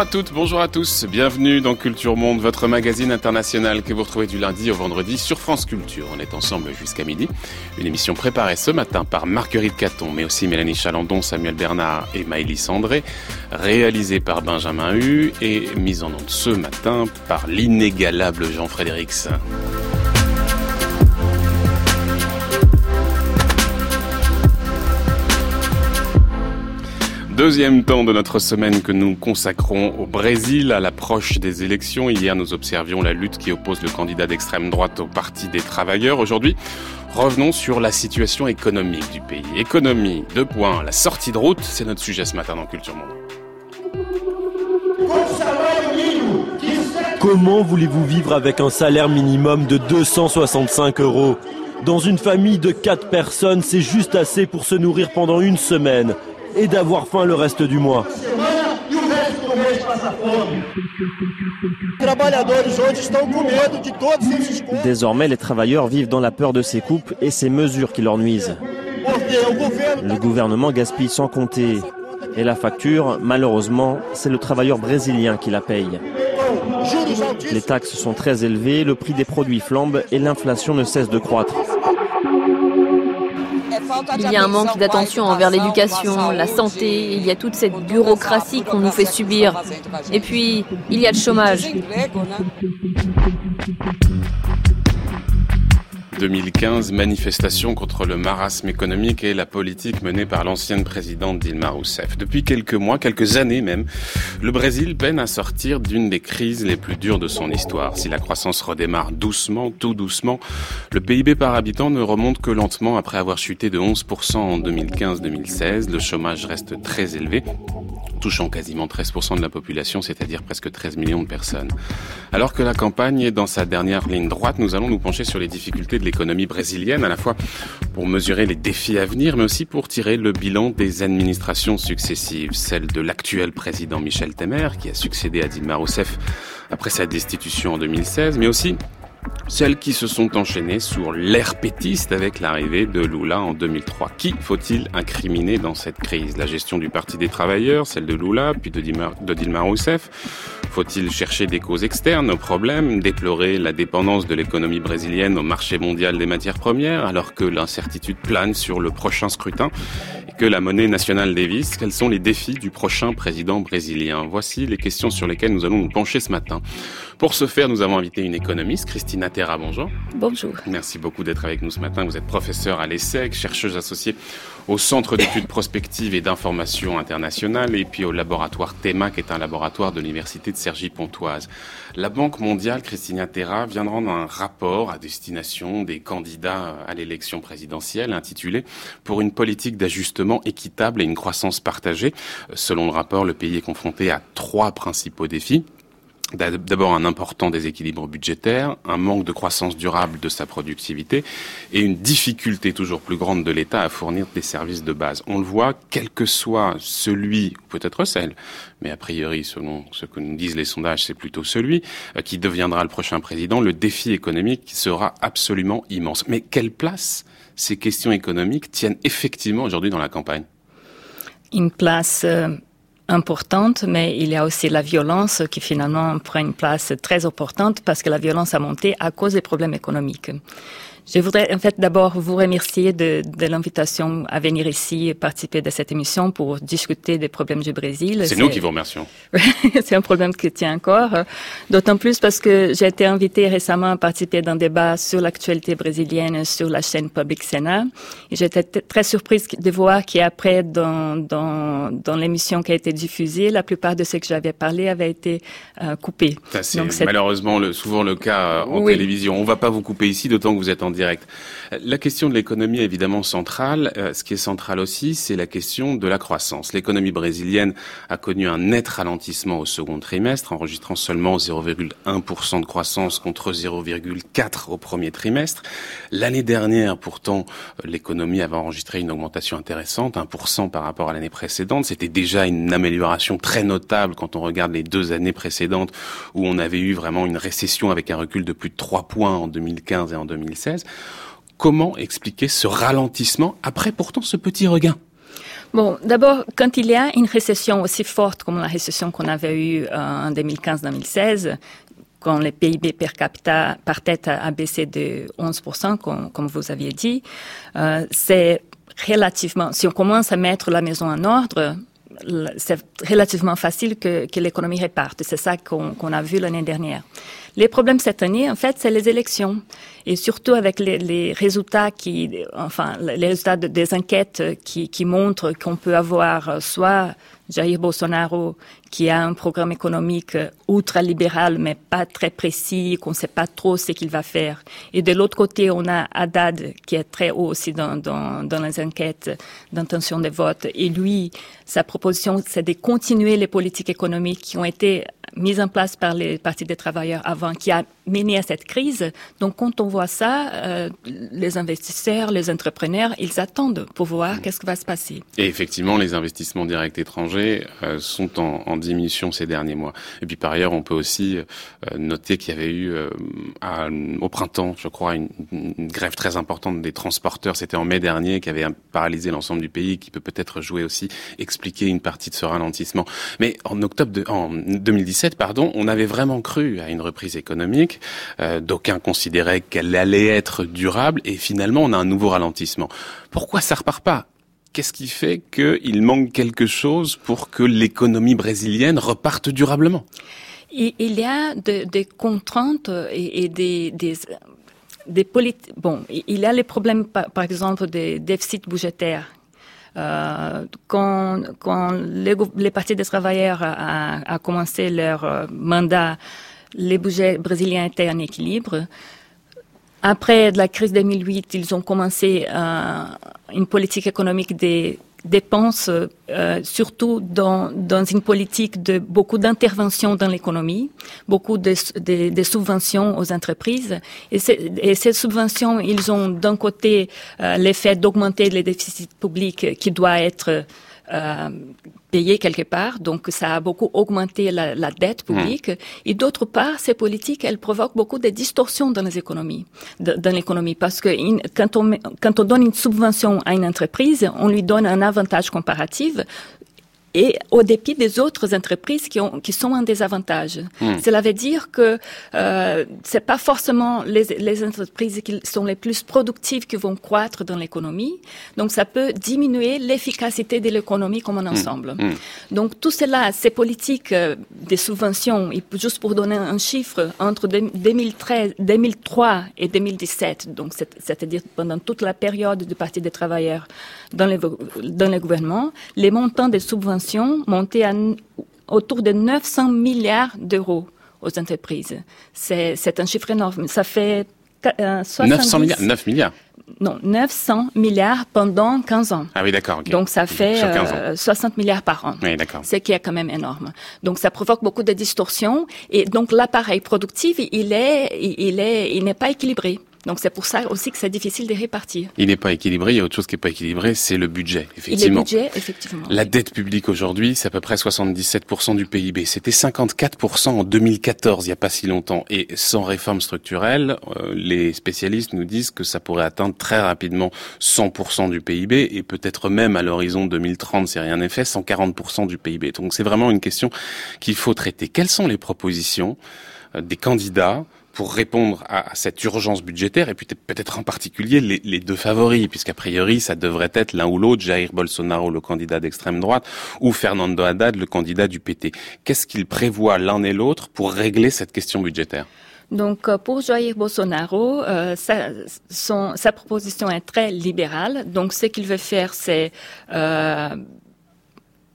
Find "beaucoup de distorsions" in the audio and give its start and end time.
437.96-438.90, 494.62-495.66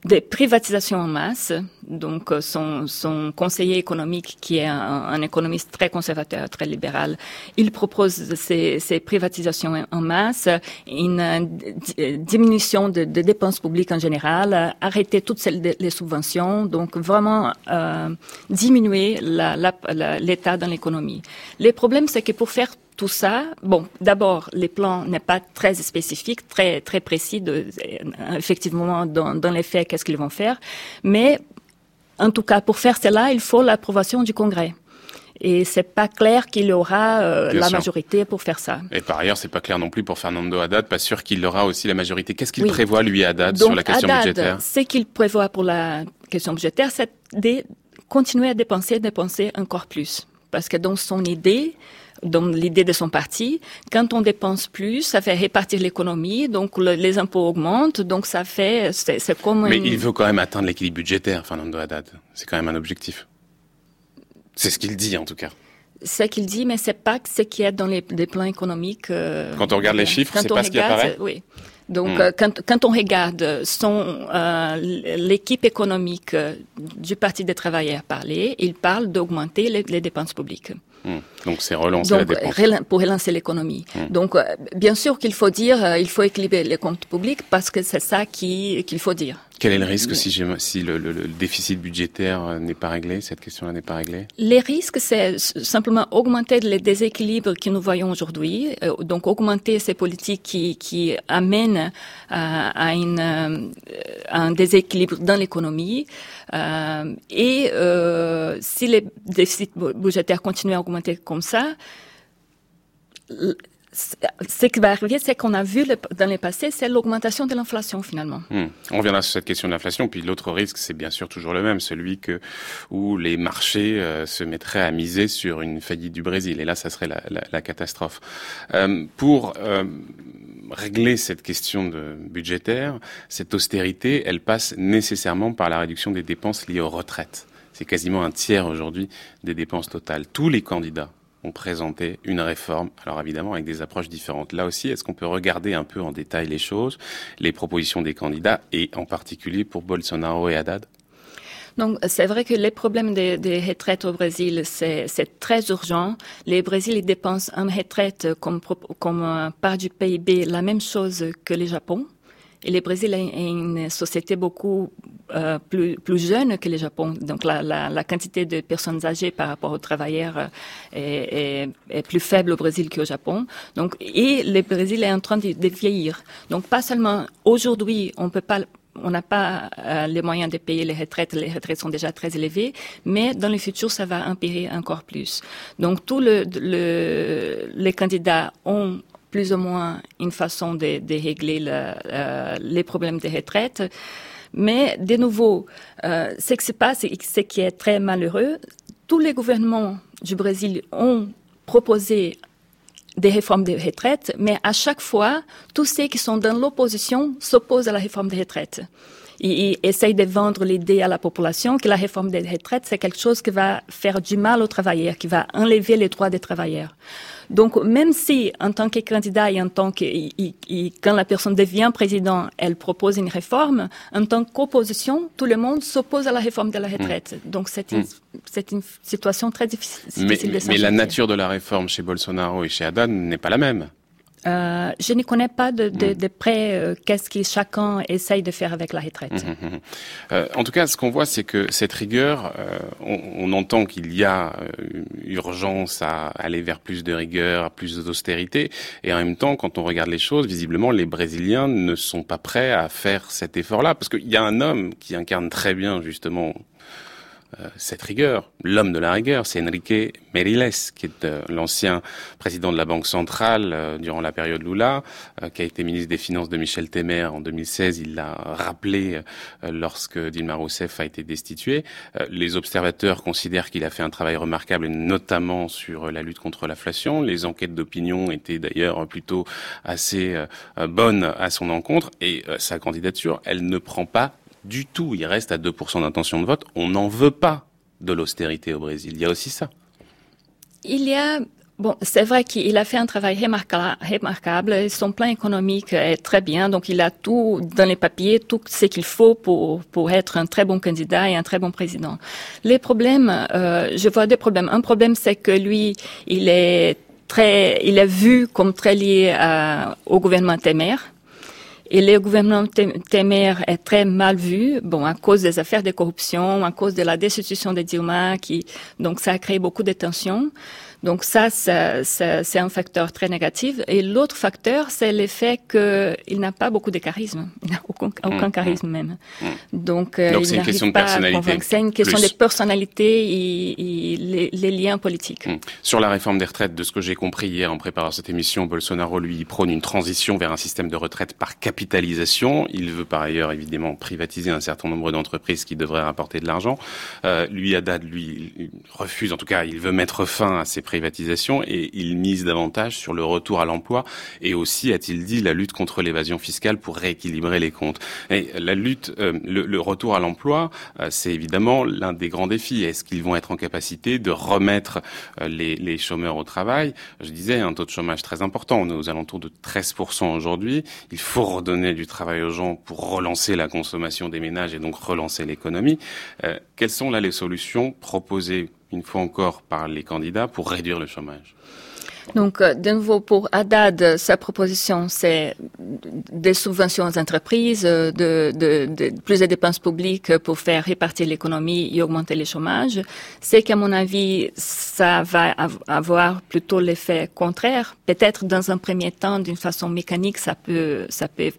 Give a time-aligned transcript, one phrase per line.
[0.05, 1.51] des privatisations en masse.
[1.88, 7.17] Donc, euh, son, conseiller économique, qui est un, économiste très conservateur, très libéral,
[7.57, 10.47] il propose ces, privatisations en masse,
[10.88, 17.51] une euh, diminution de, de, dépenses publiques en général, arrêter toutes les subventions, donc vraiment
[17.71, 18.09] euh,
[18.50, 21.21] diminuer l'état dans l'économie.
[21.59, 25.74] Le problème, c'est que pour faire tout ça, bon, d'abord, les plans n'est pas très
[25.74, 27.66] spécifiques, très très précis de
[28.36, 30.60] effectivement dans, dans les faits qu'est-ce qu'ils vont faire,
[31.04, 31.40] mais
[32.18, 34.74] en tout cas pour faire cela, il faut l'approbation du Congrès.
[35.42, 38.80] Et c'est pas clair qu'il aura euh, la majorité pour faire ça.
[38.92, 41.66] Et par ailleurs, c'est pas clair non plus pour Fernando Haddad, pas sûr qu'il aura
[41.66, 42.34] aussi la majorité.
[42.34, 44.62] Qu'est-ce qu'il prévoit lui Haddad sur la question Haddad, budgétaire?
[44.62, 47.66] Ce qu'il prévoit pour la question budgétaire, c'est de
[48.08, 51.75] continuer à dépenser, dépenser encore plus, parce que dans son idée,
[52.24, 57.17] dans l'idée de son parti, quand on dépense plus, ça fait répartir l'économie, donc les
[57.17, 59.67] impôts augmentent, donc ça fait, c'est comme.
[59.67, 62.05] Mais il veut quand même atteindre l'équilibre budgétaire, Fernando Haddad.
[62.34, 63.27] C'est quand même un objectif.
[64.55, 65.50] C'est ce qu'il dit en tout cas.
[66.03, 69.10] Ce qu'il dit, mais c'est pas ce qui est dans les, plans économiques.
[69.10, 71.17] Euh, quand on regarde les chiffres, c'est pas ce qui apparaît.
[71.19, 71.41] Oui.
[71.88, 72.22] Donc, hmm.
[72.22, 74.75] euh, quand, quand, on regarde son euh,
[75.17, 76.36] l'équipe économique
[76.77, 80.74] du Parti des travailleurs parler, il parle d'augmenter les, les, dépenses publiques.
[81.05, 81.19] Hmm.
[81.45, 82.81] Donc c'est relancer la dépense.
[82.89, 83.85] Pour relancer l'économie.
[83.95, 84.12] Hmm.
[84.12, 84.35] Donc
[84.75, 88.25] bien sûr qu'il faut dire, il faut équilibrer les comptes publics parce que c'est ça
[88.25, 89.38] qu'il faut dire.
[89.57, 93.21] Quel est le risque si, si le, le, le, déficit budgétaire euh, n'est pas réglé,
[93.21, 94.27] cette question-là n'est pas réglée?
[94.38, 99.93] Les risques, c'est simplement augmenter les déséquilibres que nous voyons aujourd'hui, euh, donc augmenter ces
[99.93, 101.91] politiques qui, qui amènent
[102.29, 103.69] à, une, euh,
[104.29, 106.05] un déséquilibre dans l'économie.
[106.53, 107.71] et
[108.62, 111.75] si les déficits budgétaires continuent à augmenter comme ça,
[113.96, 115.86] ce qui va arriver, c'est qu'on a vu
[116.16, 118.42] dans le passé, c'est l'augmentation de l'inflation finalement.
[118.50, 118.66] Hmm.
[118.92, 120.08] On reviendra sur cette question de l'inflation.
[120.08, 122.42] Puis l'autre risque, c'est bien sûr toujours le même, celui que
[122.92, 126.60] où les marchés euh, se mettraient à miser sur une faillite du Brésil.
[126.60, 128.20] Et là, ça serait la, catastrophe.
[128.74, 129.86] Euh, pour euh,
[130.72, 133.00] régler cette question budgétaire,
[133.30, 137.48] cette austérité, elle passe nécessairement par la réduction des dépenses liées aux retraites.
[137.72, 139.10] C'est quasiment un tiers aujourd'hui
[139.44, 140.25] des dépenses totales.
[140.28, 141.10] Tous les candidats
[141.46, 144.52] ont présenté une réforme, alors évidemment avec des approches différentes.
[144.54, 146.98] Là aussi, est-ce qu'on peut regarder un peu en détail les choses,
[147.40, 150.86] les propositions des candidats, et en particulier pour Bolsonaro et Haddad?
[151.78, 156.16] Donc, c'est vrai que les problèmes des, retraites au Brésil, c'est très urgent.
[156.46, 158.62] Les Brésiliens dépensent en retraite comme,
[159.00, 162.08] comme part du PIB la même chose que le Japon.
[162.65, 164.91] Et le Brésil est une société beaucoup
[165.36, 167.13] euh, plus, plus jeune que le Japon.
[167.22, 170.48] Donc la, la, quantité de personnes âgées par rapport aux travailleurs euh,
[170.91, 173.45] est, est, plus faible au Brésil qu'au Japon.
[173.75, 176.24] Donc et le Brésil est en train de, vieillir.
[176.50, 178.60] Donc pas seulement aujourd'hui, on peut pas
[179.03, 182.36] on n'a pas euh, les moyens de payer les retraites, les retraites sont déjà très
[182.38, 185.41] élevées, mais dans le futur, ça va empirer encore plus.
[185.79, 189.01] Donc, tous le, le, les candidats ont
[189.36, 191.77] plus ou moins une façon de, régler le,
[192.62, 193.84] les problèmes des retraites.
[194.54, 195.65] Mais de nouveau,
[196.06, 198.60] euh, ce qui se passe et ce qui est très malheureux,
[199.08, 201.27] tous les gouvernements du Brésil ont
[201.65, 202.38] proposé
[203.18, 207.89] des réformes des retraites, mais à chaque fois, tous ceux qui sont dans l'opposition s'opposent
[207.89, 208.84] à la réforme des retraites.
[209.39, 213.20] Ils, essayent de vendre l'idée à la population que la réforme des retraites, c'est quelque
[213.20, 216.96] chose qui va faire du mal aux travailleurs, qui va enlever les droits des travailleurs.
[217.50, 220.06] Donc, même si, en tant que candidat et en tant que,
[221.01, 225.84] quand la personne devient président, elle propose une réforme, en tant qu'opposition, tout le monde
[225.84, 227.36] s'oppose à la réforme de la retraite.
[227.46, 227.50] Hmm.
[227.50, 228.04] Donc, c'est une,
[228.46, 230.25] c'est une situation très difficile.
[230.25, 233.58] Mais, mais la nature de la réforme chez Bolsonaro et chez Haddad n'est pas la
[233.58, 233.89] même.
[234.48, 236.14] Euh, je ne connais pas de, de, mm.
[236.14, 239.32] de près euh, qu'est-ce que chacun essaye de faire avec la retraite.
[239.34, 239.80] Mm, mm,
[240.32, 243.86] euh, en tout cas, ce qu'on voit, c'est que cette rigueur, euh, on, on, entend
[243.86, 248.70] qu'il y a euh, urgence à aller vers plus de rigueur, plus d'austérité,
[249.04, 252.38] et en même temps, quand on regarde les choses, visiblement, les Brésiliens ne sont pas
[252.38, 256.02] prêts à faire cet effort-là, parce qu'il y a un homme qui incarne très bien
[256.02, 256.54] justement
[257.78, 258.50] cette rigueur.
[258.64, 259.94] L'homme de la rigueur, c'est Enrique
[260.34, 262.02] Meriles, qui est euh, l'ancien
[262.40, 265.04] président de la Banque centrale euh, durant la période Lula,
[265.54, 268.00] qui a été ministre des Finances de Michel Temer en 2016.
[268.00, 269.22] Il l'a rappelé
[269.64, 271.84] lorsque Dilma Rousseff a été destitué.
[272.30, 277.22] les observateurs considèrent qu'il a fait un travail remarquable, notamment sur la lutte contre l'inflation.
[277.22, 279.46] Les enquêtes d'opinion étaient d'ailleurs plutôt
[279.84, 280.36] assez
[280.88, 285.15] bonnes à son encontre, et sa candidature, elle ne prend pas du tout.
[285.15, 286.65] Il reste à 2% d'intention de vote.
[286.75, 287.65] On n'en veut pas
[288.01, 289.13] de l'austérité au Brésil.
[289.15, 289.69] Il y a aussi ça.
[290.84, 291.39] Il y a
[291.77, 294.89] Bon, c'est vrai qu'il a fait un travail remarquable.
[294.89, 296.69] Son plan économique est très bien.
[296.69, 300.45] Donc, il a tout dans les papiers, tout ce qu'il faut pour, pour être un
[300.45, 302.17] très bon candidat et un très bon président.
[302.63, 304.69] Les problèmes, euh, je vois deux problèmes.
[304.72, 306.95] Un problème, c'est que lui, il est
[307.27, 310.95] très, il est vu comme très lié à, au gouvernement Temer.
[311.92, 316.65] Et le gouvernement Temer est très mal vu, bon, à cause des affaires de corruption,
[316.65, 318.65] à cause de la destitution de Dilma, qui,
[319.00, 320.50] donc ça a créé beaucoup de tensions.
[321.05, 323.75] Donc ça, c'est un facteur très négatif.
[323.88, 327.47] Et l'autre facteur, c'est l'effet qu'il n'a pas beaucoup de charisme.
[327.63, 329.17] Il n'a aucun, aucun, charisme même.
[329.71, 331.59] Donc, euh, Donc c'est une question de personnalité.
[331.62, 335.47] C'est une question de personnalité et, et les, les, liens politiques.
[335.83, 338.65] Sur la réforme des retraites, de ce que j'ai compris hier en préparant cette émission,
[338.65, 342.67] Bolsonaro lui prône une transition vers un système de retraite par capitalisation.
[342.74, 346.79] Il veut par ailleurs évidemment privatiser un certain nombre d'entreprises qui devraient rapporter de l'argent.
[347.25, 351.62] Euh, lui, Haddad, lui refuse, en tout cas, il veut mettre fin à ces privatisations
[351.62, 354.06] et il mise davantage sur le retour à l'emploi
[354.42, 358.00] et aussi, a-t-il dit, la lutte contre l'évasion fiscale pour rééquilibrer les comptes.
[358.30, 360.72] Et la lutte, euh, le, retour à l'emploi,
[361.02, 362.86] euh, c'est évidemment l'un des grands défis.
[362.86, 365.02] Est-ce qu'ils vont être en capacité de remettre
[365.42, 366.94] euh, les, les, chômeurs au travail?
[367.20, 368.80] Je disais, un taux de chômage très important.
[368.80, 370.86] On est aux alentours de 13% aujourd'hui.
[371.12, 374.96] Il faut redonner du travail aux gens pour relancer la consommation des ménages et donc
[374.96, 376.00] relancer l'économie.
[376.78, 381.06] quelles sont là les solutions proposées une fois encore par les candidats pour réduire le
[381.06, 381.56] chômage
[382.34, 388.12] donc, euh, de nouveau, pour Haddad, sa proposition, c'est des subventions aux entreprises, euh,
[389.24, 393.02] plus de dépenses publiques pour faire répartir l'économie et augmenter le chômage.
[393.42, 395.56] C'est qu'à mon avis, ça va
[395.88, 397.96] avoir plutôt l'effet contraire.
[398.06, 401.52] Peut-être dans un premier temps, d'une façon mécanique, ça peut, ça peut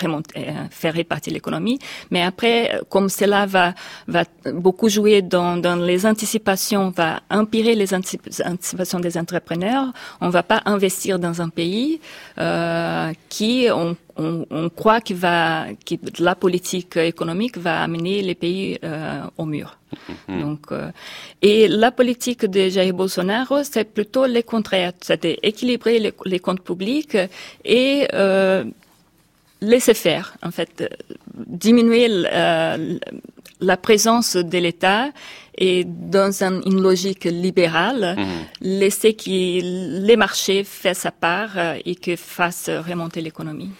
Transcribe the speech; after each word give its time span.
remonter, 0.00 0.38
euh, 0.38 0.52
faire 0.70 0.94
répartir 0.94 1.32
l'économie. 1.32 1.78
Mais 2.10 2.22
après, 2.22 2.80
comme 2.88 3.08
cela 3.08 3.46
va, 3.46 3.74
va 4.08 4.24
beaucoup 4.52 4.88
jouer 4.88 5.22
dans, 5.22 5.56
dans 5.56 5.76
les 5.76 6.06
anticipations, 6.06 6.90
va 6.90 7.20
empirer 7.30 7.74
les 7.74 7.94
anticipations 7.94 9.00
des 9.00 9.18
entrepreneurs, 9.18 9.92
on 10.20 10.30
va 10.30 10.42
pas 10.42 10.62
investir 10.66 11.18
dans 11.18 11.40
un 11.40 11.48
pays 11.48 12.00
euh, 12.38 13.12
qui 13.28 13.68
on, 13.70 13.96
on, 14.16 14.46
on, 14.50 14.68
croit 14.68 15.00
que 15.00 15.14
va 15.14 15.66
que 15.86 15.94
la 16.22 16.34
politique 16.34 16.96
économique 16.96 17.58
va 17.58 17.82
amener 17.82 18.22
les 18.22 18.34
pays 18.34 18.78
euh, 18.84 19.22
au 19.38 19.44
mur. 19.44 19.78
Mm-hmm. 19.94 20.40
Donc 20.40 20.60
euh, 20.72 20.90
et 21.42 21.68
la 21.68 21.90
politique 21.90 22.44
de 22.46 22.68
Jair 22.68 22.92
Bolsonaro 22.92 23.62
c'est 23.62 23.84
plutôt 23.84 24.26
le 24.26 24.42
contraire, 24.42 24.92
c'est 25.00 25.24
équilibrer 25.42 25.98
les, 25.98 26.12
les, 26.24 26.38
comptes 26.38 26.62
publics 26.62 27.16
et 27.64 28.08
euh, 28.12 28.64
laisser 29.64 29.94
faire 29.94 30.36
en 30.42 30.50
fait 30.50 30.84
diminuer 31.34 32.08
euh, 32.10 32.98
la 33.60 33.76
présence 33.76 34.36
de 34.36 34.58
l'État 34.58 35.10
et 35.56 35.84
dans 35.84 36.42
une 36.42 36.82
logique 36.82 37.24
libérale, 37.24 38.16
mhm. 38.16 38.78
laisser 38.80 39.14
que 39.14 40.00
les 40.04 40.16
marchés 40.16 40.64
fassent 40.64 40.98
sa 40.98 41.10
part 41.12 41.50
euh, 41.56 41.78
et 41.84 41.94
que 41.94 42.16
fassent 42.16 42.70
remonter 42.70 43.20
l'économie. 43.20 43.70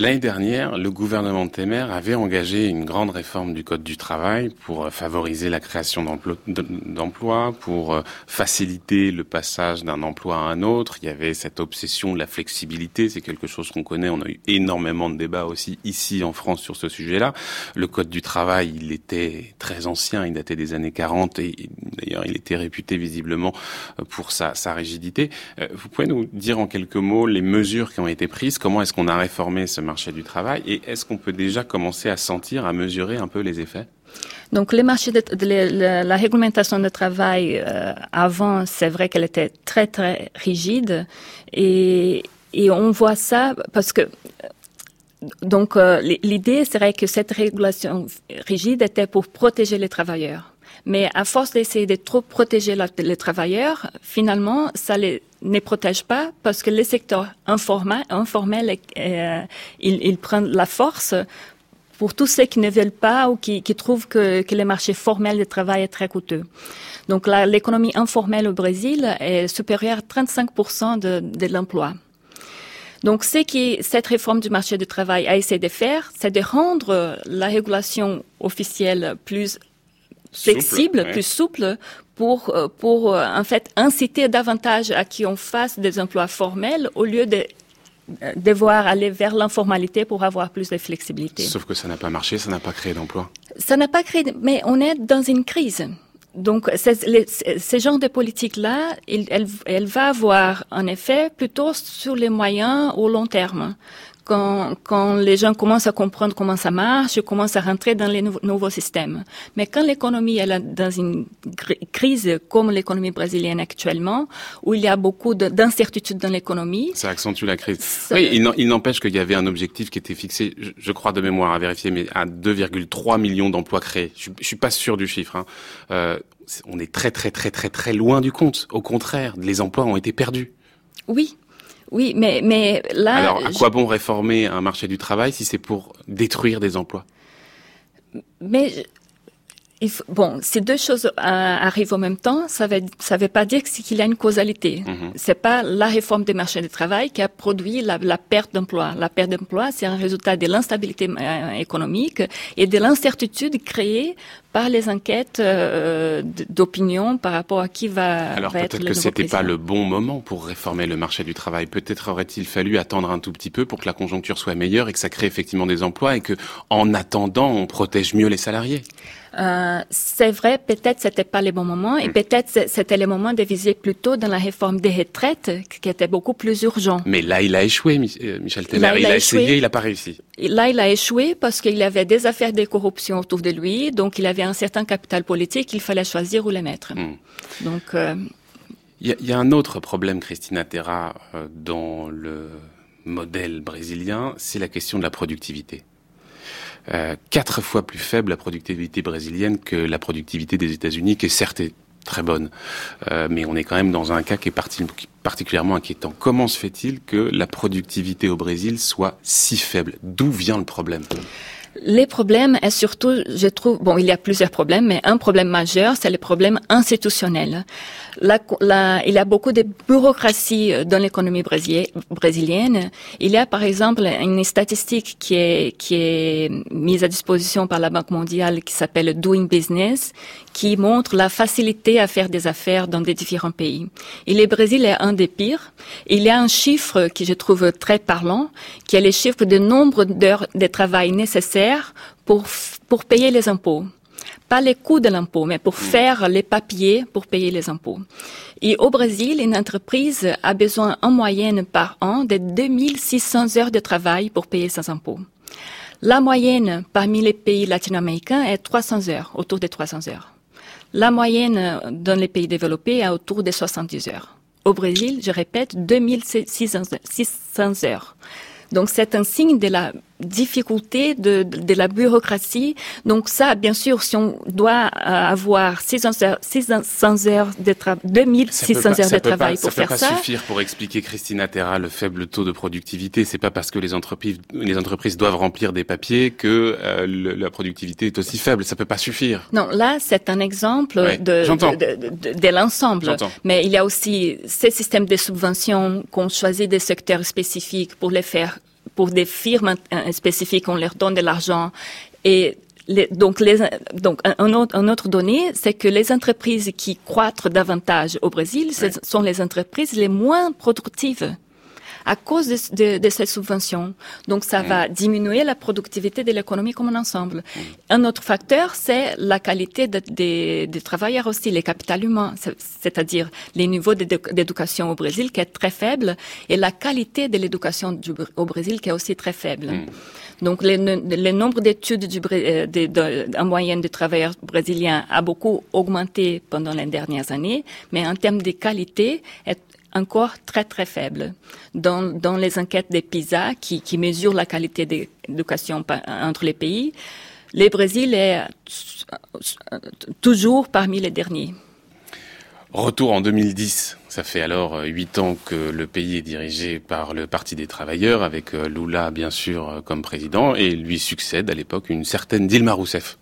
L'année 0.00 0.18
dernière, 0.18 0.78
le 0.78 0.90
gouvernement 0.90 1.44
de 1.44 1.50
Temer 1.50 1.92
avait 1.92 2.14
engagé 2.14 2.68
une 2.68 2.86
grande 2.86 3.10
réforme 3.10 3.52
du 3.52 3.64
Code 3.64 3.82
du 3.82 3.98
travail 3.98 4.48
pour 4.48 4.86
euh, 4.86 4.90
favoriser 4.90 5.50
la 5.50 5.60
création 5.60 6.18
d'emplois, 6.46 7.54
pour 7.60 7.92
euh, 7.92 8.00
faciliter 8.26 9.10
le 9.10 9.24
passage 9.24 9.84
d'un 9.84 10.02
emploi 10.02 10.36
à 10.36 10.38
un 10.38 10.62
autre. 10.62 10.96
Il 11.02 11.04
y 11.04 11.10
avait 11.10 11.34
cette 11.34 11.60
obsession 11.60 12.14
de 12.14 12.18
la 12.18 12.26
flexibilité, 12.26 13.10
c'est 13.10 13.20
quelque 13.20 13.46
chose 13.46 13.70
qu'on 13.70 13.82
connaît. 13.82 14.08
On 14.08 14.22
a 14.22 14.26
eu 14.26 14.40
énormément 14.46 15.10
de 15.10 15.18
débats 15.18 15.44
aussi 15.44 15.78
ici 15.84 16.24
en 16.24 16.32
France 16.32 16.62
sur 16.62 16.76
ce 16.76 16.88
sujet-là. 16.88 17.34
Le 17.74 17.86
Code 17.86 18.08
du 18.08 18.22
travail, 18.22 18.72
il 18.74 18.92
était 18.92 19.54
très 19.58 19.86
ancien, 19.86 20.24
il 20.24 20.32
datait 20.32 20.56
des 20.56 20.72
années 20.72 20.92
40 20.92 21.40
et 21.40 21.68
d'ailleurs 21.98 22.24
il 22.24 22.38
était 22.38 22.56
réputé 22.56 22.96
visiblement 22.96 23.52
euh, 23.98 24.04
pour 24.08 24.32
sa, 24.32 24.54
sa 24.54 24.72
rigidité. 24.72 25.28
Vous 25.74 25.90
pouvez 25.90 26.08
nous 26.08 26.24
dire 26.32 26.58
en 26.58 26.66
quelques 26.66 26.96
mots 26.96 27.26
les 27.26 27.42
mesures 27.42 27.92
qui 27.92 28.00
ont 28.00 28.08
été 28.08 28.28
prises, 28.28 28.56
comment 28.56 28.80
est-ce 28.80 28.94
qu'on 28.94 29.06
a 29.06 29.16
réformé 29.18 29.66
ce 29.66 29.82
marché 29.90 30.10
du 30.12 30.24
travail 30.32 30.62
et 30.66 30.80
est-ce 30.86 31.02
qu'on 31.06 31.18
peut 31.24 31.36
déjà 31.46 31.62
commencer 31.64 32.08
à 32.16 32.16
sentir, 32.16 32.58
à 32.70 32.72
mesurer 32.72 33.16
un 33.16 33.28
peu 33.34 33.40
les 33.48 33.56
effets? 33.64 33.86
Donc, 34.52 34.72
les 34.72 34.82
marchés 34.82 35.12
de, 35.12 35.22
la 36.14 36.16
réglementation 36.16 36.78
du 36.78 36.90
travail 36.90 37.44
euh, 37.58 37.92
avant, 38.26 38.66
c'est 38.66 38.88
vrai 38.96 39.08
qu'elle 39.08 39.24
était 39.32 39.52
très 39.70 39.86
très 39.96 40.30
rigide 40.34 41.06
et, 41.52 42.22
et 42.52 42.70
on 42.70 42.90
voit 42.90 43.16
ça 43.16 43.54
parce 43.72 43.92
que 43.92 44.02
donc 45.42 45.76
euh, 45.76 46.00
l'idée 46.22 46.64
serait 46.64 46.92
que 46.92 47.06
cette 47.06 47.32
régulation 47.32 48.06
rigide 48.46 48.82
était 48.82 49.06
pour 49.06 49.26
protéger 49.28 49.78
les 49.78 49.88
travailleurs. 49.88 50.49
Mais 50.86 51.08
à 51.14 51.24
force 51.24 51.52
d'essayer 51.52 51.86
de 51.86 51.96
trop 51.96 52.20
protéger 52.20 52.76
les 52.98 53.16
travailleurs, 53.16 53.90
finalement, 54.00 54.70
ça 54.74 54.96
les 54.96 55.22
ne 55.42 55.58
protège 55.58 56.04
pas 56.04 56.32
parce 56.42 56.62
que 56.62 56.70
le 56.70 56.84
secteur 56.84 57.28
informel, 57.46 58.02
informel 58.10 58.76
euh, 58.98 59.42
il, 59.80 60.04
il, 60.04 60.18
prend 60.18 60.40
la 60.40 60.66
force 60.66 61.14
pour 61.98 62.14
tous 62.14 62.26
ceux 62.26 62.44
qui 62.44 62.60
ne 62.60 62.70
veulent 62.70 62.90
pas 62.90 63.28
ou 63.30 63.36
qui, 63.36 63.62
trouvent 63.62 64.08
que, 64.08 64.42
que 64.42 64.54
le 64.54 64.64
marché 64.64 64.92
formel 64.92 65.38
de 65.38 65.44
travail 65.44 65.82
est 65.82 65.88
très 65.88 66.08
coûteux. 66.08 66.44
Donc 67.08 67.26
l'économie 67.26 67.92
informelle 67.94 68.48
au 68.48 68.52
Brésil 68.52 69.16
est 69.20 69.48
supérieure 69.48 69.98
à 69.98 70.22
35% 70.22 70.98
de, 70.98 71.20
de 71.20 71.46
l'emploi. 71.46 71.94
Donc, 73.02 73.24
ce 73.24 73.38
qui 73.38 73.78
cette 73.80 74.08
réforme 74.08 74.40
du 74.40 74.50
marché 74.50 74.76
du 74.76 74.86
travail 74.86 75.26
a 75.26 75.34
essayé 75.34 75.58
de 75.58 75.68
faire, 75.68 76.12
c'est 76.18 76.30
de 76.30 76.42
rendre 76.42 77.18
la 77.24 77.46
régulation 77.46 78.22
officielle 78.40 79.16
plus 79.24 79.58
flexible, 80.32 81.08
plus 81.12 81.26
souple 81.26 81.76
pour 82.14 82.54
euh, 82.54 82.68
pour 82.68 83.14
euh, 83.14 83.24
en 83.26 83.44
fait 83.44 83.70
inciter 83.76 84.28
davantage 84.28 84.90
à 84.90 85.04
qui 85.04 85.26
on 85.26 85.36
fasse 85.36 85.78
des 85.78 85.98
emplois 85.98 86.26
formels 86.26 86.90
au 86.94 87.04
lieu 87.04 87.26
de 87.26 87.44
euh, 88.22 88.32
devoir 88.36 88.86
aller 88.86 89.10
vers 89.10 89.34
l'informalité 89.34 90.04
pour 90.04 90.22
avoir 90.24 90.50
plus 90.50 90.68
de 90.68 90.78
flexibilité. 90.78 91.42
Sauf 91.42 91.64
que 91.64 91.74
ça 91.74 91.88
n'a 91.88 91.96
pas 91.96 92.10
marché, 92.10 92.38
ça 92.38 92.50
n'a 92.50 92.60
pas 92.60 92.72
créé 92.72 92.92
d'emplois. 92.94 93.30
Ça 93.56 93.76
n'a 93.76 93.88
pas 93.88 94.02
créé, 94.02 94.24
mais 94.40 94.60
on 94.64 94.80
est 94.80 94.96
dans 94.96 95.22
une 95.22 95.44
crise. 95.44 95.88
Donc, 96.36 96.70
ce 96.76 97.78
genre 97.80 97.98
de 97.98 98.06
politique-là, 98.06 98.96
elle, 99.08 99.48
elle, 99.66 99.86
va 99.86 100.10
avoir 100.10 100.64
un 100.70 100.86
effet 100.86 101.28
plutôt 101.36 101.72
sur 101.74 102.14
les 102.14 102.28
moyens 102.28 102.92
au 102.96 103.08
long 103.08 103.26
terme 103.26 103.74
quand, 104.24 104.74
quand 104.84 105.14
les 105.14 105.36
gens 105.36 105.54
commencent 105.54 105.86
à 105.86 105.92
comprendre 105.92 106.34
comment 106.34 106.56
ça 106.56 106.70
marche, 106.70 107.20
commencent 107.20 107.56
à 107.56 107.60
rentrer 107.60 107.94
dans 107.94 108.06
les 108.06 108.22
nouveaux 108.22 108.70
systèmes. 108.70 109.24
Mais 109.56 109.66
quand 109.66 109.84
l'économie 109.84 110.38
est 110.38 110.60
dans 110.60 110.90
une 110.90 111.26
crise 111.92 112.38
comme 112.48 112.70
l'économie 112.70 113.10
brésilienne 113.10 113.60
actuellement, 113.60 114.28
où 114.62 114.74
il 114.74 114.80
y 114.80 114.88
a 114.88 114.96
beaucoup 114.96 115.34
d'incertitudes 115.34 116.18
dans 116.18 116.28
l'économie. 116.28 116.92
Ça 116.94 117.10
accentue 117.10 117.44
la 117.44 117.56
crise. 117.56 118.08
Oui, 118.10 118.28
il 118.32 118.68
n'empêche 118.68 119.00
qu'il 119.00 119.14
y 119.14 119.18
avait 119.18 119.34
un 119.34 119.46
objectif 119.46 119.90
qui 119.90 119.98
était 119.98 120.14
fixé, 120.14 120.54
je, 120.76 120.92
crois 120.92 121.12
de 121.12 121.20
mémoire 121.20 121.52
à 121.52 121.58
vérifier, 121.58 121.90
mais 121.90 122.06
à 122.14 122.26
2,3 122.26 123.20
millions 123.20 123.50
d'emplois 123.50 123.80
créés. 123.80 124.12
Je, 124.16 124.30
je 124.40 124.46
suis 124.46 124.56
pas 124.56 124.70
sûr 124.70 124.96
du 124.96 125.06
chiffre. 125.06 125.36
Hein. 125.36 125.46
Euh, 125.90 126.18
on 126.66 126.78
est 126.78 126.90
très 126.90 127.10
très 127.10 127.30
très 127.30 127.50
très 127.50 127.70
très 127.70 127.92
loin 127.92 128.20
du 128.20 128.32
compte. 128.32 128.66
Au 128.72 128.82
contraire, 128.82 129.34
les 129.38 129.60
emplois 129.60 129.84
ont 129.84 129.96
été 129.96 130.12
perdus. 130.12 130.52
Oui, 131.08 131.36
oui, 131.90 132.12
mais, 132.16 132.40
mais 132.42 132.82
là... 132.94 133.16
Alors, 133.16 133.46
à 133.46 133.52
quoi 133.52 133.70
bon 133.70 133.86
réformer 133.86 134.46
un 134.46 134.60
marché 134.60 134.88
du 134.88 134.98
travail 134.98 135.32
si 135.32 135.44
c'est 135.44 135.58
pour 135.58 135.92
détruire 136.06 136.60
des 136.60 136.76
emplois? 136.76 137.04
Mais 138.40 138.72
bon, 140.08 140.38
ces 140.42 140.60
deux 140.60 140.76
choses 140.76 141.06
euh, 141.06 141.10
arrivent 141.16 141.94
en 141.94 141.98
même 141.98 142.18
temps, 142.18 142.48
ça 142.48 142.68
ne 142.68 142.80
ça 142.98 143.16
veut 143.16 143.28
pas 143.28 143.46
dire 143.46 143.62
qu'il 143.62 143.96
y 143.96 144.02
a 144.02 144.04
une 144.04 144.16
causalité. 144.16 144.82
Ce 144.84 144.90
mhm. 144.90 145.12
C'est 145.16 145.34
pas 145.34 145.62
la 145.62 145.86
réforme 145.86 146.24
des 146.24 146.34
marchés 146.34 146.60
du 146.60 146.68
travail 146.68 147.10
qui 147.10 147.22
a 147.22 147.28
produit 147.28 147.80
la, 147.80 147.98
la 147.98 148.18
perte 148.18 148.52
d'emploi. 148.52 148.92
La 148.98 149.08
perte 149.08 149.30
d'emploi, 149.30 149.70
c'est 149.72 149.86
un 149.86 149.96
résultat 149.96 150.36
de 150.36 150.46
l'instabilité 150.46 151.08
euh, 151.08 151.50
économique 151.52 152.22
et 152.56 152.66
de 152.66 152.78
l'incertitude 152.78 153.62
créée 153.64 154.16
par 154.52 154.68
les 154.68 154.88
enquêtes 154.88 155.40
euh, 155.40 156.22
d'opinion 156.48 157.16
par 157.18 157.32
rapport 157.32 157.60
à 157.60 157.68
qui 157.68 157.88
va, 157.88 158.32
Alors 158.32 158.52
peut-être 158.52 158.84
que 158.84 158.94
c'était 158.94 159.24
pas 159.24 159.42
le 159.42 159.56
bon 159.56 159.84
moment 159.84 160.20
pour 160.20 160.44
réformer 160.46 160.86
le 160.86 160.96
marché 160.96 161.24
du 161.24 161.34
travail. 161.34 161.66
Peut-être 161.66 162.10
aurait-il 162.10 162.44
fallu 162.46 162.76
attendre 162.76 163.10
un 163.10 163.20
tout 163.20 163.32
petit 163.32 163.50
peu 163.50 163.64
pour 163.64 163.78
que 163.78 163.86
la 163.86 163.92
conjoncture 163.92 164.38
soit 164.38 164.54
meilleure 164.54 164.88
et 164.88 164.92
que 164.92 164.98
ça 164.98 165.08
crée 165.08 165.26
effectivement 165.26 165.66
des 165.66 165.82
emplois 165.82 166.16
et 166.16 166.20
que, 166.20 166.34
en 166.68 166.92
attendant, 166.94 167.50
on 167.50 167.66
protège 167.66 168.14
mieux 168.14 168.26
les 168.26 168.36
salariés. 168.36 168.82
Euh, 169.38 169.80
c'est 169.90 170.32
vrai, 170.32 170.58
peut-être 170.58 171.00
c'était 171.00 171.24
pas 171.24 171.40
le 171.40 171.52
bon 171.52 171.64
moment 171.64 171.96
et 171.96 172.08
mm. 172.08 172.12
peut-être 172.12 172.68
c'était 172.68 172.96
le 172.96 173.06
moment 173.06 173.32
de 173.32 173.42
viser 173.42 173.74
plutôt 173.74 174.16
dans 174.16 174.28
la 174.28 174.38
réforme 174.38 174.80
des 174.80 174.90
retraites 174.90 175.50
qui 175.80 175.88
était 175.88 176.08
beaucoup 176.08 176.34
plus 176.34 176.62
urgent. 176.62 177.00
Mais 177.06 177.22
là, 177.22 177.40
il 177.40 177.54
a 177.54 177.62
échoué, 177.62 178.00
euh, 178.22 178.38
Michel 178.40 178.66
Temer. 178.66 178.92
il, 178.98 179.06
a, 179.06 179.16
essayé, 179.16 179.56
il 179.56 179.62
n'a 179.62 179.70
pas 179.70 179.80
réussi. 179.80 180.18
Là, 180.38 180.68
il 180.68 180.80
a 180.80 180.88
échoué 180.88 181.34
parce 181.34 181.60
qu'il 181.60 181.80
avait 181.82 182.04
des 182.04 182.26
affaires 182.26 182.52
de 182.52 182.64
corruption 182.64 183.18
autour 183.18 183.40
de 183.40 183.50
lui, 183.50 183.92
donc 183.92 184.18
il 184.18 184.26
avait 184.26 184.42
un 184.42 184.52
certain 184.52 184.84
capital 184.84 185.22
politique, 185.22 185.72
il 185.72 185.80
fallait 185.80 186.04
choisir 186.04 186.44
où 186.46 186.50
les 186.50 186.62
mettre. 186.62 186.94
Mm. 186.94 187.16
Donc. 187.62 187.82
Euh, 187.94 188.16
il 189.02 189.16
y, 189.18 189.32
a, 189.32 189.38
un 189.38 189.50
autre 189.50 189.80
problème, 189.80 190.20
Christina 190.20 190.62
Terra, 190.62 191.14
dans 191.54 192.10
le 192.10 192.50
modèle 193.06 193.62
brésilien, 193.62 194.34
c'est 194.36 194.58
la 194.58 194.68
question 194.68 194.98
de 194.98 195.02
la 195.02 195.08
productivité. 195.08 195.84
Euh, 196.92 197.16
quatre 197.30 197.60
fois 197.60 197.86
plus 197.86 197.98
faible 197.98 198.30
la 198.30 198.36
productivité 198.36 199.02
brésilienne 199.02 199.58
que 199.58 199.76
la 199.76 199.98
productivité 199.98 200.58
des 200.58 200.72
États-Unis, 200.72 201.16
qui 201.16 201.26
est 201.26 201.30
certes 201.30 201.62
très 202.04 202.22
bonne, 202.22 202.50
euh, 203.10 203.28
mais 203.30 203.44
on 203.44 203.54
est 203.56 203.64
quand 203.64 203.76
même 203.76 203.92
dans 203.92 204.12
un 204.12 204.22
cas 204.22 204.36
qui 204.36 204.48
est 204.48 204.54
particulièrement 205.22 205.76
inquiétant. 205.76 206.12
Comment 206.18 206.48
se 206.48 206.58
fait-il 206.58 207.00
que 207.00 207.30
la 207.32 207.46
productivité 207.46 208.28
au 208.28 208.36
Brésil 208.36 208.78
soit 208.78 209.18
si 209.22 209.56
faible? 209.56 209.94
D'où 210.02 210.30
vient 210.30 210.58
le 210.58 210.64
problème? 210.64 211.02
Les 211.76 212.06
problèmes 212.06 212.58
est 212.62 212.70
surtout, 212.70 213.12
je 213.28 213.46
trouve, 213.46 213.78
bon, 213.80 213.96
il 213.96 214.04
y 214.04 214.10
a 214.10 214.16
plusieurs 214.16 214.50
problèmes, 214.50 214.86
mais 214.86 215.00
un 215.04 215.18
problème 215.18 215.48
majeur, 215.48 215.94
c'est 215.96 216.10
le 216.10 216.18
problème 216.18 216.58
institutionnel. 216.68 217.64
il 218.20 219.14
y 219.14 219.18
a 219.18 219.24
beaucoup 219.24 219.52
de 219.52 219.64
bureaucratie 219.88 220.72
dans 220.84 220.98
l'économie 220.98 221.44
brésilienne. 222.10 222.90
Il 223.20 223.30
y 223.30 223.36
a, 223.36 223.46
par 223.46 223.62
exemple, 223.62 224.04
une 224.20 224.42
statistique 224.42 225.16
qui 225.20 225.34
est, 225.34 225.76
qui 225.78 225.94
est 225.94 226.50
mise 226.72 227.04
à 227.04 227.08
disposition 227.08 227.68
par 227.68 227.78
la 227.78 227.88
Banque 227.88 228.10
mondiale 228.10 228.64
qui 228.64 228.74
s'appelle 228.74 229.18
Doing 229.18 229.44
Business, 229.44 230.12
qui 230.52 230.76
montre 230.76 231.14
la 231.14 231.28
facilité 231.28 232.00
à 232.00 232.08
faire 232.08 232.28
des 232.28 232.48
affaires 232.48 232.88
dans 232.88 233.00
des 233.00 233.14
différents 233.14 233.52
pays. 233.52 233.86
Et 234.26 234.34
le 234.34 234.46
Brésil 234.46 234.84
est 234.84 235.00
un 235.00 235.12
des 235.12 235.28
pires. 235.28 235.72
Il 236.08 236.22
y 236.24 236.30
a 236.30 236.40
un 236.40 236.48
chiffre 236.48 237.08
que 237.14 237.24
je 237.24 237.34
trouve 237.34 237.70
très 237.72 238.00
parlant, 238.00 238.50
qui 238.88 238.96
est 238.96 239.00
le 239.00 239.12
chiffre 239.12 239.44
de 239.44 239.58
nombre 239.58 240.04
d'heures 240.04 240.48
de 240.54 240.66
travail 240.66 241.12
nécessaires 241.12 241.59
pour, 242.24 242.44
pour 242.88 243.04
payer 243.04 243.30
les 243.30 243.48
impôts. 243.48 243.84
Pas 244.48 244.60
les 244.60 244.74
coûts 244.74 245.00
de 245.00 245.08
l'impôt, 245.08 245.44
mais 245.44 245.58
pour 245.58 245.76
faire 245.76 246.28
les 246.28 246.42
papiers 246.42 247.04
pour 247.12 247.26
payer 247.26 247.50
les 247.50 247.70
impôts. 247.70 248.00
Et 248.60 248.76
au 248.78 248.90
Brésil, 248.90 249.40
une 249.40 249.56
entreprise 249.56 250.28
a 250.42 250.54
besoin 250.54 250.96
en 251.02 251.10
moyenne 251.10 251.64
par 251.64 251.96
an 252.00 252.24
de 252.24 252.36
2600 252.36 253.56
heures 253.56 253.70
de 253.70 253.78
travail 253.78 254.28
pour 254.28 254.46
payer 254.46 254.68
ses 254.68 254.90
impôts. 254.90 255.20
La 256.02 256.20
moyenne 256.20 256.84
parmi 256.92 257.20
les 257.20 257.32
pays 257.32 257.66
latino-américains 257.66 258.42
est 258.42 258.58
300 258.58 259.08
heures, 259.08 259.30
autour 259.34 259.60
de 259.60 259.66
300 259.66 260.08
heures. 260.08 260.32
La 260.92 261.10
moyenne 261.10 261.80
dans 261.90 262.18
les 262.18 262.28
pays 262.28 262.48
développés 262.48 262.98
est 262.98 263.08
autour 263.08 263.42
de 263.42 263.50
70 263.50 264.08
heures. 264.08 264.36
Au 264.64 264.74
Brésil, 264.74 265.20
je 265.22 265.30
répète, 265.30 265.86
2600 265.86 267.84
heures. 267.84 268.16
Donc 268.72 268.88
c'est 268.88 269.14
un 269.14 269.24
signe 269.24 269.58
de 269.58 269.68
la 269.68 269.92
difficulté 270.20 271.14
de, 271.14 271.42
de, 271.42 271.74
la 271.74 271.88
bureaucratie. 271.88 272.74
Donc 273.04 273.28
ça, 273.28 273.54
bien 273.54 273.74
sûr, 273.74 274.02
si 274.02 274.16
on 274.16 274.38
doit 274.46 274.90
euh, 274.96 275.10
avoir 275.10 275.80
600 275.80 276.22
heures, 276.22 276.38
600 276.40 277.26
heures 277.26 277.48
de 277.58 277.72
travail, 277.72 278.00
2600 278.04 279.00
heures 279.00 279.10
de 279.10 279.18
travail 279.18 279.56
pour 279.56 279.72
faire 279.72 279.88
ça. 279.90 279.96
Ça 279.96 280.06
peut 280.06 280.12
pas 280.12 280.18
suffire 280.18 280.42
pour 280.42 280.60
expliquer, 280.60 281.02
Christina 281.02 281.48
Terra, 281.48 281.78
le 281.78 281.88
faible 281.88 282.26
taux 282.26 282.44
de 282.44 282.52
productivité. 282.52 283.24
C'est 283.24 283.38
pas 283.38 283.50
parce 283.50 283.70
que 283.70 283.78
les 283.78 283.94
entreprises, 283.94 284.38
les 284.52 284.76
entreprises 284.78 285.16
doivent 285.16 285.36
remplir 285.36 285.72
des 285.72 285.84
papiers 285.84 286.30
que 286.30 286.76
euh, 286.82 287.06
la 287.36 287.50
productivité 287.50 288.06
est 288.06 288.18
aussi 288.18 288.38
faible. 288.38 288.64
Ça 288.64 288.76
peut 288.76 288.84
pas 288.84 288.98
suffire. 288.98 289.48
Non, 289.52 289.68
là, 289.70 289.98
c'est 290.00 290.28
un 290.28 290.40
exemple 290.40 290.96
de, 291.20 291.44
de, 291.44 292.38
de, 292.38 292.48
l'ensemble. 292.48 293.16
Mais 293.44 293.64
il 293.64 293.70
y 293.70 293.76
a 293.76 293.84
aussi 293.84 294.38
ces 294.46 294.70
systèmes 294.70 295.06
de 295.06 295.16
subventions 295.16 296.04
qu'on 296.10 296.28
choisit 296.28 296.68
des 296.68 296.78
secteurs 296.78 297.24
spécifiques 297.24 297.94
pour 297.96 298.10
les 298.10 298.22
faire 298.22 298.58
pour 298.94 299.10
des 299.10 299.24
firmes 299.24 299.74
spécifiques, 300.12 300.68
on 300.68 300.74
leur 300.74 300.94
donne 300.94 301.14
de 301.14 301.20
l'argent. 301.20 301.72
Et 302.24 302.58
donc, 303.12 303.40
les, 303.40 303.58
donc 303.94 304.20
un, 304.24 304.52
autre, 304.52 304.76
un 304.76 304.88
autre 304.88 305.08
donnée, 305.08 305.52
c'est 305.54 305.74
que 305.74 305.88
les 305.88 306.12
entreprises 306.12 306.72
qui 306.76 306.96
croîtrent 306.96 307.48
davantage 307.48 308.18
au 308.22 308.30
Brésil, 308.30 308.74
ce 308.74 308.86
sont 309.02 309.22
les 309.22 309.40
entreprises 309.40 309.92
les 309.92 310.08
moins 310.08 310.52
productives 310.52 311.36
à 312.04 312.16
cause 312.16 312.70
de, 312.72 312.98
de, 312.98 313.10
ces 313.10 313.26
subventions. 313.26 313.94
Donc, 314.28 314.44
ça 314.44 314.62
va 314.62 314.88
mm. 314.88 314.92
diminuer 314.92 315.44
la 315.44 315.54
productivité 315.54 316.24
de 316.24 316.32
l'économie 316.32 316.72
comme 316.72 316.88
un 316.88 316.98
ensemble. 317.00 317.38
Mm. 317.38 317.60
Un 317.90 318.04
autre 318.04 318.22
facteur, 318.22 318.74
c'est 318.74 319.14
la 319.18 319.38
qualité 319.40 319.88
des 319.88 320.66
de, 320.66 320.80
travailleurs 320.80 321.26
aussi, 321.26 321.50
les 321.50 321.62
capital 321.62 322.04
humains, 322.04 322.34
c'est-à-dire 322.80 323.30
les 323.54 323.66
niveaux 323.66 323.94
d'éducation 323.94 324.90
au 324.90 324.94
Brésil 324.94 325.30
qui 325.32 325.40
est 325.40 325.52
très 325.60 325.70
faible 325.70 326.16
et 326.48 326.56
la 326.56 326.72
qualité 326.72 327.28
de 327.28 327.38
l'éducation 327.38 328.00
au 328.36 328.44
Brésil 328.44 328.80
qui 328.80 328.88
est 328.88 328.92
aussi 328.92 329.16
très 329.16 329.32
faible. 329.32 329.66
Mm. 329.66 329.86
Donc, 330.42 330.62
le, 330.62 330.76
le 330.76 331.32
nombre 331.32 331.60
d'études 331.60 332.06
du, 332.06 332.20
euh, 332.32 332.66
de, 332.66 333.38
en 333.38 333.44
moyenne 333.44 333.80
de 333.80 333.88
travailleurs 333.88 334.32
brésiliens 334.42 335.04
a 335.10 335.20
beaucoup 335.20 335.62
augmenté 335.72 336.40
pendant 336.48 336.72
les 336.72 336.86
dernières 336.86 337.30
années, 337.30 337.64
mais 337.92 338.06
en 338.06 338.14
termes 338.14 338.40
de 338.40 338.50
qualité, 338.52 339.22
est 339.46 339.60
encore 339.94 340.34
très 340.46 340.64
très 340.64 340.86
faible. 340.86 341.34
Dans, 341.74 342.36
les 342.36 342.58
enquêtes 342.58 342.90
des 342.90 343.02
PISA 343.02 343.54
qui, 343.60 343.80
qui 343.80 343.98
mesurent 343.98 344.34
la 344.34 344.46
qualité 344.46 344.86
d'éducation 344.86 345.84
entre 346.06 346.44
les 346.44 346.54
pays, 346.54 346.92
le 347.52 347.68
Brésil 347.68 348.14
est 348.14 348.46
toujours 350.20 350.68
parmi 350.68 351.00
les 351.00 351.10
derniers. 351.10 351.54
Retour 352.72 353.10
en 353.12 353.20
2010. 353.20 353.98
Ça 354.08 354.22
fait 354.22 354.42
alors 354.42 354.82
huit 354.84 355.18
ans 355.18 355.36
que 355.44 355.70
le 355.70 355.88
pays 355.88 356.16
est 356.16 356.22
dirigé 356.22 356.78
par 356.78 357.14
le 357.14 357.26
Parti 357.26 357.56
des 357.56 357.66
travailleurs, 357.66 358.22
avec 358.22 358.54
euh, 358.54 358.68
Lula 358.68 359.10
bien 359.10 359.30
sûr 359.30 359.68
euh, 359.68 359.80
comme 359.80 360.02
président, 360.02 360.54
et 360.54 360.70
lui 360.70 361.00
succède 361.00 361.50
à 361.50 361.54
l'époque 361.54 361.90
une 361.90 362.04
certaine 362.04 362.46
Dilma 362.46 362.72
Rousseff. 362.72 363.18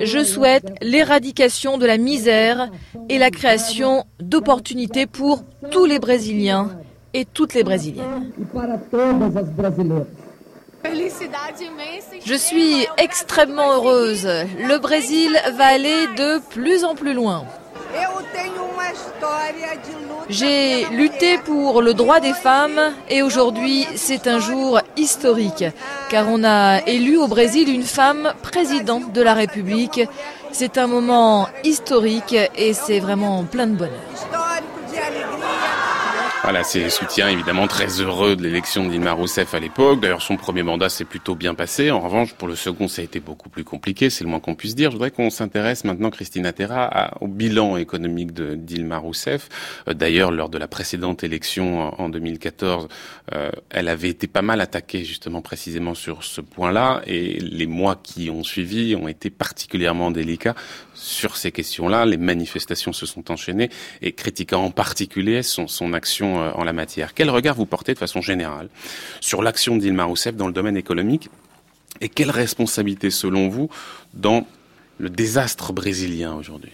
Je 0.00 0.24
souhaite 0.24 0.72
l'éradication 0.82 1.78
de 1.78 1.86
la 1.86 1.96
misère 1.96 2.70
et 3.08 3.18
la 3.18 3.30
création 3.30 4.04
d'opportunités 4.20 5.06
pour 5.06 5.44
tous 5.70 5.84
les 5.84 5.98
Brésiliens 5.98 6.70
et 7.14 7.24
toutes 7.24 7.54
les 7.54 7.64
Brésiliennes. 7.64 8.32
Je 12.24 12.34
suis 12.34 12.86
extrêmement 12.98 13.72
heureuse. 13.72 14.28
Le 14.58 14.78
Brésil 14.78 15.36
va 15.56 15.66
aller 15.66 16.06
de 16.16 16.40
plus 16.50 16.84
en 16.84 16.94
plus 16.94 17.14
loin. 17.14 17.44
J'ai 20.28 20.86
lutté 20.86 21.38
pour 21.38 21.82
le 21.82 21.94
droit 21.94 22.18
des 22.18 22.32
femmes 22.32 22.80
et 23.08 23.22
aujourd'hui 23.22 23.86
c'est 23.94 24.26
un 24.26 24.40
jour 24.40 24.80
historique 24.96 25.64
car 26.10 26.26
on 26.28 26.42
a 26.42 26.80
élu 26.86 27.16
au 27.16 27.28
Brésil 27.28 27.68
une 27.68 27.84
femme 27.84 28.32
présidente 28.42 29.12
de 29.12 29.22
la 29.22 29.34
République. 29.34 30.00
C'est 30.50 30.78
un 30.78 30.88
moment 30.88 31.48
historique 31.62 32.36
et 32.56 32.72
c'est 32.72 32.98
vraiment 32.98 33.44
plein 33.44 33.66
de 33.68 33.76
bonheur. 33.76 34.75
Voilà, 36.46 36.62
c'est 36.62 36.88
soutiens 36.90 37.28
évidemment 37.28 37.66
très 37.66 38.00
heureux 38.00 38.36
de 38.36 38.42
l'élection 38.44 38.86
Dilma 38.86 39.10
Rousseff 39.10 39.52
à 39.52 39.58
l'époque. 39.58 39.98
D'ailleurs, 39.98 40.22
son 40.22 40.36
premier 40.36 40.62
mandat 40.62 40.88
s'est 40.88 41.04
plutôt 41.04 41.34
bien 41.34 41.54
passé. 41.56 41.90
En 41.90 41.98
revanche, 41.98 42.34
pour 42.34 42.46
le 42.46 42.54
second, 42.54 42.86
ça 42.86 43.02
a 43.02 43.04
été 43.04 43.18
beaucoup 43.18 43.48
plus 43.48 43.64
compliqué, 43.64 44.10
c'est 44.10 44.22
le 44.22 44.30
moins 44.30 44.38
qu'on 44.38 44.54
puisse 44.54 44.76
dire. 44.76 44.92
Je 44.92 44.94
voudrais 44.94 45.10
qu'on 45.10 45.28
s'intéresse 45.28 45.82
maintenant, 45.82 46.08
Christina 46.08 46.52
Terra, 46.52 47.18
au 47.20 47.26
bilan 47.26 47.76
économique 47.76 48.32
de 48.32 48.54
Dilma 48.54 48.98
Rousseff. 48.98 49.48
Euh, 49.88 49.94
d'ailleurs, 49.94 50.30
lors 50.30 50.48
de 50.48 50.56
la 50.56 50.68
précédente 50.68 51.24
élection 51.24 52.00
en 52.00 52.08
2014, 52.08 52.86
euh, 53.34 53.50
elle 53.70 53.88
avait 53.88 54.10
été 54.10 54.28
pas 54.28 54.42
mal 54.42 54.60
attaquée 54.60 55.02
justement 55.02 55.42
précisément 55.42 55.94
sur 55.94 56.22
ce 56.22 56.40
point-là, 56.40 57.02
et 57.08 57.40
les 57.40 57.66
mois 57.66 57.98
qui 58.00 58.30
ont 58.30 58.44
suivi 58.44 58.94
ont 58.94 59.08
été 59.08 59.30
particulièrement 59.30 60.12
délicats 60.12 60.54
sur 60.94 61.36
ces 61.36 61.50
questions-là. 61.50 62.06
Les 62.06 62.18
manifestations 62.18 62.92
se 62.92 63.04
sont 63.04 63.32
enchaînées 63.32 63.68
et 64.00 64.12
critiquant 64.12 64.62
en 64.62 64.70
particulier 64.70 65.42
son 65.42 65.92
action 65.92 66.35
euh, 66.40 66.50
en 66.54 66.64
la 66.64 66.72
matière. 66.72 67.14
Quel 67.14 67.30
regard 67.30 67.54
vous 67.54 67.66
portez 67.66 67.94
de 67.94 67.98
façon 67.98 68.20
générale 68.20 68.68
sur 69.20 69.42
l'action 69.42 69.76
d'Ilma 69.76 70.04
Rousseff 70.04 70.36
dans 70.36 70.46
le 70.46 70.52
domaine 70.52 70.76
économique 70.76 71.28
et 72.00 72.08
quelle 72.08 72.30
responsabilité 72.30 73.10
selon 73.10 73.48
vous 73.48 73.70
dans 74.14 74.46
le 74.98 75.10
désastre 75.10 75.72
brésilien 75.72 76.34
aujourd'hui? 76.34 76.72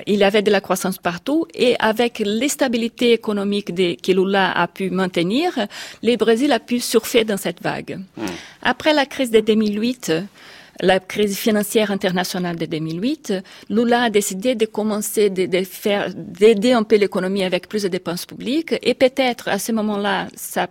il 0.07 0.17
y 0.17 0.23
avait 0.23 0.41
de 0.41 0.49
la 0.49 0.61
croissance 0.61 0.97
partout 0.97 1.45
et 1.53 1.75
avec 1.79 2.21
l'instabilité 2.25 3.13
économique 3.13 3.73
que 3.75 4.11
Lula 4.11 4.51
a 4.51 4.67
pu 4.67 4.89
maintenir, 4.89 5.67
le 6.01 6.15
Brésil 6.15 6.51
a 6.51 6.59
pu 6.59 6.79
surfer 6.79 7.23
dans 7.23 7.37
cette 7.37 7.61
vague. 7.61 7.99
Hmm. 8.17 8.25
Après 8.63 8.93
la 8.93 9.05
crise 9.05 9.29
de 9.29 9.41
2008, 9.41 10.11
la 10.79 10.99
crise 10.99 11.37
financière 11.37 11.91
internationale 11.91 12.55
de 12.55 12.65
2008, 12.65 13.33
Lula 13.69 14.03
a 14.03 14.09
décidé 14.09 14.55
de 14.55 14.65
commencer 14.65 15.29
de, 15.29 15.63
faire, 15.63 16.13
d'aider 16.15 16.73
un 16.73 16.83
peu 16.83 16.95
l'économie 16.97 17.43
avec 17.43 17.69
plus 17.69 17.83
de 17.83 17.87
dépenses 17.87 18.25
publiques. 18.25 18.75
Et 18.81 18.93
peut-être 18.93 19.47
à 19.47 19.59
ce 19.59 19.71
moment-là, 19.71 20.27
ça 20.35 20.67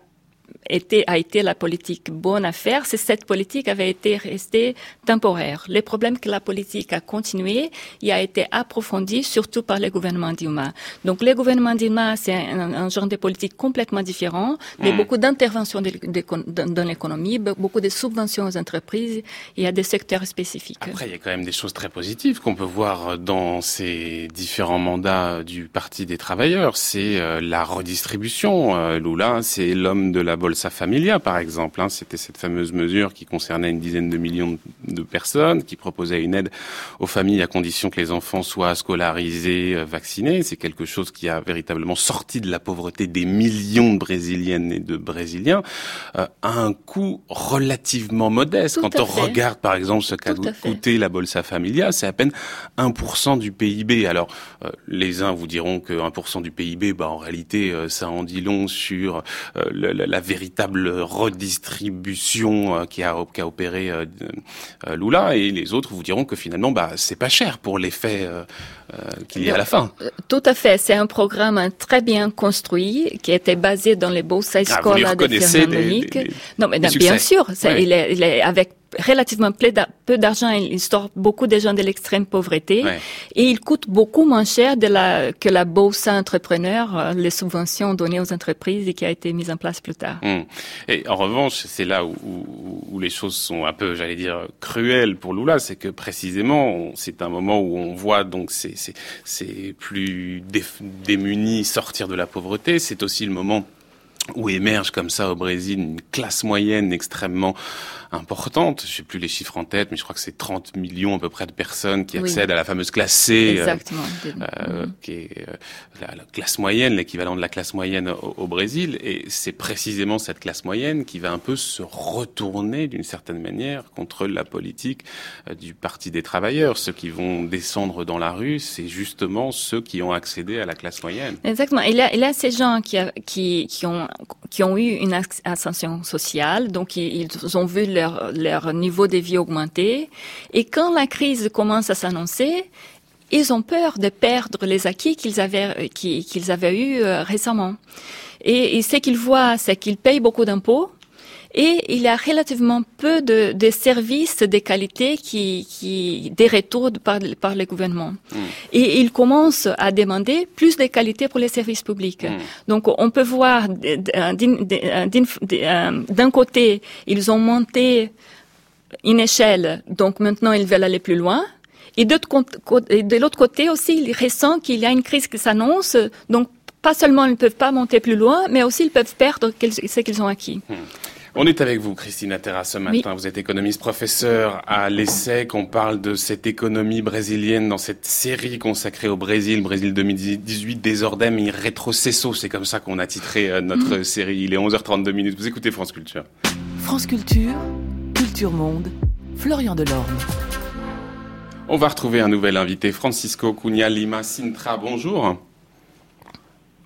était, 0.68 1.05
a 1.07 1.18
été 1.18 1.42
la 1.42 1.55
politique 1.55 2.11
bonne 2.11 2.44
à 2.44 2.53
faire 2.53 2.87
si 2.87 2.98
cette 2.98 3.25
politique 3.25 3.68
avait 3.68 3.90
été 3.90 4.16
restée 4.16 4.75
temporaire. 5.07 5.64
Le 5.68 5.81
problème 5.81 6.18
que 6.18 6.29
la 6.29 6.40
politique 6.40 6.92
a 6.92 7.01
continué, 7.01 7.70
il 8.01 8.11
a 8.11 8.20
été 8.20 8.46
approfondi 8.51 9.22
surtout 9.22 9.62
par 9.62 9.79
le 9.79 9.90
gouvernement 9.90 10.33
Dilma. 10.33 10.72
Donc 11.05 11.22
le 11.22 11.35
gouvernement 11.35 11.75
Dilma, 11.75 12.16
c'est 12.16 12.35
un, 12.35 12.88
genre 12.88 13.07
de 13.07 13.16
politique 13.16 13.57
complètement 13.57 14.03
différent, 14.03 14.57
mais 14.79 14.92
hmm. 14.92 14.96
beaucoup 14.96 15.16
d'interventions 15.16 15.81
dans 15.83 16.85
l'économie, 16.87 17.38
beaucoup 17.38 17.81
de 17.81 17.88
subventions 17.88 18.46
aux 18.46 18.57
entreprises 18.57 19.22
et 19.57 19.66
à 19.66 19.72
des 19.72 19.83
secteurs 19.83 20.27
spécifiques. 20.27 20.79
Après, 20.81 21.07
il 21.07 21.12
y 21.12 21.14
a 21.14 21.18
quand 21.18 21.31
même 21.31 21.44
des 21.44 21.53
choses 21.53 21.72
très 21.72 21.88
positives 21.88 22.40
qu'on 22.40 22.55
peut 22.55 22.64
voir 22.64 23.18
dans 23.18 23.61
ces 23.61 24.29
différents 24.35 24.79
mandats 24.79 25.42
du 25.42 25.68
Parti 25.68 26.07
des 26.07 26.18
travailleurs. 26.18 26.77
C'est 26.77 27.20
euh, 27.20 27.40
la 27.40 27.64
redistribution. 27.64 28.77
Euh, 28.77 28.98
Lula, 28.98 29.40
c'est 29.42 29.75
l'homme 29.75 30.12
de 30.12 30.20
la 30.20 30.37
Bolsa 30.53 30.69
Familia, 30.69 31.19
par 31.19 31.38
exemple. 31.38 31.81
Hein. 31.81 31.88
C'était 31.88 32.19
cette 32.19 32.37
fameuse 32.37 32.75
mesure 32.75 33.15
qui 33.15 33.25
concernait 33.25 33.71
une 33.71 33.81
dizaine 33.81 34.11
de 34.11 34.19
millions 34.19 34.59
de 34.87 35.03
personnes, 35.03 35.65
qui 35.65 35.77
proposait 35.77 36.23
une 36.23 36.35
aide 36.35 36.51
aux 37.01 37.07
familles 37.07 37.41
à 37.41 37.47
condition 37.47 37.88
que 37.88 37.99
les 37.99 38.11
enfants 38.11 38.43
soient 38.43 38.75
scolarisés, 38.75 39.77
euh, 39.77 39.87
vaccinés. 39.87 40.43
C'est 40.43 40.59
quelque 40.59 40.85
chose 40.85 41.11
qui 41.11 41.31
a 41.31 41.41
véritablement 41.41 41.95
sorti 41.95 42.43
de 42.43 42.51
la 42.51 42.61
pauvreté 42.61 43.07
des 43.07 43.25
millions 43.25 43.95
de 43.95 43.99
Brésiliennes 43.99 44.73
et 44.73 44.79
de 44.79 44.99
Brésiliens 44.99 45.62
euh, 46.19 46.27
à 46.43 46.61
un 46.61 46.75
coût 46.75 47.23
relativement 47.31 48.29
modeste. 48.29 48.79
Quand 48.79 49.01
on 49.01 49.07
regarde, 49.07 49.59
par 49.59 49.75
exemple, 49.75 50.05
ce 50.05 50.17
qu'a 50.17 50.35
coûté 50.35 50.99
la 50.99 51.09
Bolsa 51.09 51.43
Familia, 51.43 51.93
c'est 51.93 52.07
à 52.07 52.12
peine 52.12 52.33
1% 52.77 53.38
du 53.38 53.53
PIB. 53.53 54.07
Alors, 54.07 54.29
euh, 54.67 54.71
les 54.87 55.23
uns 55.23 55.33
vous 55.33 55.47
diront 55.47 55.81
que 55.81 55.95
1% 55.95 56.43
du 56.43 56.51
PIB, 56.51 56.93
bah, 56.93 57.09
en 57.09 57.17
réalité, 57.17 57.75
ça 57.88 58.11
en 58.11 58.23
dit 58.23 58.43
long 58.43 58.69
sur 58.69 59.25
la, 59.55 60.21
véritable 60.42 60.88
redistribution 60.88 62.87
qui 62.87 63.02
a, 63.05 63.14
qui 63.33 63.40
a 63.40 63.46
opéré 63.46 63.90
Lula, 64.96 65.37
et 65.37 65.50
les 65.52 65.72
autres 65.72 65.92
vous 65.92 66.02
diront 66.02 66.24
que 66.24 66.37
finalement, 66.37 66.72
bah, 66.72 66.92
c'est 66.96 67.16
pas 67.16 67.28
cher 67.28 67.59
pour 67.59 67.78
l'effet 67.78 68.20
euh, 68.22 68.42
euh, 68.92 68.96
qu'il 69.28 69.44
y 69.44 69.50
a 69.50 69.55
à 69.55 69.59
la 69.59 69.64
fin. 69.64 69.92
Euh, 70.00 70.11
tout 70.28 70.42
à 70.44 70.55
fait. 70.55 70.78
C'est 70.78 70.94
un 70.94 71.07
programme 71.07 71.70
très 71.78 72.00
bien 72.02 72.31
construit 72.31 73.18
qui 73.22 73.33
était 73.33 73.57
basé 73.57 73.96
dans 73.96 74.11
les 74.11 74.22
beaux 74.22 74.40
ah, 74.55 74.61
de 74.61 74.64
Fernando 74.66 75.26
Non, 76.59 76.68
mais 76.68 76.78
bien 76.81 77.18
sûr, 77.18 77.46
il, 77.64 77.92
est, 77.92 78.12
il 78.12 78.22
est 78.22 78.42
avec 78.42 78.70
relativement 78.98 79.50
peu 79.52 80.18
d'argent, 80.18 80.50
il 80.50 80.81
sort 80.81 81.11
beaucoup 81.16 81.46
de 81.46 81.59
gens 81.59 81.74
de 81.74 81.83
l'extrême 81.83 82.26
pauvreté 82.26 82.85
et 83.35 83.42
il 83.42 83.61
coûte 83.61 83.85
beaucoup 83.88 84.24
moins 84.24 84.44
cher 84.44 84.76
de 84.76 84.87
la, 84.87 85.33
que 85.33 85.48
la 85.48 85.64
bourse 85.64 86.07
entrepreneur, 86.07 86.96
euh, 86.96 87.12
les 87.14 87.31
subventions 87.31 87.94
données 87.94 88.20
aux 88.20 88.33
entreprises 88.33 88.88
et 88.88 88.94
qui 88.94 89.05
a 89.05 89.11
été 89.11 89.33
mise 89.33 89.50
en 89.50 89.57
place 89.57 89.81
plus 89.81 89.94
tard. 89.94 90.18
Hum. 90.22 90.44
Et 90.88 91.07
en 91.09 91.16
revanche, 91.16 91.64
c'est 91.66 91.85
là 91.85 92.05
où, 92.05 92.14
où, 92.90 92.98
les 93.00 93.11
choses 93.11 93.37
sont 93.37 93.64
un 93.64 93.72
peu, 93.72 93.94
j'allais 93.94 94.16
dire, 94.16 94.46
cruelles 94.61 95.16
pour 95.16 95.35
Lula, 95.35 95.59
c'est 95.59 95.76
que 95.76 95.88
précisément, 95.88 96.92
c'est 96.94 97.22
un 97.22 97.28
moment 97.28 97.61
où 97.61 97.76
on 97.78 97.94
voit 97.94 98.24
donc 98.24 98.50
ces, 98.50 98.76
ces, 98.76 98.94
ces 99.24 99.74
plus 99.78 100.42
démunis 101.07 101.64
sortir 101.64 102.09
de 102.09 102.14
la 102.14 102.26
pauvreté. 102.26 102.78
C'est 102.78 103.02
aussi 103.02 103.26
le 103.26 103.33
moment 103.33 103.64
où 104.37 104.48
émerge 104.48 104.90
comme 104.90 105.11
ça 105.11 105.33
au 105.33 105.35
Brésil 105.35 105.78
une 105.78 106.00
classe 106.12 106.44
moyenne 106.44 106.92
extrêmement 106.92 107.55
importante. 108.12 108.85
Je 108.87 108.92
sais 108.92 109.03
plus 109.03 109.18
les 109.18 109.29
chiffres 109.29 109.57
en 109.57 109.64
tête, 109.64 109.90
mais 109.90 109.96
je 109.96 110.03
crois 110.03 110.14
que 110.14 110.20
c'est 110.20 110.37
30 110.37 110.77
millions 110.77 111.16
à 111.16 111.18
peu 111.18 111.29
près 111.29 111.46
de 111.46 111.53
personnes 111.53 112.07
qui 112.07 112.18
accèdent 112.18 112.51
à 112.51 112.55
la 112.55 112.64
fameuse 112.64 112.90
classe 112.90 113.12
C, 113.12 113.57
euh, 113.57 113.61
Exactement. 113.61 114.03
Euh, 114.27 114.87
qui 115.01 115.12
est 115.12 115.48
euh, 115.48 115.55
la, 116.01 116.25
classe 116.33 116.59
moyenne, 116.59 116.94
l'équivalent 116.94 117.35
de 117.35 117.40
la 117.40 117.48
classe 117.48 117.75
moyenne 117.75 118.09
au, 118.09 118.46
Brésil. 118.46 118.98
Et 119.03 119.25
c'est 119.29 119.53
précisément 119.53 120.18
cette 120.18 120.40
classe 120.40 120.64
moyenne 120.64 121.05
qui 121.05 121.18
va 121.18 121.33
un 121.33 121.38
peu 121.38 121.57
se 121.57 121.83
retourner 121.83 122.87
d'une 122.87 123.03
certaine 123.03 123.40
manière 123.40 123.85
contre 123.94 124.27
la 124.27 124.44
politique 124.44 125.05
euh, 125.48 125.55
du 125.55 125.75
Parti 125.75 126.11
des 126.11 126.22
travailleurs. 126.22 126.77
Ceux 126.77 126.92
qui 126.92 127.09
vont 127.09 127.42
descendre 127.44 128.05
dans 128.05 128.18
la 128.18 128.33
rue, 128.33 128.59
c'est 128.59 128.88
justement 128.88 129.53
ceux 129.53 129.81
qui 129.81 130.03
ont 130.03 130.12
accédé 130.12 130.61
à 130.61 130.66
la 130.66 130.75
classe 130.75 131.03
moyenne. 131.03 131.37
Exactement. 131.44 131.81
A, 131.81 131.88
il 131.88 131.96
y 131.96 132.25
a 132.25 132.33
ces 132.33 132.51
gens 132.51 132.81
qui, 132.83 132.98
qui, 133.25 133.66
qui, 133.68 133.87
ont, 133.87 134.09
qui 134.51 134.62
ont 134.62 134.77
eu 134.77 134.90
une 134.90 135.18
ascension 135.44 136.03
sociale, 136.03 136.70
donc 136.70 136.96
ils, 136.96 137.22
ils 137.22 137.57
ont 137.57 137.64
vu 137.64 137.87
leur 138.35 138.73
niveau 138.73 139.07
de 139.07 139.19
vie 139.19 139.38
augmenter. 139.38 140.11
Et 140.53 140.65
quand 140.65 140.93
la 140.93 141.07
crise 141.07 141.51
commence 141.53 141.91
à 141.91 141.95
s'annoncer, 141.95 142.71
ils 143.31 143.53
ont 143.53 143.62
peur 143.62 143.99
de 143.99 144.11
perdre 144.11 144.67
les 144.67 144.87
acquis 144.87 145.17
qu'ils 145.17 145.41
avaient, 145.41 145.88
qu'ils 145.88 146.51
avaient 146.51 146.79
eus 146.79 147.03
euh, 147.03 147.23
récemment. 147.23 147.75
Et, 148.45 148.77
et 148.77 148.83
ce 148.83 148.97
qu'ils 148.97 149.17
voient, 149.17 149.57
c'est 149.57 149.77
qu'ils 149.77 149.97
payent 149.97 150.21
beaucoup 150.21 150.45
d'impôts, 150.45 150.91
et 151.55 151.85
il 151.88 152.01
y 152.01 152.09
a 152.09 152.17
relativement 152.17 152.83
peu 152.97 153.21
de, 153.21 153.53
de 153.53 153.71
services 153.71 154.38
de 154.38 154.59
qualité 154.59 155.17
qui, 155.17 155.67
qui 155.69 156.31
des 156.31 156.47
retours 156.47 156.91
par, 157.05 157.19
par 157.41 157.55
le 157.55 157.65
gouvernement. 157.67 158.15
Hmm. 158.33 158.38
Et 158.73 159.01
il 159.01 159.12
commence 159.12 159.69
à 159.79 159.93
demander 159.93 160.47
plus 160.57 160.77
de 160.77 160.87
qualité 160.87 161.29
pour 161.29 161.41
les 161.41 161.49
services 161.49 161.83
publics. 161.83 162.25
Hmm. 162.25 162.38
Donc 162.69 162.88
on 162.99 163.11
peut 163.11 163.23
voir 163.23 163.69
d'un 163.69 164.37
côté, 166.31 166.81
ils 167.07 167.31
ont 167.31 167.38
monté 167.38 168.12
une 169.05 169.21
échelle, 169.21 169.83
donc 169.88 170.21
maintenant 170.21 170.53
ils 170.53 170.67
veulent 170.67 170.85
aller 170.85 171.01
plus 171.01 171.17
loin. 171.17 171.45
Et 171.99 172.07
de 172.07 173.17
l'autre 173.19 173.37
côté 173.37 173.69
aussi, 173.69 174.03
il 174.03 174.17
ressent 174.17 174.59
qu'il 174.61 174.81
y 174.81 174.87
a 174.87 174.91
une 174.91 175.03
crise 175.03 175.27
qui 175.27 175.37
s'annonce, 175.37 175.99
donc 176.31 176.49
pas 176.81 176.95
seulement 176.95 177.27
ils 177.27 177.33
ne 177.33 177.37
peuvent 177.37 177.55
pas 177.55 177.71
monter 177.71 178.01
plus 178.01 178.17
loin, 178.17 178.47
mais 178.49 178.62
aussi 178.62 178.85
ils 178.85 178.91
peuvent 178.91 179.15
perdre 179.15 179.51
ce 179.61 180.01
qu'ils 180.01 180.23
ont 180.23 180.27
acquis. 180.27 180.62
Hmm. 180.69 180.75
On 181.35 181.47
est 181.47 181.62
avec 181.62 181.81
vous, 181.81 181.95
Christina 181.95 182.38
Terra, 182.38 182.62
ce 182.62 182.77
matin. 182.77 183.14
Vous 183.14 183.27
êtes 183.27 183.38
économiste 183.38 183.81
professeur 183.81 184.62
à 184.66 184.90
l'ESSEC. 184.90 185.55
On 185.55 185.64
parle 185.64 185.99
de 186.03 186.14
cette 186.14 186.47
économie 186.47 187.01
brésilienne 187.01 187.71
dans 187.71 187.79
cette 187.79 188.05
série 188.05 188.59
consacrée 188.59 189.09
au 189.09 189.16
Brésil, 189.16 189.62
Brésil 189.62 189.95
2018, 189.95 190.83
Désordem 190.83 191.38
et. 191.38 192.38
C'est 192.38 192.51
comme 192.51 192.66
ça 192.66 192.81
qu'on 192.81 192.99
a 192.99 193.07
titré 193.07 193.51
euh, 193.51 193.62
notre 193.62 193.97
mhm. 193.97 194.05
série. 194.05 194.40
Il 194.40 194.53
est 194.53 194.59
11h32 194.59 195.11
minutes. 195.12 195.38
Vous 195.38 195.47
écoutez 195.47 195.71
France 195.71 195.92
Culture. 195.92 196.25
France 196.81 197.07
Culture, 197.07 197.55
Culture 198.14 198.51
Monde, 198.51 198.90
Florian 199.37 199.75
Delorme. 199.75 200.18
On 201.66 201.79
va 201.79 201.88
retrouver 201.88 202.21
un 202.21 202.29
nouvel 202.29 202.59
invité, 202.59 202.92
Francisco 202.92 203.55
Cunha 203.55 203.88
Lima 203.88 204.23
Sintra. 204.23 204.77
Bonjour 204.77 205.25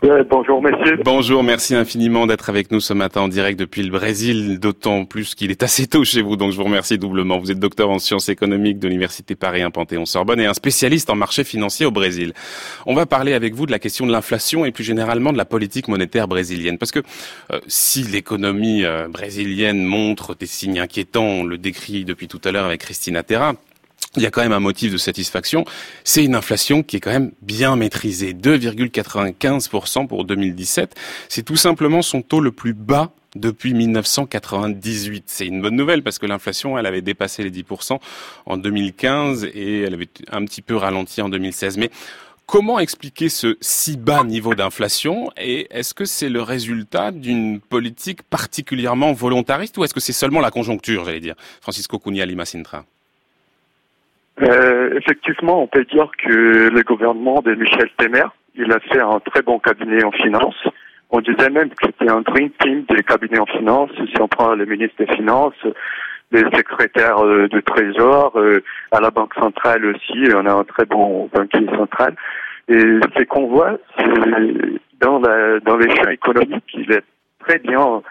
bonjour 0.03 0.63
messieurs. 0.63 0.99
Bonjour, 1.05 1.43
merci 1.43 1.75
infiniment 1.75 2.27
d'être 2.27 2.49
avec 2.51 2.71
nous 2.71 2.81
ce 2.81 2.93
matin 2.93 3.23
en 3.23 3.29
direct 3.29 3.59
depuis 3.59 3.83
le 3.83 3.91
Brésil, 3.91 4.59
d'autant 4.59 5.05
plus 5.05 5.35
qu'il 5.35 5.51
est 5.51 5.63
assez 5.63 5.87
tôt 5.87 6.05
chez 6.05 6.23
vous, 6.23 6.37
donc 6.37 6.53
je 6.53 6.57
vous 6.57 6.65
remercie 6.65 6.99
doublement. 6.99 7.39
Vous 7.39 7.51
êtes 7.51 7.59
docteur 7.59 7.91
en 7.91 7.99
sciences 7.99 8.29
économiques 8.29 8.79
de 8.79 8.89
l'Université 8.89 9.35
Paris 9.35 9.63
1 9.63 9.71
Panthéon-Sorbonne 9.71 10.41
et 10.41 10.47
un 10.47 10.55
spécialiste 10.55 11.11
en 11.11 11.17
marché 11.17 11.45
financier 11.45 11.87
au 11.87 11.91
Brésil. 11.91 12.33
On 12.87 12.95
va 12.95 13.07
parler 13.07 13.33
avec 13.33 13.55
vous 13.55 13.67
de 13.67 13.73
la 13.73 13.79
question 13.79 14.07
de 14.07 14.13
l'inflation 14.13 14.65
et 14.65 14.73
plus 14.73 14.85
généralement 14.85 15.33
de 15.33 15.39
la 15.39 15.45
politique 15.45 15.89
monétaire 15.89 16.29
brésilienne. 16.29 16.79
Parce 16.79 16.93
que 16.93 17.01
euh, 17.53 17.61
si 17.67 18.03
l'économie 18.03 18.85
euh, 18.85 19.09
brésilienne 19.09 19.83
montre 19.83 20.35
des 20.35 20.47
signes 20.47 20.79
inquiétants, 20.79 21.25
on 21.25 21.45
le 21.45 21.59
décrit 21.59 22.05
depuis 22.05 22.29
tout 22.29 22.41
à 22.45 22.53
l'heure 22.53 22.67
avec 22.67 22.81
Christina 22.81 23.23
Terra, 23.23 23.55
il 24.17 24.23
y 24.23 24.27
a 24.27 24.31
quand 24.31 24.43
même 24.43 24.53
un 24.53 24.61
motif 24.61 24.93
de 24.93 24.97
satisfaction, 24.97 25.65
c'est 26.05 26.25
une 26.25 26.35
inflation 26.35 26.83
qui 26.83 26.97
est 26.97 27.01
quand 27.01 27.11
même 27.11 27.33
bien 27.43 27.77
maîtrisée. 27.77 28.33
2,95% 28.35 30.07
pour 30.07 30.25
2017, 30.25 30.95
c'est 31.29 31.43
tout 31.43 31.57
simplement 31.57 32.03
son 32.03 32.23
taux 32.23 32.41
le 32.41 32.53
plus 32.53 32.75
bas 32.75 33.13
depuis 33.35 33.75
1998. 33.75 35.25
C'est 35.27 35.47
une 35.47 35.61
bonne 35.61 35.77
nouvelle 35.77 36.03
parce 36.03 36.19
que 36.19 36.27
l'inflation, 36.27 36.79
elle 36.79 36.87
avait 36.87 37.03
dépassé 37.03 37.43
les 37.43 37.51
10% 37.51 37.99
en 38.47 38.57
2015 38.57 39.45
et 39.55 39.83
elle 39.83 39.95
avait 39.95 40.09
un 40.31 40.45
petit 40.45 40.63
peu 40.63 40.77
ralenti 40.77 41.21
en 41.23 41.29
2016. 41.29 41.77
Mais 41.77 41.91
Comment 42.47 42.79
expliquer 42.79 43.29
ce 43.29 43.57
si 43.61 43.97
bas 43.97 44.23
niveau 44.23 44.55
d'inflation 44.55 45.33
et 45.37 45.67
est-ce 45.77 45.95
que 45.95 46.05
c'est 46.05 46.29
le 46.29 46.43
résultat 46.43 47.11
d'une 47.11 47.59
politique 47.59 48.23
particulièrement 48.23 49.13
volontariste 49.13 49.77
ou 49.79 49.85
est-ce 49.85 49.93
que 49.93 49.99
c'est 49.99 50.13
seulement 50.13 50.39
la 50.39 50.53
conjoncture, 50.53 51.05
j'allais 51.05 51.19
dire? 51.19 51.35
Francisco 51.61 51.99
Cunha 51.99 52.25
Lima 52.25 52.45
Sintra 52.45 52.85
euh, 54.43 54.99
effectivement, 54.99 55.63
on 55.63 55.67
peut 55.67 55.85
dire 55.85 56.11
que 56.19 56.69
le 56.69 56.83
gouvernement 56.83 57.41
de 57.43 57.55
Michel 57.55 57.89
Temer, 57.97 58.27
il 58.55 58.71
a 58.73 58.81
fait 58.81 59.01
un 59.01 59.21
très 59.21 59.43
bon 59.43 59.59
cabinet 59.59 60.05
en 60.05 60.13
finance. 60.13 60.57
On 61.11 61.21
disait 61.21 61.51
même 61.51 61.71
que 61.71 61.87
c'était 61.87 62.11
un 62.11 62.21
dream 62.21 62.51
team 62.61 62.85
des 62.89 63.03
cabinets 63.03 63.39
en 63.39 63.47
finance. 63.47 63.91
Si 63.95 64.21
on 64.21 64.29
prend 64.29 64.55
le 64.55 64.67
ministre 64.67 64.97
des 64.99 65.15
Finances, 65.15 65.55
les 66.33 66.43
secrétaires 66.57 67.25
euh, 67.25 67.49
de 67.49 67.61
Trésor, 67.61 68.33
euh, 68.37 68.63
à 68.93 69.01
la 69.01 69.11
Banque 69.11 69.35
centrale 69.35 69.87
aussi, 69.87 70.25
on 70.35 70.45
a 70.47 70.53
un 70.53 70.65
très 70.65 70.85
bon 70.85 71.31
banquier 71.33 71.67
central. 71.75 72.17
Et 72.69 72.79
ce 72.79 73.23
qu'on 73.25 73.47
voit, 73.47 73.79
dans, 75.01 75.21
la, 75.21 75.61
dans 75.61 75.77
les 75.77 75.95
champs 75.95 76.11
économiques, 76.11 76.75
il 76.75 76.91
est 76.93 77.05
très 77.39 77.59
bien 77.61 78.03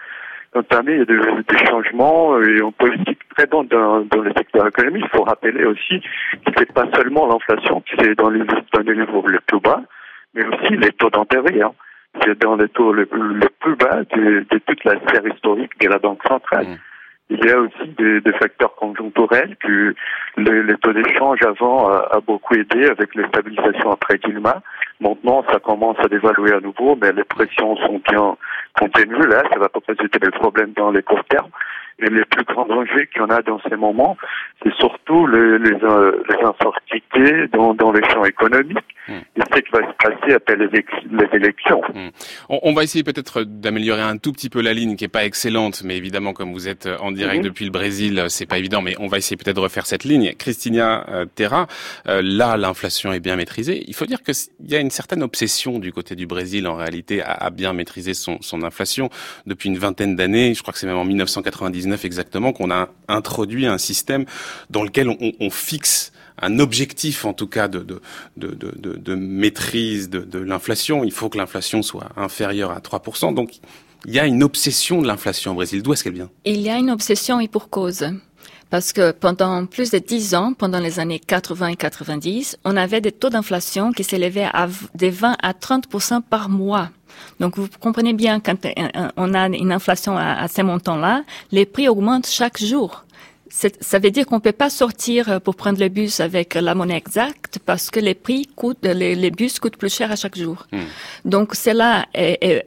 entamé 0.56 1.04
des 1.04 1.58
changements 1.68 2.40
et 2.42 2.62
en 2.62 2.72
politique 2.72 3.18
très 3.36 3.46
bon 3.46 3.64
dans, 3.64 4.00
dans, 4.00 4.22
le 4.22 4.32
secteur 4.36 4.66
économique. 4.66 5.04
Il 5.12 5.16
faut 5.16 5.24
rappeler 5.24 5.64
aussi 5.64 6.00
que 6.00 6.52
c'est 6.56 6.72
pas 6.72 6.86
seulement 6.94 7.26
l'inflation 7.26 7.82
qui 7.82 7.94
est 8.04 8.14
dans 8.14 8.30
les, 8.30 8.40
niveaux 8.40 9.26
les 9.28 9.38
plus 9.46 9.60
bas, 9.60 9.82
mais 10.34 10.44
aussi 10.46 10.76
les 10.76 10.92
taux 10.92 11.10
d'intérêt. 11.10 11.60
Hein. 11.62 11.72
C'est 12.22 12.38
dans 12.40 12.56
les 12.56 12.68
taux 12.68 12.92
les, 12.92 13.06
plus 13.06 13.76
bas 13.76 14.02
de, 14.14 14.46
toute 14.66 14.84
la 14.84 14.98
sphère 15.00 15.26
historique 15.26 15.78
de 15.80 15.88
la 15.88 15.98
Banque 15.98 16.22
centrale. 16.26 16.66
Mmh. 16.66 16.76
Il 17.28 17.44
y 17.44 17.50
a 17.50 17.58
aussi 17.58 17.88
des, 17.98 18.20
des 18.20 18.32
facteurs 18.34 18.74
conjoncturels 18.76 19.56
que 19.56 19.94
le, 20.36 20.62
le 20.62 20.76
taux 20.78 20.92
d'échange 20.92 21.40
avant 21.42 21.88
a, 21.88 22.20
beaucoup 22.20 22.54
aidé 22.54 22.86
avec 22.86 23.14
les 23.16 23.26
stabilisations 23.26 23.90
après 23.90 24.18
Dilma. 24.18 24.62
Maintenant, 25.00 25.44
ça 25.50 25.58
commence 25.58 25.98
à 25.98 26.08
dévaluer 26.08 26.52
à 26.52 26.60
nouveau, 26.60 26.96
mais 27.00 27.12
les 27.12 27.24
pressions 27.24 27.76
sont 27.78 28.00
bien 28.08 28.36
contenues. 28.78 29.26
Là, 29.26 29.42
ça 29.52 29.58
va 29.58 29.68
pas 29.68 29.80
poser 29.80 30.08
de 30.08 30.30
problèmes 30.30 30.72
dans 30.76 30.92
les 30.92 31.02
court 31.02 31.24
termes. 31.24 31.50
Et 31.98 32.10
les 32.10 32.24
plus 32.24 32.44
grands 32.44 32.66
dangers 32.66 33.08
qu'il 33.12 33.22
y 33.22 33.24
en 33.24 33.30
a 33.30 33.40
dans 33.42 33.60
ces 33.68 33.76
moments, 33.76 34.16
c'est 34.62 34.74
surtout 34.74 35.26
les, 35.26 35.58
les, 35.58 35.76
euh, 35.82 36.22
les 36.28 37.48
dans, 37.48 37.74
dans 37.74 37.92
les 37.92 38.02
champs 38.10 38.24
économiques. 38.24 38.78
Hmm. 39.08 39.20
Et 39.36 39.40
ce 39.40 39.60
qui 39.60 39.70
va 39.72 39.80
se 39.80 39.96
passer 39.96 40.34
après 40.34 40.56
les, 40.56 40.66
élections. 41.32 41.80
Hmm. 41.94 42.08
On, 42.48 42.74
va 42.74 42.82
essayer 42.82 43.04
peut-être 43.04 43.42
d'améliorer 43.42 44.02
un 44.02 44.16
tout 44.16 44.32
petit 44.32 44.50
peu 44.50 44.60
la 44.60 44.72
ligne 44.72 44.96
qui 44.96 45.04
est 45.04 45.08
pas 45.08 45.24
excellente, 45.24 45.82
mais 45.84 45.96
évidemment, 45.96 46.32
comme 46.32 46.52
vous 46.52 46.66
êtes 46.68 46.88
en 47.00 47.12
direct 47.12 47.38
mhm. 47.38 47.44
depuis 47.44 47.64
le 47.64 47.70
Brésil, 47.70 48.24
c'est 48.28 48.46
pas 48.46 48.58
évident, 48.58 48.82
mais 48.82 48.94
on 48.98 49.06
va 49.06 49.18
essayer 49.18 49.36
peut-être 49.36 49.56
de 49.56 49.60
refaire 49.60 49.86
cette 49.86 50.04
ligne. 50.04 50.34
Christina 50.36 51.06
euh, 51.08 51.24
Terra, 51.24 51.66
euh, 52.08 52.20
là, 52.22 52.56
l'inflation 52.56 53.12
est 53.12 53.20
bien 53.20 53.36
maîtrisée. 53.36 53.84
Il 53.86 53.94
faut 53.94 54.06
dire 54.06 54.22
qu'il 54.22 54.34
y 54.68 54.74
a 54.74 54.80
une 54.80 54.90
certaine 54.90 55.22
obsession 55.22 55.78
du 55.78 55.92
côté 55.92 56.16
du 56.16 56.26
Brésil, 56.26 56.66
en 56.66 56.74
réalité, 56.74 57.22
à, 57.22 57.32
à 57.32 57.50
bien 57.50 57.72
maîtriser 57.72 58.14
son, 58.14 58.38
son 58.40 58.62
inflation. 58.62 59.08
Depuis 59.46 59.68
une 59.68 59.78
vingtaine 59.78 60.16
d'années, 60.16 60.54
je 60.54 60.62
crois 60.62 60.72
que 60.72 60.78
c'est 60.78 60.86
même 60.86 60.96
en 60.96 61.04
1999, 61.04 61.85
exactement 62.04 62.52
qu'on 62.52 62.70
a 62.70 62.88
introduit 63.08 63.66
un 63.66 63.78
système 63.78 64.24
dans 64.70 64.82
lequel 64.82 65.08
on, 65.08 65.50
fixe 65.50 66.12
un 66.40 66.58
objectif 66.58 67.24
en 67.24 67.32
tout 67.32 67.46
cas 67.46 67.68
de, 67.68 67.80
de, 67.80 68.00
de, 68.36 68.54
de, 68.54 68.96
de 68.96 69.14
maîtrise 69.14 70.10
de, 70.10 70.38
l'inflation. 70.38 71.04
Il 71.04 71.12
faut 71.12 71.28
que 71.28 71.38
l'inflation 71.38 71.82
soit 71.82 72.08
inférieure 72.16 72.70
à 72.70 72.80
3%. 72.80 73.34
Donc 73.34 73.58
il 74.06 74.14
y 74.14 74.18
a 74.18 74.26
une 74.26 74.42
obsession 74.42 75.02
de 75.02 75.06
l'inflation 75.06 75.52
au 75.52 75.54
Brésil. 75.54 75.82
D'où 75.82 75.92
est-ce 75.92 76.04
qu'elle 76.04 76.14
vient? 76.14 76.30
Il 76.44 76.60
y 76.60 76.68
a 76.68 76.76
une 76.76 76.90
obsession 76.90 77.40
et 77.40 77.48
pour 77.48 77.70
cause. 77.70 78.06
Parce 78.76 78.92
que 78.92 79.10
pendant 79.10 79.64
plus 79.64 79.90
de 79.90 79.96
dix 79.96 80.34
ans, 80.34 80.52
pendant 80.52 80.80
les 80.80 81.00
années 81.00 81.18
80 81.18 81.68
et 81.68 81.76
90, 81.76 82.58
on 82.66 82.76
avait 82.76 83.00
des 83.00 83.10
taux 83.10 83.30
d'inflation 83.30 83.90
qui 83.90 84.04
s'élevaient 84.04 84.50
à 84.52 84.68
des 84.94 85.08
20 85.08 85.34
à 85.42 85.52
30% 85.52 86.20
par 86.20 86.50
mois. 86.50 86.90
Donc 87.40 87.56
vous 87.56 87.68
comprenez 87.80 88.12
bien, 88.12 88.38
quand 88.38 88.66
on 89.16 89.32
a 89.32 89.46
une 89.46 89.72
inflation 89.72 90.18
à, 90.18 90.46
ces 90.48 90.62
montants-là, 90.62 91.24
les 91.52 91.64
prix 91.64 91.88
augmentent 91.88 92.26
chaque 92.26 92.62
jour. 92.62 93.06
Ça 93.48 93.98
veut 93.98 94.10
dire 94.10 94.26
qu'on 94.26 94.40
peut 94.40 94.52
pas 94.52 94.68
sortir 94.68 95.40
pour 95.40 95.56
prendre 95.56 95.80
le 95.80 95.88
bus 95.88 96.20
avec 96.20 96.52
la 96.52 96.74
monnaie 96.74 96.98
exacte 96.98 97.58
parce 97.64 97.90
que 97.90 97.98
les 97.98 98.14
prix 98.14 98.46
coûtent, 98.56 98.84
les, 98.84 99.30
bus 99.30 99.58
coûtent 99.58 99.78
plus 99.78 99.94
cher 99.94 100.12
à 100.12 100.16
chaque 100.16 100.36
jour. 100.36 100.66
Hmm. 100.70 100.84
Donc 101.24 101.54
cela 101.54 102.04
est, 102.12 102.36
est, 102.42 102.66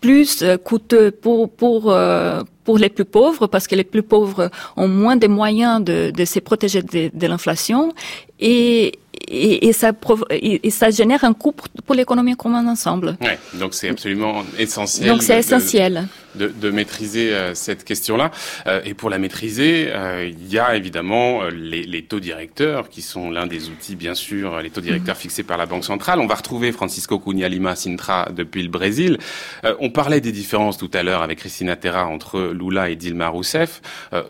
plus 0.00 0.44
coûteux 0.64 1.10
pour 1.10 1.50
pour 1.50 1.92
euh, 1.92 2.42
pour 2.64 2.78
les 2.78 2.88
plus 2.88 3.04
pauvres 3.04 3.46
parce 3.46 3.66
que 3.66 3.74
les 3.74 3.84
plus 3.84 4.02
pauvres 4.02 4.50
ont 4.76 4.88
moins 4.88 5.16
de 5.16 5.26
moyens 5.26 5.82
de, 5.82 6.10
de 6.10 6.24
se 6.24 6.38
protéger 6.38 6.82
de, 6.82 7.10
de 7.12 7.26
l'inflation 7.26 7.92
et 8.38 8.98
et, 9.28 9.68
et, 9.68 9.72
ça, 9.72 9.92
et, 10.30 10.70
ça 10.70 10.90
génère 10.90 11.24
un 11.24 11.34
coût 11.34 11.52
pour, 11.52 11.94
l'économie 11.94 12.34
commune 12.34 12.66
ensemble. 12.68 13.16
Ouais, 13.20 13.38
donc 13.54 13.74
c'est 13.74 13.88
absolument 13.88 14.42
essentiel. 14.58 15.08
Donc 15.08 15.22
c'est 15.22 15.38
essentiel. 15.38 15.94
De, 15.94 16.29
de, 16.34 16.70
maîtriser 16.70 17.34
euh, 17.34 17.54
cette 17.54 17.84
question-là. 17.84 18.30
Euh, 18.66 18.80
et 18.84 18.94
pour 18.94 19.10
la 19.10 19.18
maîtriser, 19.18 19.88
euh, 19.88 20.30
il 20.30 20.48
y 20.48 20.58
a 20.58 20.76
évidemment 20.76 21.42
les, 21.44 21.82
les 21.82 22.02
taux 22.02 22.20
directeurs 22.20 22.88
qui 22.88 23.02
sont 23.02 23.30
l'un 23.30 23.46
des 23.46 23.68
outils, 23.68 23.96
bien 23.96 24.14
sûr, 24.14 24.60
les 24.60 24.70
taux 24.70 24.80
directeurs 24.80 25.16
mm-hmm. 25.16 25.20
fixés 25.20 25.42
par 25.42 25.58
la 25.58 25.66
Banque 25.66 25.84
centrale. 25.84 26.20
On 26.20 26.26
va 26.26 26.34
retrouver 26.34 26.72
Francisco 26.72 27.18
Cunha 27.18 27.48
Lima 27.48 27.74
Sintra 27.74 28.28
depuis 28.34 28.62
le 28.62 28.68
Brésil. 28.68 29.18
on 29.80 29.90
parlait 29.90 30.20
des 30.20 30.32
différences 30.32 30.78
tout 30.78 30.90
à 30.92 31.02
l'heure 31.02 31.22
avec 31.22 31.38
Christina 31.38 31.76
Terra 31.76 32.06
entre 32.06 32.52
Lula 32.52 32.90
et 32.90 32.96
Dilma 32.96 33.28
Rousseff. 33.28 33.80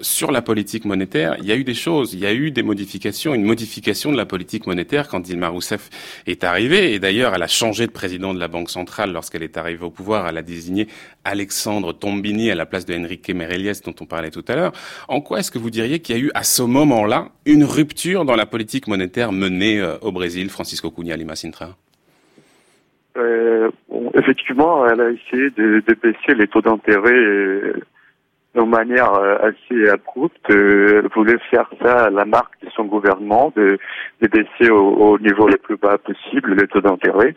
sur 0.00 0.32
la 0.32 0.42
politique 0.42 0.84
monétaire, 0.84 1.36
il 1.40 1.46
y 1.46 1.52
a 1.52 1.56
eu 1.56 1.64
des 1.64 1.74
choses, 1.74 2.14
il 2.14 2.20
y 2.20 2.26
a 2.26 2.32
eu 2.32 2.50
des 2.50 2.62
modifications, 2.62 3.34
une 3.34 3.44
modification 3.44 4.12
de 4.12 4.16
la 4.16 4.26
politique 4.26 4.66
monétaire 4.66 5.08
quand 5.08 5.20
Dilma 5.20 5.48
Rousseff 5.48 5.90
est 6.26 6.44
arrivée. 6.44 6.94
Et 6.94 6.98
d'ailleurs, 6.98 7.34
elle 7.34 7.42
a 7.42 7.48
changé 7.48 7.86
de 7.86 7.92
président 7.92 8.34
de 8.34 8.40
la 8.40 8.48
Banque 8.48 8.70
centrale 8.70 9.12
lorsqu'elle 9.12 9.42
est 9.42 9.56
arrivée 9.56 9.84
au 9.84 9.90
pouvoir. 9.90 10.28
Elle 10.28 10.38
a 10.38 10.42
désigné 10.42 10.88
Alexandre 11.24 11.89
Tombini 11.92 12.50
à 12.50 12.54
la 12.54 12.66
place 12.66 12.86
de 12.86 12.94
Enrique 12.94 13.30
Merelies 13.30 13.80
dont 13.84 13.94
on 14.00 14.06
parlait 14.06 14.30
tout 14.30 14.44
à 14.48 14.56
l'heure. 14.56 14.72
En 15.08 15.20
quoi 15.20 15.40
est-ce 15.40 15.50
que 15.50 15.58
vous 15.58 15.70
diriez 15.70 16.00
qu'il 16.00 16.16
y 16.16 16.18
a 16.18 16.22
eu 16.22 16.30
à 16.34 16.42
ce 16.42 16.62
moment-là 16.62 17.28
une 17.46 17.64
rupture 17.64 18.24
dans 18.24 18.36
la 18.36 18.46
politique 18.46 18.86
monétaire 18.88 19.32
menée 19.32 19.80
euh, 19.80 19.96
au 20.02 20.12
Brésil, 20.12 20.50
Francisco 20.50 20.90
Cunha 20.90 21.16
Lima 21.16 21.36
Sintra? 21.36 21.76
Euh, 23.16 23.70
Effectivement, 24.14 24.86
elle 24.86 25.00
a 25.00 25.10
essayé 25.10 25.50
de, 25.50 25.82
baisser 26.02 26.34
les 26.34 26.48
taux 26.48 26.60
d'intérêt 26.60 27.12
euh, 27.12 27.74
de 28.54 28.62
manière 28.62 29.12
assez 29.14 29.88
abrupte, 29.88 30.50
euh, 30.50 31.02
voulait 31.14 31.38
faire 31.50 31.70
ça 31.80 32.06
à 32.06 32.10
la 32.10 32.24
marque 32.24 32.60
de 32.64 32.70
son 32.70 32.84
gouvernement, 32.84 33.52
de, 33.54 33.78
baisser 34.20 34.70
au, 34.70 35.18
niveau 35.18 35.48
le 35.48 35.56
plus 35.58 35.76
bas 35.76 35.98
possible 35.98 36.54
les 36.54 36.66
taux 36.66 36.80
d'intérêt. 36.80 37.34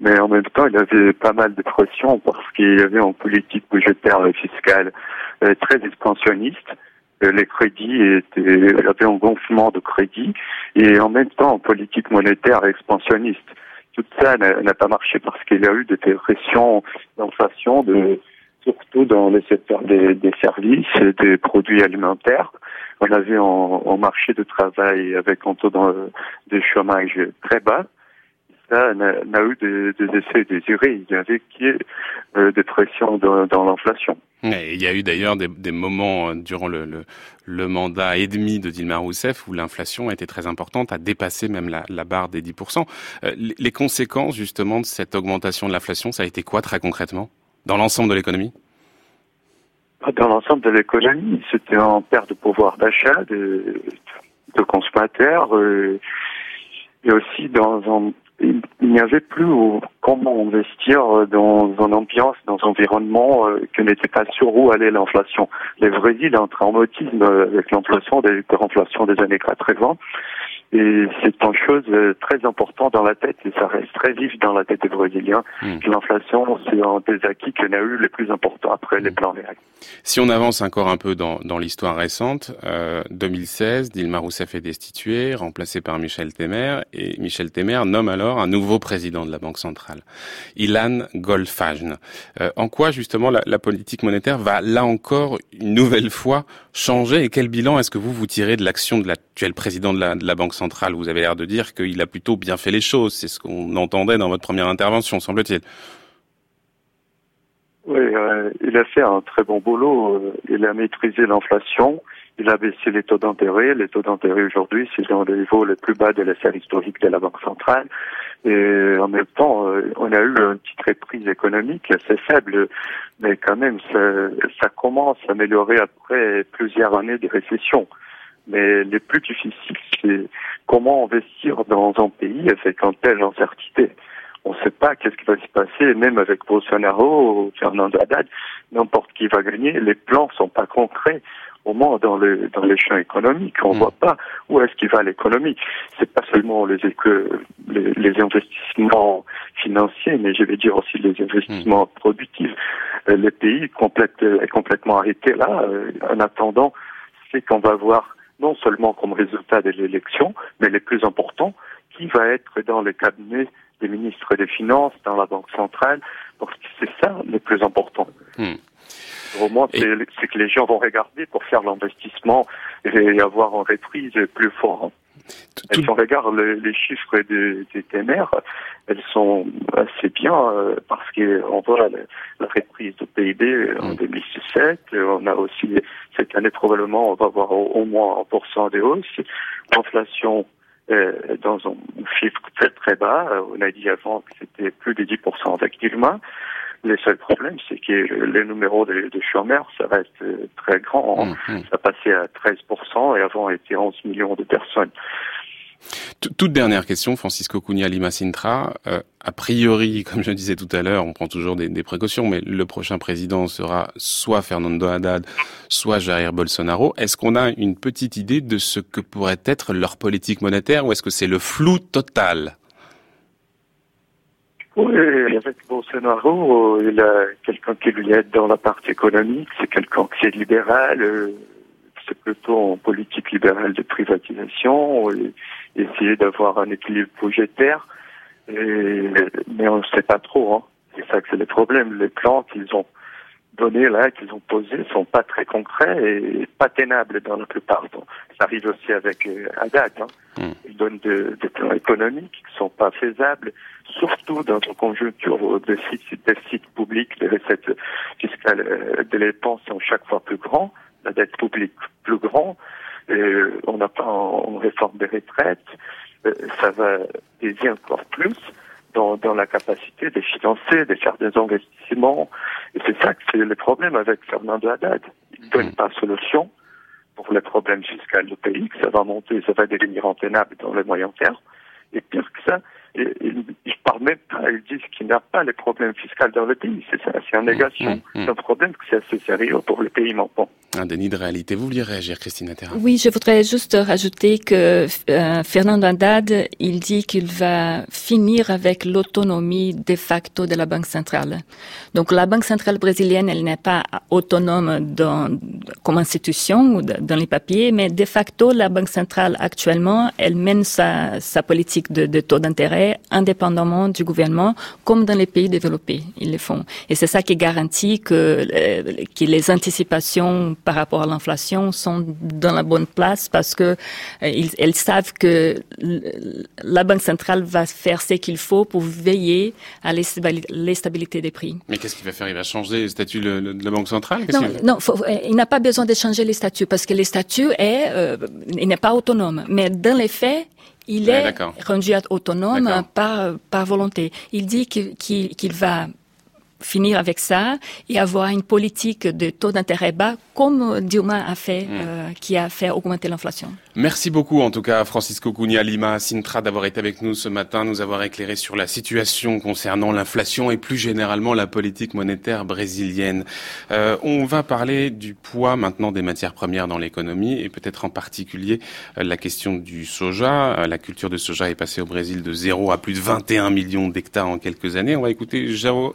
Mais 0.00 0.18
en 0.18 0.28
même 0.28 0.44
temps, 0.44 0.66
il 0.66 0.76
avait 0.76 1.12
pas 1.12 1.32
mal 1.32 1.54
de 1.54 1.62
pression 1.62 2.18
parce 2.18 2.44
qu'il 2.52 2.78
y 2.78 2.82
avait 2.82 3.00
en 3.00 3.12
politique 3.12 3.64
budgétaire 3.70 4.26
et 4.26 4.32
fiscale 4.32 4.92
euh, 5.44 5.54
très 5.60 5.84
expansionniste. 5.84 6.68
les 7.20 7.46
crédits 7.46 8.02
étaient, 8.02 8.40
il 8.40 8.84
y 8.84 8.88
avait 8.88 9.04
un 9.04 9.16
gonflement 9.16 9.70
de 9.70 9.80
crédits 9.80 10.34
et 10.74 10.98
en 10.98 11.08
même 11.08 11.30
temps 11.30 11.52
en 11.52 11.58
politique 11.58 12.10
monétaire 12.10 12.64
expansionniste. 12.64 13.48
Tout 13.94 14.04
ça 14.18 14.36
n'a 14.38 14.74
pas 14.74 14.88
marché 14.88 15.18
parce 15.18 15.42
qu'il 15.44 15.62
y 15.62 15.68
a 15.68 15.72
eu 15.72 15.84
des 15.84 15.96
pressions 16.14 16.82
d'inflation, 17.18 17.82
de 17.82 18.18
surtout 18.62 19.04
dans 19.04 19.28
le 19.28 19.42
secteur 19.42 19.82
des, 19.82 20.14
des 20.14 20.32
services 20.40 20.86
et 21.00 21.12
des 21.22 21.36
produits 21.36 21.82
alimentaires. 21.82 22.52
On 23.00 23.10
a 23.12 23.18
vu 23.18 23.38
en, 23.38 23.98
marché 23.98 24.32
de 24.32 24.44
travail 24.44 25.16
avec 25.16 25.40
un 25.44 25.54
taux 25.54 25.70
de 25.70 26.60
chômage 26.72 27.18
très 27.42 27.60
bas. 27.60 27.86
N'a 28.72 29.42
eu 29.42 29.56
des, 29.60 29.92
des, 29.92 30.16
effets 30.16 30.44
désirés. 30.44 31.02
Il 31.08 31.14
y 31.14 31.18
avait 31.18 31.40
qui 31.50 31.64
euh, 32.36 32.52
des 32.52 32.62
pressions 32.62 33.18
dans, 33.18 33.46
dans 33.46 33.64
l'inflation. 33.64 34.16
il 34.42 34.82
y 34.82 34.86
a 34.86 34.94
eu 34.94 35.02
d'ailleurs 35.02 35.36
des, 35.36 35.48
des, 35.48 35.72
moments 35.72 36.30
euh, 36.30 36.34
durant 36.34 36.68
le, 36.68 36.86
le, 36.86 37.04
le, 37.44 37.68
mandat 37.68 38.16
et 38.16 38.26
demi 38.26 38.60
de 38.60 38.70
Dilma 38.70 38.96
Rousseff 38.96 39.46
où 39.46 39.52
l'inflation 39.52 40.08
a 40.08 40.14
été 40.14 40.26
très 40.26 40.46
importante, 40.46 40.92
a 40.92 40.98
dépassé 40.98 41.48
même 41.48 41.68
la, 41.68 41.84
la 41.90 42.04
barre 42.04 42.30
des 42.30 42.40
10%. 42.40 42.86
Euh, 43.24 43.32
les 43.36 43.72
conséquences 43.72 44.34
justement 44.34 44.80
de 44.80 44.86
cette 44.86 45.14
augmentation 45.14 45.68
de 45.68 45.72
l'inflation, 45.72 46.10
ça 46.10 46.22
a 46.22 46.26
été 46.26 46.42
quoi 46.42 46.62
très 46.62 46.80
concrètement? 46.80 47.28
Dans 47.66 47.76
l'ensemble 47.76 48.08
de 48.08 48.14
l'économie? 48.14 48.54
Dans 50.16 50.28
l'ensemble 50.28 50.62
de 50.62 50.70
l'économie, 50.70 51.42
c'était 51.50 51.76
en 51.76 52.00
perte 52.00 52.30
de 52.30 52.34
pouvoir 52.34 52.78
d'achat 52.78 53.24
de, 53.28 53.82
de 54.56 54.62
consommateurs 54.62 55.54
euh, 55.54 56.00
et 57.04 57.12
aussi 57.12 57.48
dans 57.50 57.82
un 57.82 58.12
il 58.40 58.62
n'y 58.82 59.00
avait 59.00 59.20
plus 59.20 59.46
comment 60.02 60.46
investir 60.46 61.26
dans 61.28 61.74
une 61.78 61.94
ambiance, 61.94 62.36
dans 62.46 62.58
un 62.62 62.68
environnement 62.68 63.48
euh, 63.48 63.66
que 63.72 63.82
n'était 63.82 64.08
pas 64.08 64.24
sûr 64.32 64.54
où 64.54 64.70
allait 64.72 64.90
l'inflation. 64.90 65.48
Les 65.78 65.90
Brésil 65.90 66.36
en 66.36 66.48
traumatisme 66.48 67.22
avec 67.22 67.70
l'inflation, 67.70 68.20
des 68.20 68.42
inflations 68.60 69.06
des 69.06 69.18
années 69.22 69.38
80. 69.38 69.96
Et 70.74 71.04
c'est 71.22 71.34
une 71.42 71.54
chose 71.66 71.84
euh, 71.90 72.14
très 72.18 72.46
importante 72.46 72.94
dans 72.94 73.02
la 73.02 73.14
tête, 73.14 73.36
et 73.44 73.52
ça 73.58 73.66
reste 73.66 73.92
très 73.92 74.14
vif 74.14 74.32
dans 74.40 74.54
la 74.54 74.64
tête 74.64 74.80
des 74.80 74.88
Brésiliens, 74.88 75.44
hmm. 75.60 75.78
l'inflation, 75.86 76.58
c'est 76.64 76.80
un 76.80 77.02
des 77.06 77.22
acquis 77.28 77.52
qu'on 77.52 77.72
a 77.74 77.78
eu 77.78 77.98
les 78.00 78.08
plus 78.08 78.30
importants 78.30 78.72
après 78.72 79.00
les 79.00 79.10
hmm. 79.10 79.14
plans 79.14 79.32
réels. 79.32 79.56
Si 80.02 80.18
on 80.18 80.30
avance 80.30 80.62
encore 80.62 80.88
un 80.88 80.96
peu 80.96 81.14
dans, 81.14 81.40
dans 81.44 81.58
l'histoire 81.58 81.94
récente, 81.94 82.52
euh, 82.64 83.02
2016, 83.10 83.90
Dilma 83.90 84.16
Rousseff 84.16 84.54
est 84.54 84.62
destituée, 84.62 85.34
remplacée 85.34 85.82
par 85.82 85.98
Michel 85.98 86.32
Temer, 86.32 86.80
et 86.94 87.20
Michel 87.20 87.50
Temer 87.50 87.82
nomme 87.84 88.08
alors 88.08 88.40
un 88.40 88.46
nouveau 88.46 88.78
président 88.78 89.26
de 89.26 89.30
la 89.30 89.38
Banque 89.38 89.58
centrale, 89.58 89.91
Ilan 90.56 91.06
Goldfajn. 91.14 91.96
Euh, 92.40 92.50
en 92.56 92.68
quoi, 92.68 92.90
justement, 92.90 93.30
la, 93.30 93.58
politique 93.58 94.02
monétaire 94.02 94.38
va, 94.38 94.60
là 94.60 94.84
encore, 94.84 95.38
une 95.52 95.74
nouvelle 95.74 96.10
fois, 96.10 96.44
changer, 96.72 97.24
et 97.24 97.28
quel 97.28 97.48
bilan 97.48 97.78
est-ce 97.78 97.90
que 97.90 97.98
vous, 97.98 98.12
vous 98.12 98.26
tirez 98.26 98.56
de 98.56 98.64
l'action 98.64 98.98
de 98.98 99.06
l'actuel 99.06 99.54
président 99.54 99.92
de 99.92 100.00
la, 100.00 100.14
de 100.14 100.26
la 100.26 100.34
Banque 100.34 100.54
centrale? 100.54 100.94
Vous 100.94 101.08
avez 101.08 101.20
l'air 101.20 101.36
de 101.36 101.44
dire 101.44 101.74
qu'il 101.74 102.00
a 102.00 102.06
plutôt 102.06 102.36
bien 102.36 102.56
fait 102.56 102.70
les 102.70 102.80
choses. 102.80 103.14
C'est 103.14 103.28
ce 103.28 103.38
qu'on 103.38 103.76
entendait 103.76 104.18
dans 104.18 104.28
votre 104.28 104.42
première 104.42 104.68
intervention, 104.68 105.20
semble-t-il. 105.20 105.60
Oui, 107.84 107.98
euh, 107.98 108.50
il 108.60 108.76
a 108.76 108.84
fait 108.84 109.02
un 109.02 109.20
très 109.22 109.42
bon 109.42 109.58
boulot. 109.58 110.14
Euh, 110.14 110.32
il 110.48 110.64
a 110.64 110.72
maîtrisé 110.72 111.26
l'inflation. 111.26 112.02
Il 112.38 112.48
a 112.48 112.56
baissé 112.56 112.90
les 112.90 113.02
taux 113.02 113.18
d'intérêt. 113.18 113.74
Les 113.74 113.88
taux 113.88 114.02
d'intérêt 114.02 114.42
aujourd'hui, 114.44 114.88
c'est 114.96 115.08
dans 115.08 115.24
le 115.24 115.36
niveau 115.36 115.64
le 115.64 115.76
plus 115.76 115.94
bas 115.94 116.12
de 116.12 116.22
la 116.22 116.34
série 116.36 116.58
historique 116.58 117.00
de 117.00 117.08
la 117.08 117.18
Banque 117.18 117.40
centrale. 117.40 117.86
Et 118.44 118.96
en 118.98 119.08
même 119.08 119.26
temps, 119.36 119.68
euh, 119.68 119.92
on 119.96 120.10
a 120.12 120.20
eu 120.20 120.34
une 120.36 120.58
petite 120.58 120.82
reprise 120.86 121.28
économique 121.28 121.90
assez 121.90 122.16
faible, 122.16 122.68
mais 123.20 123.36
quand 123.36 123.56
même, 123.56 123.78
ça, 123.92 124.30
ça 124.60 124.68
commence 124.70 125.18
à 125.28 125.32
améliorer 125.32 125.78
après 125.78 126.44
plusieurs 126.50 126.96
années 126.98 127.18
de 127.18 127.28
récession. 127.28 127.86
Mais 128.48 128.82
les 128.82 128.98
plus 128.98 129.20
difficiles, 129.20 129.76
c'est 130.00 130.26
comment 130.66 131.04
investir 131.04 131.64
dans 131.68 131.92
un 131.98 132.08
pays 132.08 132.48
avec 132.50 132.82
un 132.82 132.92
tel 132.94 133.22
incertitude. 133.22 133.92
On 134.44 134.54
ne 134.54 134.58
sait 134.64 134.70
pas 134.70 134.96
qu'est-ce 134.96 135.14
qui 135.16 135.24
va 135.24 135.36
se 135.36 135.46
passer, 135.52 135.94
même 135.94 136.18
avec 136.18 136.44
Bolsonaro 136.46 137.44
ou 137.46 137.52
Fernando 137.56 137.96
Haddad, 138.00 138.26
n'importe 138.72 139.12
qui 139.12 139.28
va 139.28 139.42
gagner. 139.42 139.78
Les 139.78 139.94
plans 139.94 140.28
sont 140.36 140.48
pas 140.48 140.66
concrets. 140.66 141.22
Au 141.64 141.74
moins 141.74 141.98
dans 141.98 142.18
les 142.18 142.48
dans 142.48 142.64
les 142.64 142.76
champs 142.76 142.96
économiques. 142.96 143.56
On 143.64 143.70
ne 143.70 143.74
mm. 143.74 143.78
voit 143.78 143.94
pas 143.98 144.16
où 144.48 144.60
est-ce 144.60 144.74
qu'il 144.74 144.88
va 144.88 145.02
l'économie. 145.02 145.56
C'est 145.98 146.10
pas 146.12 146.22
seulement 146.32 146.66
les, 146.66 146.78
les, 147.68 147.92
les 147.94 148.20
investissements 148.20 149.24
financiers, 149.62 150.18
mais 150.18 150.34
je 150.34 150.44
vais 150.44 150.56
dire 150.56 150.76
aussi 150.76 150.98
les 150.98 151.14
investissements 151.22 151.84
mm. 151.84 152.00
productifs. 152.00 152.54
Euh, 153.08 153.16
le 153.16 153.30
pays 153.30 153.68
complète, 153.70 154.22
est 154.22 154.48
complètement 154.48 154.98
arrêté 154.98 155.34
là. 155.34 155.62
Euh, 155.62 155.92
en 156.10 156.20
attendant, 156.20 156.72
c'est 157.30 157.42
qu'on 157.42 157.58
va 157.58 157.74
voir 157.74 158.16
non 158.40 158.54
seulement 158.56 158.92
comme 158.92 159.12
résultat 159.12 159.62
de 159.62 159.70
l'élection, 159.70 160.34
mais 160.60 160.68
les 160.68 160.80
plus 160.80 161.02
importants, 161.04 161.54
qui 161.96 162.06
va 162.06 162.26
être 162.28 162.60
dans 162.66 162.82
le 162.82 162.92
cabinet 162.92 163.46
des 163.80 163.88
ministres 163.88 164.34
des 164.36 164.46
Finances, 164.46 164.92
dans 165.04 165.16
la 165.16 165.26
Banque 165.26 165.50
centrale. 165.54 166.00
Donc 166.40 166.50
c'est 166.78 166.90
ça 167.02 167.16
le 167.30 167.38
plus 167.38 167.62
important. 167.62 168.06
Hmm. 168.38 168.54
Au 169.40 169.48
moins, 169.48 169.68
c'est 169.72 170.28
que 170.28 170.38
les 170.38 170.48
gens 170.48 170.66
vont 170.66 170.78
regarder 170.78 171.26
pour 171.26 171.42
faire 171.44 171.62
l'investissement 171.62 172.46
et 172.84 173.20
avoir 173.20 173.54
une 173.54 173.66
reprise 173.68 174.12
plus 174.34 174.50
forte. 174.60 174.92
Et 175.70 175.76
si 175.76 175.88
on 175.88 175.94
regarde 175.94 176.34
les 176.36 176.74
chiffres 176.74 177.20
des, 177.20 177.64
des 177.72 177.82
TMR, 177.84 178.28
elles 178.88 179.02
sont 179.12 179.46
assez 179.74 180.08
bien 180.08 180.34
euh, 180.34 180.76
parce 180.88 181.08
qu'on 181.12 181.60
voit 181.60 181.88
la, 181.88 181.98
la, 182.40 182.46
reprise 182.46 182.94
du 182.96 183.06
PIB 183.06 183.74
en 183.80 183.94
2017. 183.94 184.80
Mm. 184.92 184.96
On 184.96 185.26
a 185.26 185.34
aussi, 185.34 185.68
cette 186.16 186.34
année 186.34 186.50
probablement, 186.50 187.12
on 187.12 187.14
va 187.14 187.26
avoir 187.26 187.52
au, 187.52 187.84
moins 187.84 188.24
1% 188.32 188.72
de 188.72 188.80
hausse. 188.80 189.06
L'inflation 189.74 190.46
dans 191.42 191.58
un 191.64 192.04
chiffre 192.18 192.40
très 192.56 192.68
très 192.70 192.96
bas. 192.96 193.30
On 193.54 193.60
a 193.62 193.70
dit 193.70 193.88
avant 193.88 194.20
que 194.20 194.32
c'était 194.38 194.70
plus 194.70 194.94
de 194.94 195.04
10% 195.04 195.54
avec 195.54 195.78
Dilma. 195.78 196.20
Le 196.84 196.96
seul 196.98 197.16
problème, 197.16 197.56
c'est 197.68 197.78
que 197.78 197.92
les 197.92 198.44
numéros 198.44 198.84
de, 198.84 199.08
de, 199.08 199.20
chômeurs, 199.20 199.70
ça 199.78 199.86
reste 199.86 200.10
très 200.56 200.80
grand. 200.80 201.26
Mm, 201.26 201.36
mm. 201.48 201.62
Ça 201.70 201.78
passait 201.78 202.12
à 202.12 202.26
13% 202.26 203.18
et 203.18 203.22
avant, 203.22 203.50
était 203.50 203.76
11 203.76 203.94
millions 204.04 204.34
de 204.34 204.42
personnes. 204.42 204.90
Toute 206.38 206.52
dernière 206.52 206.86
question, 206.86 207.16
Francisco 207.16 207.60
Cunha 207.60 207.88
Lima 207.88 208.10
Sintra. 208.10 208.74
Euh, 208.86 209.00
a 209.20 209.32
priori, 209.32 210.04
comme 210.10 210.22
je 210.22 210.30
disais 210.30 210.56
tout 210.56 210.68
à 210.72 210.82
l'heure, 210.82 211.04
on 211.04 211.12
prend 211.12 211.26
toujours 211.26 211.56
des, 211.56 211.68
des, 211.68 211.82
précautions, 211.82 212.28
mais 212.28 212.40
le 212.40 212.64
prochain 212.66 212.98
président 212.98 213.48
sera 213.48 213.88
soit 213.96 214.42
Fernando 214.42 214.86
Haddad, 214.86 215.26
soit 215.68 215.98
Jair 215.98 216.32
Bolsonaro. 216.32 216.94
Est-ce 216.96 217.16
qu'on 217.16 217.34
a 217.34 217.50
une 217.50 217.76
petite 217.76 218.16
idée 218.16 218.40
de 218.40 218.58
ce 218.58 218.80
que 218.80 219.00
pourrait 219.00 219.40
être 219.44 219.72
leur 219.72 219.96
politique 219.96 220.42
monétaire 220.42 220.86
ou 220.86 220.92
est-ce 220.92 221.02
que 221.02 221.10
c'est 221.10 221.26
le 221.26 221.38
flou 221.38 221.78
total? 221.78 222.56
Oui, 224.76 225.36
avec 225.36 225.56
Bolsonaro, 225.68 226.80
il 226.80 226.98
a 227.00 227.26
quelqu'un 227.44 227.74
qui 227.74 227.90
lui 227.92 228.12
aide 228.12 228.30
dans 228.30 228.46
la 228.46 228.56
partie 228.56 228.90
économique, 228.90 229.48
c'est 229.60 229.66
quelqu'un 229.66 230.08
qui 230.18 230.26
est 230.26 230.34
libéral, 230.34 231.02
euh, 231.02 231.28
c'est 232.08 232.18
plutôt 232.18 232.72
en 232.72 232.76
politique 232.76 233.30
libérale 233.32 233.74
de 233.74 233.82
privatisation, 233.82 235.10
et 235.10 235.32
essayer 235.76 236.16
d'avoir 236.16 236.58
un 236.58 236.70
équilibre 236.70 237.10
budgétaire, 237.20 237.86
mais 238.48 239.68
on 239.68 239.78
ne 239.78 239.84
sait 239.94 240.02
pas 240.02 240.18
trop. 240.18 240.54
Hein. 240.54 240.62
C'est 240.96 241.06
ça 241.06 241.20
que 241.20 241.28
c'est 241.30 241.36
le 241.36 241.46
problème. 241.46 241.98
Les 241.98 242.08
plans 242.08 242.42
qu'ils 242.42 242.74
ont 242.74 242.86
donnés 243.54 243.88
là, 243.88 244.10
qu'ils 244.10 244.32
ont 244.32 244.40
posés, 244.40 244.84
sont 244.92 245.04
pas 245.04 245.22
très 245.22 245.44
concrets 245.44 246.02
et 246.02 246.48
pas 246.58 246.68
tenables 246.68 247.20
dans 247.20 247.36
la 247.36 247.46
plupart. 247.46 247.86
Donc, 247.92 248.04
ça 248.38 248.44
arrive 248.44 248.66
aussi 248.66 248.92
avec 248.92 249.26
euh, 249.26 249.48
Haddad. 249.56 249.92
Hein. 250.00 250.06
Hmm. 250.38 250.52
Ils 250.66 250.76
donnent 250.76 250.98
des 250.98 251.48
plans 251.48 251.72
économiques 251.72 252.32
qui 252.32 252.56
sont 252.56 252.70
pas 252.70 252.90
faisables, 252.90 253.52
surtout 253.84 254.42
dans 254.42 254.60
une 254.60 254.74
conjoncture 254.74 255.60
de 255.60 255.76
sites, 255.90 256.26
des 256.26 256.36
sites 256.48 256.66
publics, 256.74 257.12
les 257.20 257.28
recettes 257.28 257.70
fiscales 258.18 258.60
euh, 258.60 259.04
des 259.04 259.18
dépenses 259.18 259.60
sont 259.68 259.78
chaque 259.78 260.06
fois 260.06 260.20
plus 260.20 260.38
grands, 260.38 260.72
la 261.04 261.12
dette 261.12 261.36
publique 261.36 261.74
plus 262.04 262.18
grande, 262.18 262.56
et 263.08 263.42
on 263.66 263.76
n'a 263.76 263.88
pas 263.88 264.04
une 264.48 264.58
réforme 264.58 264.96
des 264.96 265.06
retraites, 265.06 265.58
euh, 266.24 266.32
ça 266.60 266.70
va 266.70 266.98
aider 267.42 267.68
encore 267.68 268.04
plus 268.06 268.36
dans, 268.94 269.16
dans 269.16 269.34
la 269.34 269.46
capacité 269.46 270.10
de 270.10 270.20
financer, 270.20 270.84
de 270.84 270.94
faire 270.94 271.16
des 271.18 271.36
investissements. 271.36 272.30
Et 272.74 272.80
c'est 272.86 273.00
ça 273.02 273.14
que 273.14 273.22
c'est 273.30 273.38
le 273.38 273.54
problème 273.54 273.96
avec 273.96 274.20
Fernando 274.24 274.68
Haddad. 274.68 275.02
Il 275.38 275.44
ne 275.46 275.50
donne 275.50 275.68
hmm. 275.68 275.74
pas 275.74 275.88
de 275.88 275.94
solution 275.94 276.50
pour 277.16 277.32
les 277.32 277.40
problèmes 277.40 277.84
fiscaux 277.84 278.22
du 278.22 278.36
pays, 278.36 278.68
que 278.68 278.80
ça 278.82 278.90
va 278.90 279.04
monter, 279.04 279.42
ça 279.46 279.52
va 279.52 279.66
devenir 279.66 280.06
intenable 280.06 280.56
dans 280.60 280.72
le 280.72 280.84
moyen 280.84 281.12
terme. 281.18 281.36
Et 281.92 282.00
pire 282.00 282.30
que 282.32 282.50
ça, 282.50 282.60
il, 282.94 283.44
il 283.64 283.74
parle 283.84 284.02
même 284.02 284.18
pas, 284.28 284.50
il 284.50 284.62
dit 284.68 284.82
qu'il 284.96 285.06
n'a 285.06 285.20
pas 285.20 285.44
les 285.44 285.52
problèmes 285.52 285.94
fiscaux 285.94 286.28
dans 286.34 286.44
le 286.44 286.54
pays. 286.54 286.84
C'est 286.90 287.00
ça, 287.02 287.12
c'est 287.30 287.38
une 287.38 287.46
négation 287.46 288.00
mmh, 288.14 288.26
d'un 288.26 288.34
problème 288.34 288.72
que 288.72 288.84
c'est 288.88 288.96
assez 288.96 289.18
sérieux 289.18 289.58
pour 289.66 289.82
le 289.82 289.88
pays 289.88 290.14
maintenant. 290.14 290.48
Un 290.78 290.86
déni 290.86 291.10
de 291.10 291.16
réalité. 291.16 291.54
Vous 291.54 291.66
vouliez 291.66 291.82
réagir, 291.82 292.18
Christine 292.18 292.54
Terra 292.54 292.74
Oui, 292.78 292.96
je 292.96 293.10
voudrais 293.10 293.44
juste 293.44 293.76
rajouter 293.78 294.38
que 294.38 294.86
euh, 295.10 295.42
Fernando 295.44 295.86
Haddad, 295.86 296.48
il 296.58 296.80
dit 296.80 297.04
qu'il 297.04 297.26
va 297.26 297.84
finir 297.90 298.50
avec 298.50 298.86
l'autonomie 298.86 299.74
de 299.74 299.96
facto 299.96 300.46
de 300.46 300.54
la 300.54 300.64
Banque 300.64 300.86
centrale. 300.86 301.40
Donc 301.94 302.10
la 302.10 302.24
Banque 302.24 302.44
centrale 302.44 302.78
brésilienne, 302.78 303.28
elle 303.28 303.44
n'est 303.44 303.58
pas 303.58 303.82
autonome 304.08 304.80
dans, 304.80 305.38
comme 305.82 305.98
institution 305.98 306.76
ou 306.76 306.82
dans 306.82 307.16
les 307.16 307.26
papiers, 307.26 307.70
mais 307.70 307.88
de 307.90 308.04
facto, 308.06 308.52
la 308.52 308.70
Banque 308.70 308.88
centrale 308.88 309.36
actuellement, 309.40 310.10
elle 310.16 310.36
mène 310.36 310.64
sa, 310.64 311.20
sa 311.20 311.42
politique 311.42 311.92
de, 311.92 312.06
de 312.06 312.20
taux 312.20 312.38
d'intérêt 312.38 312.81
indépendamment 313.10 313.88
du 313.88 314.04
gouvernement, 314.04 314.54
comme 314.84 315.04
dans 315.04 315.18
les 315.22 315.26
pays 315.26 315.48
développés, 315.48 316.02
ils 316.18 316.32
le 316.32 316.38
font. 316.38 316.64
Et 316.88 316.94
c'est 316.94 317.06
ça 317.06 317.22
qui 317.22 317.36
garantit 317.36 318.00
que, 318.00 318.14
euh, 318.14 318.82
que 319.16 319.24
les 319.24 319.50
anticipations 319.50 320.56
par 320.66 320.74
rapport 320.74 321.02
à 321.02 321.06
l'inflation 321.06 321.72
sont 321.72 321.98
dans 322.44 322.52
la 322.52 322.62
bonne 322.62 322.86
place 322.86 323.28
parce 323.28 323.54
que 323.54 323.68
euh, 324.22 324.28
ils, 324.40 324.50
elles 324.58 324.74
savent 324.74 325.12
que 325.12 325.62
la 326.62 326.84
Banque 326.84 327.02
centrale 327.02 327.42
va 327.42 327.66
faire 327.66 328.00
ce 328.02 328.14
qu'il 328.14 328.38
faut 328.38 328.64
pour 328.64 328.82
veiller 328.82 329.54
à 329.82 329.92
l'instabilité 329.92 331.20
des 331.20 331.30
prix. 331.30 331.56
Mais 331.68 331.78
qu'est-ce 331.78 331.96
qu'il 331.96 332.04
va 332.04 332.12
faire? 332.12 332.28
Il 332.28 332.34
va 332.34 332.42
changer 332.42 332.82
le 332.82 332.88
statut 332.88 333.20
de 333.20 333.64
la 333.64 333.70
Banque 333.70 333.88
centrale? 333.88 334.22
Non, 334.32 334.42
non 334.62 334.78
euh, 334.88 335.18
il 335.28 335.34
n'a 335.34 335.46
pas 335.46 335.60
besoin 335.60 335.84
de 335.84 335.94
changer 335.94 336.24
les 336.24 336.32
statuts 336.32 336.66
parce 336.66 336.86
que 336.86 336.94
les 336.94 337.04
statuts 337.04 337.52
est, 337.58 337.84
euh, 337.90 338.16
il 338.58 338.68
n'est 338.68 338.76
pas 338.76 338.94
autonome. 338.94 339.44
Mais 339.48 339.70
dans 339.70 339.96
les 339.96 340.08
faits, 340.08 340.46
il 340.86 341.08
est 341.08 341.34
rendu 341.66 341.92
autonome 342.10 342.84
par, 342.94 343.34
par 343.50 343.66
volonté. 343.66 344.12
Il 344.32 344.46
dit 344.46 344.66
qu'il 344.66 345.52
va 345.52 345.88
finir 346.64 346.98
avec 346.98 347.18
ça 347.18 347.58
et 347.88 347.98
avoir 347.98 348.28
une 348.28 348.42
politique 348.42 349.06
de 349.06 349.30
taux 349.30 349.52
d'intérêt 349.52 349.92
bas 349.92 350.16
comme 350.34 350.80
Dilma 350.80 351.26
a 351.26 351.34
fait, 351.34 351.62
hmm. 351.62 351.68
euh, 351.72 352.08
qui 352.20 352.36
a 352.36 352.48
fait 352.48 352.70
augmenter 352.70 353.08
l'inflation. 353.08 353.52
Merci 353.74 354.10
beaucoup 354.10 354.40
en 354.40 354.50
tout 354.50 354.62
cas 354.62 354.84
Francisco 354.84 355.32
Cunha 355.32 355.62
Lima 355.62 355.98
Sintra 355.98 356.42
d'avoir 356.42 356.64
été 356.66 356.78
avec 356.78 357.00
nous 357.00 357.14
ce 357.14 357.28
matin, 357.28 357.64
nous 357.64 357.80
avoir 357.80 358.02
éclairé 358.02 358.36
sur 358.36 358.56
la 358.56 358.66
situation 358.66 359.40
concernant 359.40 359.92
l'inflation 359.92 360.50
et 360.50 360.56
plus 360.56 360.76
généralement 360.76 361.34
la 361.34 361.46
politique 361.46 361.94
monétaire 361.94 362.44
brésilienne. 362.44 363.24
Euh, 363.70 363.96
on 364.02 364.24
va 364.24 364.42
parler 364.42 364.90
du 364.90 365.14
poids 365.14 365.56
maintenant 365.56 365.92
des 365.92 366.02
matières 366.02 366.34
premières 366.34 366.68
dans 366.68 366.78
l'économie 366.78 367.40
et 367.40 367.48
peut-être 367.48 367.84
en 367.84 367.90
particulier 367.90 368.60
euh, 368.98 369.04
la 369.04 369.16
question 369.16 369.54
du 369.54 369.86
soja. 369.86 370.66
la 370.66 370.78
culture 370.78 371.10
de 371.10 371.16
soja 371.16 371.50
est 371.50 371.54
passée 371.54 371.80
au 371.80 371.86
Brésil 371.86 372.22
de 372.22 372.32
0 372.32 372.72
à 372.72 372.78
plus 372.78 372.94
de 372.94 373.00
21 373.00 373.50
millions 373.50 373.88
d'hectares 373.88 374.28
en 374.28 374.38
quelques 374.38 374.76
années. 374.76 374.96
On 374.96 375.02
va 375.02 375.10
écouter 375.10 375.48
Joao, 375.48 375.94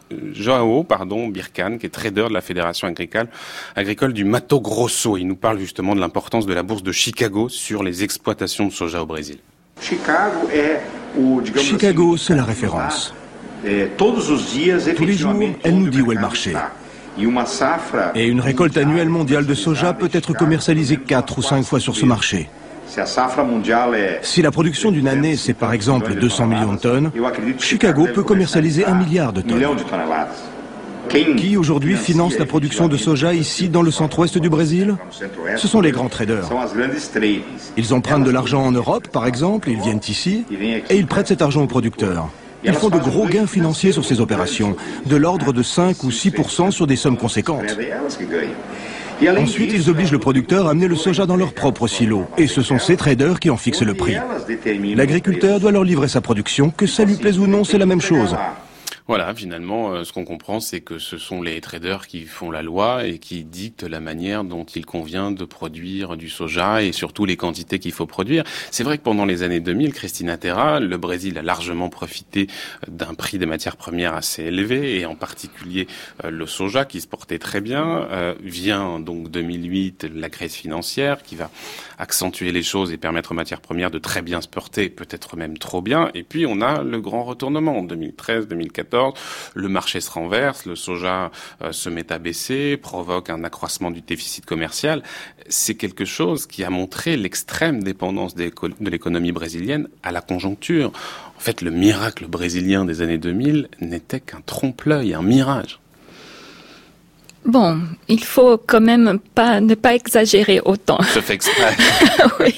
Joao 0.57 0.83
pardon, 0.83 1.27
Birkan, 1.27 1.77
qui 1.77 1.85
est 1.85 1.89
trader 1.89 2.25
de 2.29 2.33
la 2.33 2.41
Fédération 2.41 2.87
agricole, 2.87 3.27
agricole 3.75 4.13
du 4.13 4.23
Mato 4.23 4.59
Grosso. 4.59 5.17
Il 5.17 5.27
nous 5.27 5.35
parle 5.35 5.59
justement 5.59 5.95
de 5.95 5.99
l'importance 5.99 6.45
de 6.45 6.53
la 6.53 6.63
bourse 6.63 6.83
de 6.83 6.91
Chicago 6.91 7.49
sur 7.49 7.83
les 7.83 8.03
exploitations 8.03 8.65
de 8.65 8.71
soja 8.71 9.01
au 9.01 9.05
Brésil. 9.05 9.37
Chicago, 9.79 10.47
c'est 12.17 12.35
la 12.35 12.43
référence. 12.43 13.13
Tous 13.97 15.05
les 15.05 15.13
jours, 15.13 15.33
elle 15.63 15.77
nous 15.77 15.89
dit 15.89 16.01
où 16.01 16.11
est 16.11 16.15
le 16.15 16.21
marché. 16.21 16.53
Et 18.15 18.27
une 18.27 18.41
récolte 18.41 18.77
annuelle 18.77 19.09
mondiale 19.09 19.45
de 19.45 19.53
soja 19.53 19.93
peut 19.93 20.09
être 20.11 20.33
commercialisée 20.33 20.97
4 20.97 21.37
ou 21.37 21.41
5 21.41 21.63
fois 21.63 21.79
sur 21.79 21.95
ce 21.95 22.05
marché. 22.05 22.49
Si 24.21 24.41
la 24.41 24.51
production 24.51 24.91
d'une 24.91 25.07
année, 25.07 25.35
c'est 25.35 25.53
par 25.53 25.73
exemple 25.73 26.15
200 26.15 26.45
millions 26.47 26.73
de 26.73 26.79
tonnes, 26.79 27.11
Chicago 27.59 28.07
peut 28.13 28.23
commercialiser 28.23 28.85
un 28.85 28.95
milliard 28.95 29.33
de 29.33 29.41
tonnes. 29.41 29.63
Qui 31.09 31.55
aujourd'hui 31.55 31.95
finance 31.95 32.37
la 32.37 32.45
production 32.45 32.87
de 32.87 32.97
soja 32.97 33.33
ici 33.33 33.69
dans 33.69 33.81
le 33.81 33.91
centre-ouest 33.91 34.37
du 34.37 34.49
Brésil? 34.49 34.95
Ce 35.55 35.67
sont 35.67 35.81
les 35.81 35.91
grands 35.91 36.09
traders. 36.09 36.49
Ils 37.77 37.93
empruntent 37.93 38.25
de 38.25 38.31
l'argent 38.31 38.63
en 38.63 38.71
Europe, 38.71 39.07
par 39.07 39.25
exemple, 39.25 39.69
ils 39.69 39.79
viennent 39.79 40.01
ici 40.07 40.45
et 40.89 40.97
ils 40.97 41.07
prêtent 41.07 41.27
cet 41.27 41.41
argent 41.41 41.63
aux 41.63 41.67
producteurs. 41.67 42.29
Ils 42.63 42.73
font 42.73 42.89
de 42.89 42.97
gros 42.97 43.27
gains 43.27 43.47
financiers 43.47 43.91
sur 43.91 44.03
ces 44.03 44.19
opérations, 44.19 44.75
de 45.05 45.15
l'ordre 45.15 45.53
de 45.53 45.63
5 45.63 46.03
ou 46.03 46.09
6% 46.09 46.71
sur 46.71 46.87
des 46.87 46.95
sommes 46.95 47.17
conséquentes. 47.17 47.77
Ensuite, 49.37 49.71
ils 49.73 49.89
obligent 49.89 50.11
le 50.11 50.19
producteur 50.19 50.67
à 50.67 50.71
amener 50.71 50.87
le 50.87 50.95
soja 50.95 51.25
dans 51.25 51.35
leur 51.35 51.53
propre 51.53 51.87
silo. 51.87 52.25
Et 52.37 52.47
ce 52.47 52.61
sont 52.61 52.79
ces 52.79 52.97
traders 52.97 53.39
qui 53.39 53.49
en 53.49 53.57
fixent 53.57 53.81
le 53.81 53.93
prix. 53.93 54.15
L'agriculteur 54.95 55.59
doit 55.59 55.71
leur 55.71 55.83
livrer 55.83 56.07
sa 56.07 56.21
production, 56.21 56.69
que 56.69 56.85
ça 56.85 57.03
lui 57.03 57.15
plaise 57.15 57.39
ou 57.39 57.47
non, 57.47 57.63
c'est 57.63 57.77
la 57.77 57.85
même 57.85 58.01
chose. 58.01 58.35
Voilà, 59.07 59.33
finalement, 59.33 59.93
euh, 59.93 60.03
ce 60.03 60.11
qu'on 60.11 60.25
comprend, 60.25 60.59
c'est 60.59 60.81
que 60.81 60.99
ce 60.99 61.17
sont 61.17 61.41
les 61.41 61.61
traders 61.61 62.07
qui 62.07 62.25
font 62.25 62.51
la 62.51 62.61
loi 62.61 63.05
et 63.05 63.19
qui 63.19 63.45
dictent 63.45 63.83
la 63.83 64.01
manière 64.01 64.43
dont 64.43 64.65
il 64.65 64.85
convient 64.85 65.31
de 65.31 65.45
produire 65.45 66.17
du 66.17 66.27
soja 66.27 66.83
et 66.83 66.91
surtout 66.91 67.23
les 67.23 67.37
quantités 67.37 67.79
qu'il 67.79 67.93
faut 67.93 68.05
produire. 68.05 68.43
C'est 68.69 68.83
vrai 68.83 68.97
que 68.97 69.03
pendant 69.03 69.23
les 69.23 69.43
années 69.43 69.61
2000, 69.61 69.93
Christina 69.93 70.35
Terra, 70.35 70.81
le 70.81 70.97
Brésil 70.97 71.37
a 71.37 71.41
largement 71.41 71.87
profité 71.87 72.47
euh, 72.85 72.91
d'un 72.91 73.13
prix 73.13 73.37
des 73.37 73.45
matières 73.45 73.77
premières 73.77 74.13
assez 74.13 74.43
élevé 74.43 74.99
et 74.99 75.05
en 75.05 75.15
particulier 75.15 75.87
euh, 76.25 76.29
le 76.29 76.45
soja 76.45 76.83
qui 76.83 76.99
se 76.99 77.07
portait 77.07 77.39
très 77.39 77.61
bien. 77.61 78.09
vient 78.43 78.99
donc 78.99 79.31
2008 79.31 80.07
la 80.13 80.29
crise 80.29 80.53
financière 80.53 81.23
qui 81.23 81.35
va 81.37 81.49
accentuer 81.97 82.51
les 82.51 82.63
choses 82.63 82.91
et 82.91 82.97
permettre 82.97 83.31
aux 83.31 83.35
matières 83.35 83.61
premières 83.61 83.91
de 83.91 83.99
très 83.99 84.21
bien 84.21 84.41
se 84.41 84.49
porter, 84.49 84.89
peut-être 84.89 85.37
même 85.37 85.57
trop 85.57 85.81
bien. 85.81 86.11
Et 86.13 86.23
puis 86.23 86.45
on 86.45 86.59
a 86.59 86.83
le 86.83 86.99
grand 86.99 87.23
retournement 87.23 87.77
en 87.77 87.83
2013, 87.83 88.47
2014 88.47 88.96
le 89.53 89.67
marché 89.67 90.01
se 90.01 90.11
renverse, 90.11 90.65
le 90.65 90.75
soja 90.75 91.31
euh, 91.61 91.71
se 91.71 91.89
met 91.89 92.11
à 92.11 92.19
baisser, 92.19 92.77
provoque 92.77 93.29
un 93.29 93.43
accroissement 93.43 93.91
du 93.91 94.01
déficit 94.01 94.45
commercial. 94.45 95.03
C'est 95.49 95.75
quelque 95.75 96.05
chose 96.05 96.45
qui 96.45 96.63
a 96.63 96.69
montré 96.69 97.17
l'extrême 97.17 97.83
dépendance 97.83 98.35
de 98.35 98.51
l'économie 98.89 99.31
brésilienne 99.31 99.87
à 100.03 100.11
la 100.11 100.21
conjoncture. 100.21 100.91
En 101.37 101.39
fait, 101.39 101.61
le 101.61 101.71
miracle 101.71 102.27
brésilien 102.27 102.85
des 102.85 103.01
années 103.01 103.17
2000 103.17 103.69
n'était 103.81 104.19
qu'un 104.19 104.41
trompe-l'œil, 104.45 105.13
un 105.13 105.21
mirage. 105.21 105.79
Bon, 107.45 107.79
il 108.09 108.23
faut 108.23 108.57
quand 108.57 108.81
même 108.81 109.19
pas 109.33 109.61
ne 109.61 109.73
pas 109.73 109.95
exagérer 109.95 110.59
autant. 110.65 110.97
Je 111.15 111.21
fais 111.21 111.33
exprès. 111.33 111.75
oui. 112.41 112.53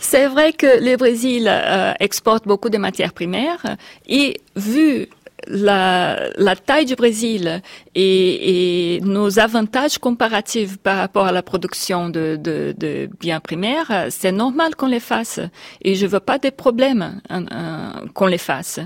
C'est 0.00 0.28
vrai 0.28 0.52
que 0.52 0.66
le 0.66 0.96
Brésil 0.96 1.48
euh, 1.48 1.92
exporte 1.98 2.46
beaucoup 2.46 2.68
de 2.68 2.78
matières 2.78 3.12
primaires 3.12 3.76
et 4.06 4.40
vu 4.54 5.08
la, 5.52 6.30
la, 6.36 6.56
taille 6.56 6.86
du 6.86 6.96
Brésil 6.96 7.62
et, 7.94 9.00
nos 9.04 9.38
avantages 9.38 9.98
comparatifs 9.98 10.78
par 10.78 10.96
rapport 10.96 11.26
à 11.26 11.32
la 11.32 11.42
production 11.42 12.08
de, 12.08 13.08
biens 13.20 13.40
primaires, 13.40 14.06
c'est 14.10 14.32
normal 14.32 14.74
qu'on 14.76 14.86
les 14.86 15.00
fasse. 15.00 15.40
Et 15.82 15.94
je 15.94 16.06
veux 16.06 16.20
pas 16.20 16.38
des 16.38 16.50
problèmes 16.50 17.20
hein, 17.28 17.44
hein, 17.50 18.04
qu'on 18.14 18.26
les 18.26 18.38
fasse. 18.38 18.80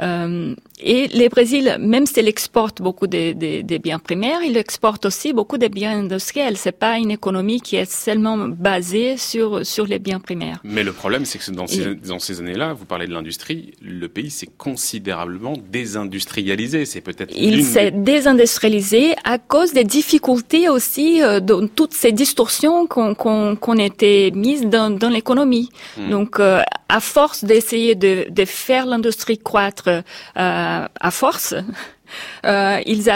Euh, 0.00 0.54
et 0.82 1.08
le 1.08 1.28
Brésil, 1.28 1.76
même 1.78 2.06
s'il 2.06 2.26
exporte 2.28 2.80
beaucoup 2.80 3.06
de, 3.06 3.32
de, 3.32 3.62
de, 3.62 3.78
biens 3.78 3.98
primaires, 3.98 4.40
il 4.42 4.56
exporte 4.56 5.04
aussi 5.04 5.32
beaucoup 5.32 5.58
de 5.58 5.68
biens 5.68 5.98
industriels. 5.98 6.56
C'est 6.56 6.72
pas 6.72 6.96
une 6.98 7.10
économie 7.10 7.60
qui 7.60 7.76
est 7.76 7.90
seulement 7.90 8.38
basée 8.38 9.16
sur 9.16 9.66
sur 9.66 9.86
les 9.86 9.98
biens 9.98 10.20
primaires. 10.20 10.60
Mais 10.64 10.82
le 10.82 10.92
problème, 10.92 11.24
c'est 11.24 11.38
que 11.38 11.50
dans 11.50 11.66
ces, 11.66 11.94
dans 11.94 12.18
ces 12.18 12.40
années-là, 12.40 12.72
vous 12.72 12.86
parlez 12.86 13.06
de 13.06 13.12
l'industrie, 13.12 13.72
le 13.82 14.08
pays 14.08 14.30
s'est 14.30 14.48
considérablement 14.56 15.54
désindustrialisé. 15.70 16.86
C'est 16.86 17.00
peut-être 17.00 17.32
il 17.36 17.64
s'est 17.64 17.90
désindustrialisé 17.90 19.14
à 19.24 19.38
cause 19.38 19.72
des 19.72 19.84
difficultés 19.84 20.68
aussi, 20.68 21.22
euh, 21.22 21.40
de 21.40 21.66
toutes 21.74 21.94
ces 21.94 22.12
distorsions 22.12 22.86
qu'on 22.86 23.14
qu'on 23.14 23.56
qu'on 23.56 23.76
était 23.76 24.30
mises 24.34 24.66
dans 24.66 24.90
dans 24.90 25.10
l'économie. 25.10 25.68
Hmm. 25.98 26.10
Donc, 26.10 26.40
euh, 26.40 26.62
à 26.88 27.00
force 27.00 27.44
d'essayer 27.44 27.94
de 27.94 28.26
de 28.30 28.44
faire 28.44 28.86
l'industrie 28.86 29.38
croître 29.38 29.79
euh, 29.88 30.02
à 30.34 31.10
force. 31.10 31.54
Euh, 32.44 32.80
ils 32.86 33.08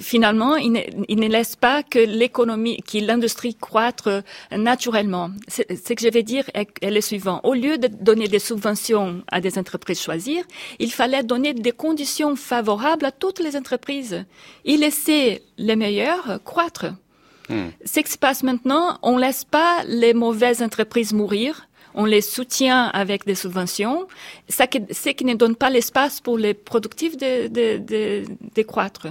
finalement, 0.00 0.54
ils 0.54 0.70
ne, 0.70 1.26
laissent 1.26 1.56
pas 1.56 1.82
que 1.82 1.98
l'économie, 1.98 2.80
que 2.82 2.98
l'industrie 2.98 3.56
croître 3.56 4.22
naturellement. 4.52 5.30
Ce 5.48 5.62
que 5.92 6.00
je 6.00 6.08
vais 6.08 6.22
dire 6.22 6.44
est, 6.54 6.68
est 6.80 6.92
le 6.92 7.00
suivant. 7.00 7.40
Au 7.42 7.54
lieu 7.54 7.78
de 7.78 7.88
donner 7.88 8.28
des 8.28 8.38
subventions 8.38 9.24
à 9.32 9.40
des 9.40 9.58
entreprises 9.58 10.00
choisir, 10.00 10.44
il 10.78 10.92
fallait 10.92 11.24
donner 11.24 11.52
des 11.52 11.72
conditions 11.72 12.36
favorables 12.36 13.06
à 13.06 13.10
toutes 13.10 13.40
les 13.40 13.56
entreprises 13.56 14.24
et 14.64 14.76
laisser 14.76 15.42
les 15.56 15.74
meilleurs 15.74 16.38
croître. 16.44 16.86
Hmm. 17.48 17.70
Ce 17.84 18.00
qui 18.00 18.12
se 18.12 18.18
passe 18.18 18.42
maintenant, 18.42 18.98
on 19.02 19.16
laisse 19.16 19.44
pas 19.44 19.82
les 19.86 20.14
mauvaises 20.14 20.62
entreprises 20.62 21.12
mourir 21.12 21.67
on 21.98 22.04
les 22.04 22.22
soutient 22.22 22.84
avec 22.94 23.26
des 23.26 23.34
subventions, 23.34 24.06
ça 24.48 24.66
ce 24.90 25.08
qui 25.10 25.24
ne 25.24 25.34
donne 25.34 25.56
pas 25.56 25.68
l'espace 25.68 26.20
pour 26.20 26.38
les 26.38 26.54
productifs 26.54 27.16
de, 27.16 27.48
de, 27.48 27.78
de, 27.78 28.24
de 28.54 28.62
croître. 28.62 29.08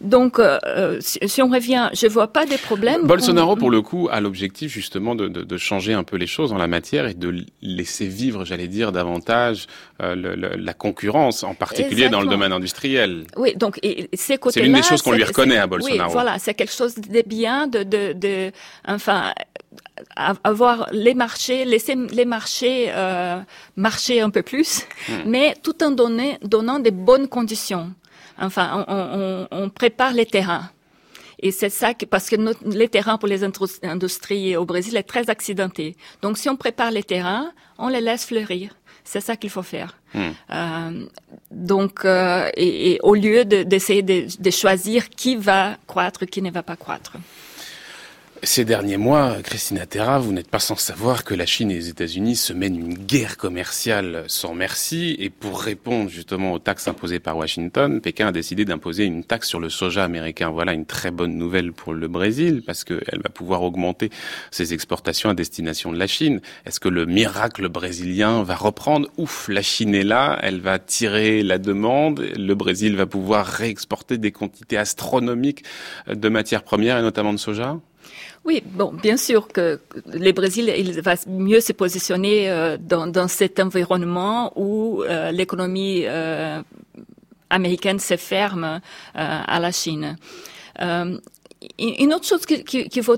Donc, 0.00 0.38
euh, 0.38 0.98
si, 1.00 1.40
on 1.40 1.48
revient, 1.48 1.88
je 1.94 2.06
vois 2.06 2.28
pas 2.28 2.44
des 2.44 2.58
problèmes. 2.58 3.06
Bolsonaro, 3.06 3.56
pour 3.56 3.70
le 3.70 3.80
coup, 3.80 4.08
a 4.10 4.20
l'objectif 4.20 4.70
justement 4.70 5.14
de, 5.14 5.28
de, 5.28 5.42
de, 5.42 5.56
changer 5.56 5.94
un 5.94 6.04
peu 6.04 6.16
les 6.16 6.26
choses 6.26 6.52
en 6.52 6.58
la 6.58 6.66
matière 6.66 7.06
et 7.06 7.14
de 7.14 7.46
laisser 7.62 8.06
vivre, 8.06 8.44
j'allais 8.44 8.68
dire, 8.68 8.92
davantage 8.92 9.66
euh, 10.02 10.14
le, 10.14 10.34
la 10.34 10.74
concurrence, 10.74 11.44
en 11.44 11.54
particulier 11.54 12.10
dans 12.10 12.20
le 12.20 12.28
domaine 12.28 12.52
industriel. 12.52 13.24
Oui, 13.36 13.54
donc 13.56 13.80
c'est 14.12 14.38
l'une 14.56 14.74
des 14.74 14.82
choses 14.82 15.00
qu'on 15.00 15.12
lui 15.12 15.24
reconnaît 15.24 15.56
à 15.56 15.66
Bolsonaro. 15.66 16.08
Oui, 16.08 16.12
voilà, 16.12 16.38
c'est 16.38 16.52
quelque 16.52 16.74
chose 16.74 16.96
de 16.96 17.22
bien, 17.26 17.66
de, 17.66 17.82
de, 17.82 18.12
de 18.12 18.52
enfin, 18.86 19.32
avoir 20.44 20.88
les 20.92 21.14
marchés, 21.14 21.64
laisser 21.64 21.94
les 21.94 22.24
marchés 22.24 22.86
euh, 22.90 23.40
marcher 23.76 24.20
un 24.20 24.30
peu 24.30 24.42
plus, 24.42 24.86
hmm. 25.08 25.12
mais 25.26 25.54
tout 25.62 25.82
en 25.82 25.90
donner, 25.90 26.38
donnant 26.42 26.78
des 26.78 26.90
bonnes 26.90 27.28
conditions. 27.28 27.92
Enfin, 28.38 28.84
on, 28.88 29.48
on, 29.50 29.62
on 29.64 29.70
prépare 29.70 30.12
les 30.12 30.26
terrains. 30.26 30.70
Et 31.38 31.50
c'est 31.50 31.70
ça 31.70 31.94
que, 31.94 32.06
parce 32.06 32.30
que 32.30 32.36
les 32.66 32.88
terrains 32.88 33.18
pour 33.18 33.28
les 33.28 33.44
industries 33.44 34.56
au 34.56 34.64
Brésil 34.64 34.96
est 34.96 35.02
très 35.02 35.28
accidenté. 35.28 35.96
Donc, 36.22 36.38
si 36.38 36.48
on 36.48 36.56
prépare 36.56 36.90
les 36.90 37.02
terrains, 37.02 37.52
on 37.78 37.88
les 37.88 38.00
laisse 38.00 38.24
fleurir. 38.24 38.74
C'est 39.04 39.20
ça 39.20 39.36
qu'il 39.36 39.50
faut 39.50 39.62
faire. 39.62 39.96
Hmm. 40.14 40.30
Euh, 40.50 41.06
donc, 41.50 42.04
euh, 42.04 42.50
et, 42.56 42.92
et, 42.92 43.00
au 43.02 43.14
lieu 43.14 43.44
d'essayer 43.44 44.02
de, 44.02 44.26
de, 44.38 44.50
choisir 44.50 45.10
qui 45.10 45.36
va 45.36 45.76
croître, 45.86 46.26
qui 46.26 46.42
ne 46.42 46.50
va 46.50 46.62
pas 46.62 46.76
croître. 46.76 47.12
Ces 48.42 48.66
derniers 48.66 48.98
mois, 48.98 49.36
Christina 49.42 49.86
Terra, 49.86 50.18
vous 50.18 50.32
n'êtes 50.32 50.48
pas 50.50 50.58
sans 50.58 50.76
savoir 50.76 51.24
que 51.24 51.34
la 51.34 51.46
Chine 51.46 51.70
et 51.70 51.74
les 51.74 51.88
États-Unis 51.88 52.36
se 52.36 52.52
mènent 52.52 52.78
une 52.78 52.94
guerre 52.94 53.38
commerciale 53.38 54.24
sans 54.28 54.54
merci. 54.54 55.16
Et 55.18 55.30
pour 55.30 55.60
répondre 55.60 56.10
justement 56.10 56.52
aux 56.52 56.58
taxes 56.58 56.86
imposées 56.86 57.18
par 57.18 57.36
Washington, 57.36 58.00
Pékin 58.00 58.28
a 58.28 58.32
décidé 58.32 58.64
d'imposer 58.64 59.04
une 59.04 59.24
taxe 59.24 59.48
sur 59.48 59.58
le 59.58 59.70
soja 59.70 60.04
américain. 60.04 60.50
Voilà 60.50 60.74
une 60.74 60.84
très 60.84 61.10
bonne 61.10 61.36
nouvelle 61.36 61.72
pour 61.72 61.94
le 61.94 62.08
Brésil 62.08 62.62
parce 62.64 62.84
qu'elle 62.84 63.20
va 63.24 63.30
pouvoir 63.30 63.62
augmenter 63.62 64.10
ses 64.50 64.74
exportations 64.74 65.30
à 65.30 65.34
destination 65.34 65.90
de 65.90 65.98
la 65.98 66.06
Chine. 66.06 66.40
Est-ce 66.66 66.78
que 66.78 66.90
le 66.90 67.06
miracle 67.06 67.68
brésilien 67.68 68.42
va 68.42 68.54
reprendre? 68.54 69.08
Ouf, 69.16 69.48
la 69.48 69.62
Chine 69.62 69.94
est 69.94 70.04
là, 70.04 70.38
elle 70.42 70.60
va 70.60 70.78
tirer 70.78 71.42
la 71.42 71.58
demande, 71.58 72.20
le 72.36 72.54
Brésil 72.54 72.96
va 72.96 73.06
pouvoir 73.06 73.46
réexporter 73.46 74.18
des 74.18 74.30
quantités 74.30 74.76
astronomiques 74.76 75.64
de 76.06 76.28
matières 76.28 76.62
premières 76.62 76.98
et 76.98 77.02
notamment 77.02 77.32
de 77.32 77.38
soja? 77.38 77.78
Oui, 78.46 78.62
bon, 78.64 78.92
bien 78.92 79.16
sûr 79.16 79.48
que 79.48 79.80
le 80.06 80.30
Brésil 80.30 80.72
il 80.78 81.00
va 81.02 81.14
mieux 81.26 81.60
se 81.60 81.72
positionner 81.72 82.48
euh, 82.48 82.76
dans, 82.78 83.08
dans, 83.08 83.26
cet 83.26 83.58
environnement 83.58 84.52
où 84.54 85.02
euh, 85.02 85.32
l'économie 85.32 86.02
euh, 86.04 86.62
américaine 87.50 87.98
se 87.98 88.16
ferme 88.16 88.80
à 89.14 89.60
la 89.60 89.72
Chine. 89.72 90.16
une 90.80 92.14
autre 92.14 92.26
chose 92.26 92.46
qu'il 92.46 93.02
faut, 93.02 93.16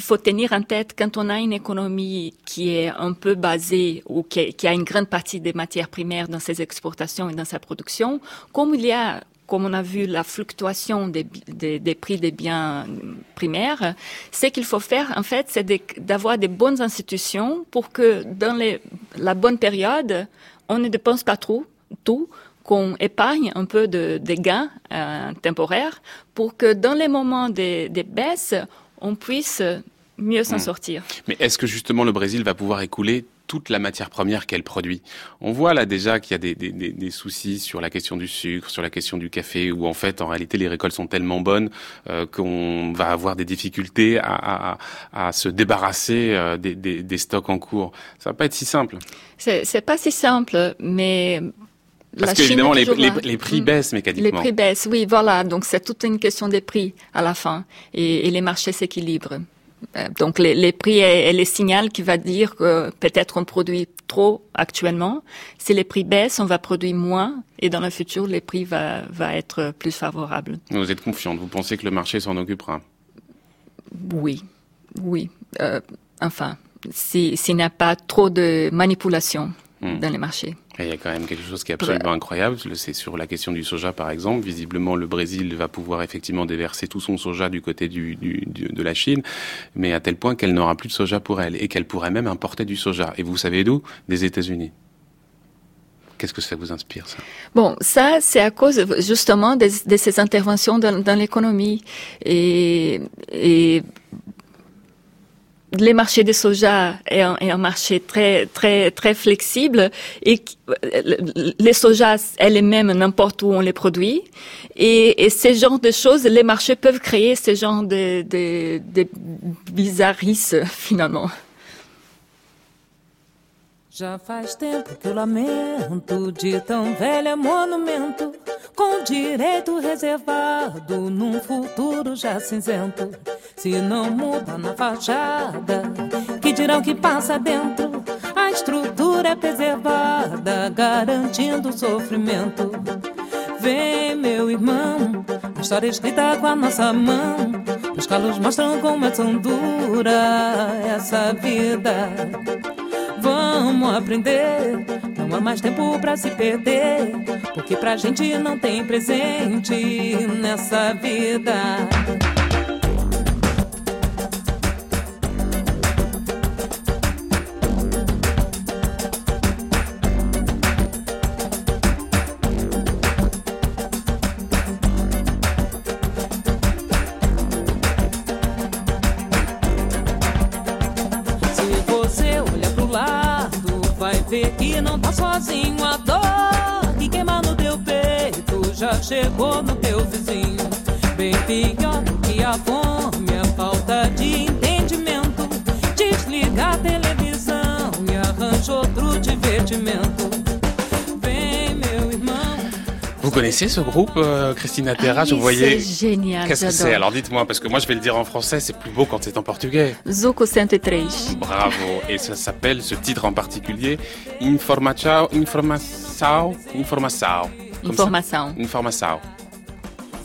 faut 0.00 0.16
tenir 0.16 0.52
en 0.52 0.62
tête 0.62 0.94
quand 0.96 1.16
on 1.18 1.28
a 1.28 1.38
une 1.38 1.52
économie 1.52 2.34
qui 2.46 2.74
est 2.74 2.88
un 2.88 3.12
peu 3.12 3.34
basée 3.34 4.02
ou 4.06 4.22
qui, 4.22 4.54
qui 4.54 4.66
a 4.66 4.72
une 4.72 4.84
grande 4.84 5.08
partie 5.08 5.40
des 5.40 5.52
matières 5.52 5.88
primaires 5.88 6.28
dans 6.28 6.40
ses 6.40 6.62
exportations 6.62 7.28
et 7.28 7.34
dans 7.34 7.44
sa 7.44 7.58
production, 7.58 8.20
comme 8.52 8.74
il 8.74 8.86
y 8.86 8.92
a 8.92 9.22
comme 9.50 9.64
on 9.64 9.72
a 9.72 9.82
vu 9.82 10.06
la 10.06 10.22
fluctuation 10.22 11.08
des, 11.08 11.26
des, 11.48 11.80
des 11.80 11.94
prix 11.96 12.18
des 12.18 12.30
biens 12.30 12.86
primaires, 13.34 13.94
ce 14.30 14.46
qu'il 14.46 14.64
faut 14.64 14.78
faire, 14.78 15.12
en 15.16 15.24
fait, 15.24 15.46
c'est 15.48 15.66
d'avoir 15.98 16.38
des 16.38 16.48
bonnes 16.48 16.80
institutions 16.80 17.66
pour 17.72 17.90
que 17.90 18.22
dans 18.22 18.54
les, 18.54 18.80
la 19.18 19.34
bonne 19.34 19.58
période, 19.58 20.28
on 20.68 20.78
ne 20.78 20.88
dépense 20.88 21.24
pas 21.24 21.36
trop, 21.36 21.66
tout, 22.04 22.28
qu'on 22.62 22.94
épargne 23.00 23.50
un 23.56 23.64
peu 23.64 23.88
de, 23.88 24.20
de 24.22 24.34
gains 24.34 24.70
euh, 24.92 25.32
temporaires 25.42 26.00
pour 26.34 26.56
que 26.56 26.72
dans 26.72 26.94
les 26.94 27.08
moments 27.08 27.48
des, 27.48 27.88
des 27.88 28.04
baisses, 28.04 28.54
on 29.00 29.16
puisse 29.16 29.62
mieux 30.16 30.44
s'en 30.44 30.56
hmm. 30.56 30.70
sortir. 30.70 31.02
Mais 31.26 31.36
est-ce 31.40 31.58
que 31.58 31.66
justement 31.66 32.04
le 32.04 32.12
Brésil 32.12 32.44
va 32.44 32.54
pouvoir 32.54 32.82
écouler 32.82 33.24
toute 33.50 33.68
la 33.68 33.80
matière 33.80 34.10
première 34.10 34.46
qu'elle 34.46 34.62
produit. 34.62 35.02
On 35.40 35.50
voit 35.50 35.74
là 35.74 35.84
déjà 35.84 36.20
qu'il 36.20 36.34
y 36.34 36.34
a 36.36 36.38
des, 36.38 36.54
des, 36.54 36.70
des, 36.70 37.10
soucis 37.10 37.58
sur 37.58 37.80
la 37.80 37.90
question 37.90 38.16
du 38.16 38.28
sucre, 38.28 38.70
sur 38.70 38.80
la 38.80 38.90
question 38.90 39.18
du 39.18 39.28
café, 39.28 39.72
où 39.72 39.86
en 39.86 39.92
fait, 39.92 40.20
en 40.20 40.28
réalité, 40.28 40.56
les 40.56 40.68
récoltes 40.68 40.94
sont 40.94 41.08
tellement 41.08 41.40
bonnes 41.40 41.68
euh, 42.08 42.26
qu'on 42.26 42.92
va 42.92 43.10
avoir 43.10 43.34
des 43.34 43.44
difficultés 43.44 44.20
à, 44.20 44.76
à, 45.12 45.28
à 45.28 45.32
se 45.32 45.48
débarrasser 45.48 46.30
euh, 46.30 46.56
des, 46.56 46.76
des, 46.76 47.18
stocks 47.18 47.48
en 47.48 47.58
cours. 47.58 47.90
Ça 48.20 48.30
va 48.30 48.34
pas 48.34 48.44
être 48.44 48.54
si 48.54 48.64
simple. 48.64 48.98
C'est 49.36 49.84
pas 49.84 49.98
si 49.98 50.12
simple, 50.12 50.76
mais 50.78 51.42
parce 52.16 52.34
qu'évidemment, 52.34 52.72
les, 52.72 52.84
les, 52.84 53.10
les, 53.22 53.36
prix 53.36 53.62
baissent 53.62 53.92
mécaniquement. 53.92 54.30
Les 54.30 54.32
prix 54.32 54.52
baissent, 54.52 54.86
oui, 54.88 55.06
voilà. 55.08 55.42
Donc, 55.42 55.64
c'est 55.64 55.80
toute 55.80 56.04
une 56.04 56.20
question 56.20 56.46
des 56.46 56.60
prix 56.60 56.94
à 57.14 57.20
la 57.20 57.34
fin. 57.34 57.64
Et, 57.94 58.28
et 58.28 58.30
les 58.30 58.42
marchés 58.42 58.70
s'équilibrent. 58.70 59.40
Euh, 59.96 60.08
donc 60.18 60.38
les, 60.38 60.54
les 60.54 60.72
prix 60.72 60.98
est, 60.98 61.32
les 61.32 61.44
signal 61.44 61.90
qui 61.90 62.02
va 62.02 62.16
dire 62.16 62.54
que 62.54 62.90
peut-être 63.00 63.36
on 63.36 63.44
produit 63.44 63.88
trop 64.06 64.42
actuellement. 64.54 65.22
Si 65.58 65.74
les 65.74 65.84
prix 65.84 66.04
baissent, 66.04 66.38
on 66.38 66.44
va 66.44 66.58
produire 66.58 66.94
moins 66.94 67.42
et 67.58 67.70
dans 67.70 67.80
le 67.80 67.90
futur, 67.90 68.26
les 68.26 68.40
prix 68.40 68.64
va, 68.64 69.02
va 69.10 69.34
être 69.34 69.72
plus 69.78 69.92
favorables. 69.92 70.58
Vous 70.70 70.90
êtes 70.90 71.00
confiante, 71.00 71.38
vous 71.38 71.46
pensez 71.46 71.76
que 71.76 71.84
le 71.84 71.90
marché 71.90 72.20
s'en 72.20 72.36
occupera? 72.36 72.80
Oui, 74.12 74.44
oui. 75.02 75.30
Euh, 75.60 75.80
enfin, 76.20 76.56
s'il 76.90 77.56
n'y 77.56 77.62
a 77.62 77.70
pas 77.70 77.96
trop 77.96 78.30
de 78.30 78.70
manipulation 78.72 79.52
hmm. 79.80 79.98
dans 79.98 80.08
les 80.10 80.18
marchés. 80.18 80.56
il 80.78 80.86
y 80.86 80.92
a 80.92 80.96
quand 80.96 81.10
même 81.10 81.26
quelque 81.26 81.42
chose 81.42 81.64
qui 81.64 81.72
est 81.72 81.74
absolument 81.74 82.12
incroyable, 82.12 82.56
c'est 82.74 82.92
sur 82.92 83.16
la 83.16 83.26
question 83.26 83.52
du 83.52 83.64
soja 83.64 83.92
par 83.92 84.10
exemple. 84.10 84.44
Visiblement, 84.44 84.96
le 84.96 85.06
Brésil 85.06 85.54
va 85.54 85.68
pouvoir 85.68 86.02
effectivement 86.02 86.46
déverser 86.46 86.86
tout 86.86 87.00
son 87.00 87.16
soja 87.16 87.48
du 87.48 87.60
côté 87.60 87.88
du, 87.88 88.16
du, 88.16 88.44
de 88.46 88.82
la 88.82 88.94
Chine, 88.94 89.22
mais 89.74 89.92
à 89.92 90.00
tel 90.00 90.16
point 90.16 90.34
qu'elle 90.34 90.54
n'aura 90.54 90.74
plus 90.74 90.88
de 90.88 90.92
soja 90.92 91.20
pour 91.20 91.40
elle 91.40 91.56
et 91.56 91.68
qu'elle 91.68 91.86
pourrait 91.86 92.10
même 92.10 92.26
importer 92.26 92.64
du 92.64 92.76
soja. 92.76 93.12
Et 93.18 93.22
vous 93.22 93.36
savez 93.36 93.64
d'où? 93.64 93.82
Des 94.08 94.24
États-Unis. 94.24 94.72
Qu'est-ce 96.20 96.34
que 96.34 96.42
ça 96.42 96.54
vous 96.54 96.70
inspire, 96.70 97.08
ça? 97.08 97.16
Bon, 97.54 97.76
ça, 97.80 98.18
c'est 98.20 98.40
à 98.40 98.50
cause 98.50 98.84
justement 98.98 99.56
de, 99.56 99.68
de 99.88 99.96
ces 99.96 100.20
interventions 100.20 100.78
dans, 100.78 101.02
dans 101.02 101.18
l'économie. 101.18 101.82
Et, 102.22 103.00
et 103.32 103.82
les 105.78 105.92
marchés 105.94 106.24
de 106.24 106.32
soja 106.32 106.94
est 107.06 107.20
un, 107.20 107.56
marché 107.56 108.00
très 108.00 108.46
très 108.46 108.90
très 108.90 109.14
flexible 109.14 109.90
et 110.22 110.42
les 111.58 111.72
sojas 111.72 112.34
elles-mêmes 112.38 112.92
n'importe 112.92 113.42
où 113.42 113.52
on 113.52 113.60
les 113.60 113.72
produit 113.72 114.22
et, 114.76 115.24
et 115.24 115.30
ces 115.30 115.54
genres 115.54 115.78
de 115.78 115.90
choses 115.90 116.24
les 116.24 116.42
marchés 116.42 116.76
peuvent 116.76 117.00
créer 117.00 117.36
ce 117.36 117.54
genre 117.54 117.82
de, 117.82 118.22
de, 118.22 118.80
de 118.94 119.08
bizarrisses 119.72 120.56
finalement. 120.66 121.30
Já 124.00 124.16
faz 124.16 124.54
tempo 124.54 124.96
que 124.96 125.08
eu 125.08 125.14
lamento 125.14 126.32
de 126.32 126.58
tão 126.62 126.94
velho 126.94 127.36
monumento, 127.36 128.32
com 128.74 129.04
direito 129.04 129.78
reservado 129.78 131.10
num 131.10 131.38
futuro 131.38 132.16
já 132.16 132.40
cinzento. 132.40 133.10
Se 133.56 133.78
não 133.82 134.10
muda 134.10 134.56
na 134.56 134.72
fachada, 134.72 135.82
que 136.40 136.50
dirão 136.50 136.80
que 136.80 136.94
passa 136.94 137.38
dentro? 137.38 138.02
A 138.34 138.50
estrutura 138.50 139.28
é 139.28 139.36
preservada, 139.36 140.70
garantindo 140.70 141.70
sofrimento. 141.70 142.72
Vem, 143.60 144.16
meu 144.16 144.50
irmão, 144.50 145.26
a 145.54 145.60
história 145.60 145.88
escrita 145.88 146.38
com 146.38 146.46
a 146.46 146.56
nossa 146.56 146.90
mão. 146.90 147.36
Os 147.98 148.06
calos 148.06 148.38
mostram 148.38 148.80
como 148.80 149.04
é 149.04 149.10
tão 149.10 149.36
dura 149.36 150.70
essa 150.86 151.34
vida. 151.34 152.08
Aprender, 153.88 154.84
não 155.16 155.36
há 155.36 155.40
mais 155.40 155.60
tempo 155.60 155.98
pra 155.98 156.16
se 156.16 156.30
perder. 156.30 157.12
Porque 157.54 157.76
pra 157.76 157.96
gente 157.96 158.36
não 158.38 158.58
tem 158.58 158.84
presente 158.84 160.16
nessa 160.40 160.92
vida. 160.94 161.54
Connaissez 203.40 203.68
ce 203.68 203.80
groupe, 203.80 204.12
euh, 204.16 204.52
Christina 204.54 204.94
Terra 204.94 205.22
ah 205.22 205.24
Je 205.24 205.34
voyais. 205.34 205.80
C'est 205.80 206.08
génial. 206.08 206.46
Qu'est-ce 206.46 206.66
que 206.66 206.70
c'est 206.70 206.94
Alors 206.94 207.10
dites-moi, 207.10 207.46
parce 207.46 207.58
que 207.58 207.68
moi 207.68 207.78
je 207.78 207.86
vais 207.86 207.94
le 207.94 208.00
dire 208.00 208.16
en 208.16 208.24
français, 208.24 208.60
c'est 208.60 208.76
plus 208.76 208.90
beau 208.90 209.06
quand 209.06 209.22
c'est 209.22 209.36
en 209.38 209.42
portugais. 209.42 209.96
Zuko 210.06 210.44
103. 210.44 211.36
Bravo. 211.38 212.02
Et 212.08 212.18
ça 212.18 212.36
s'appelle, 212.36 212.82
ce 212.82 212.94
titre 212.94 213.24
en 213.24 213.32
particulier, 213.32 213.98
Informação, 214.40 215.28
Informação, 215.32 216.54
Informação. 216.74 217.50
Informação. 217.82 218.54
Informação. 218.58 219.20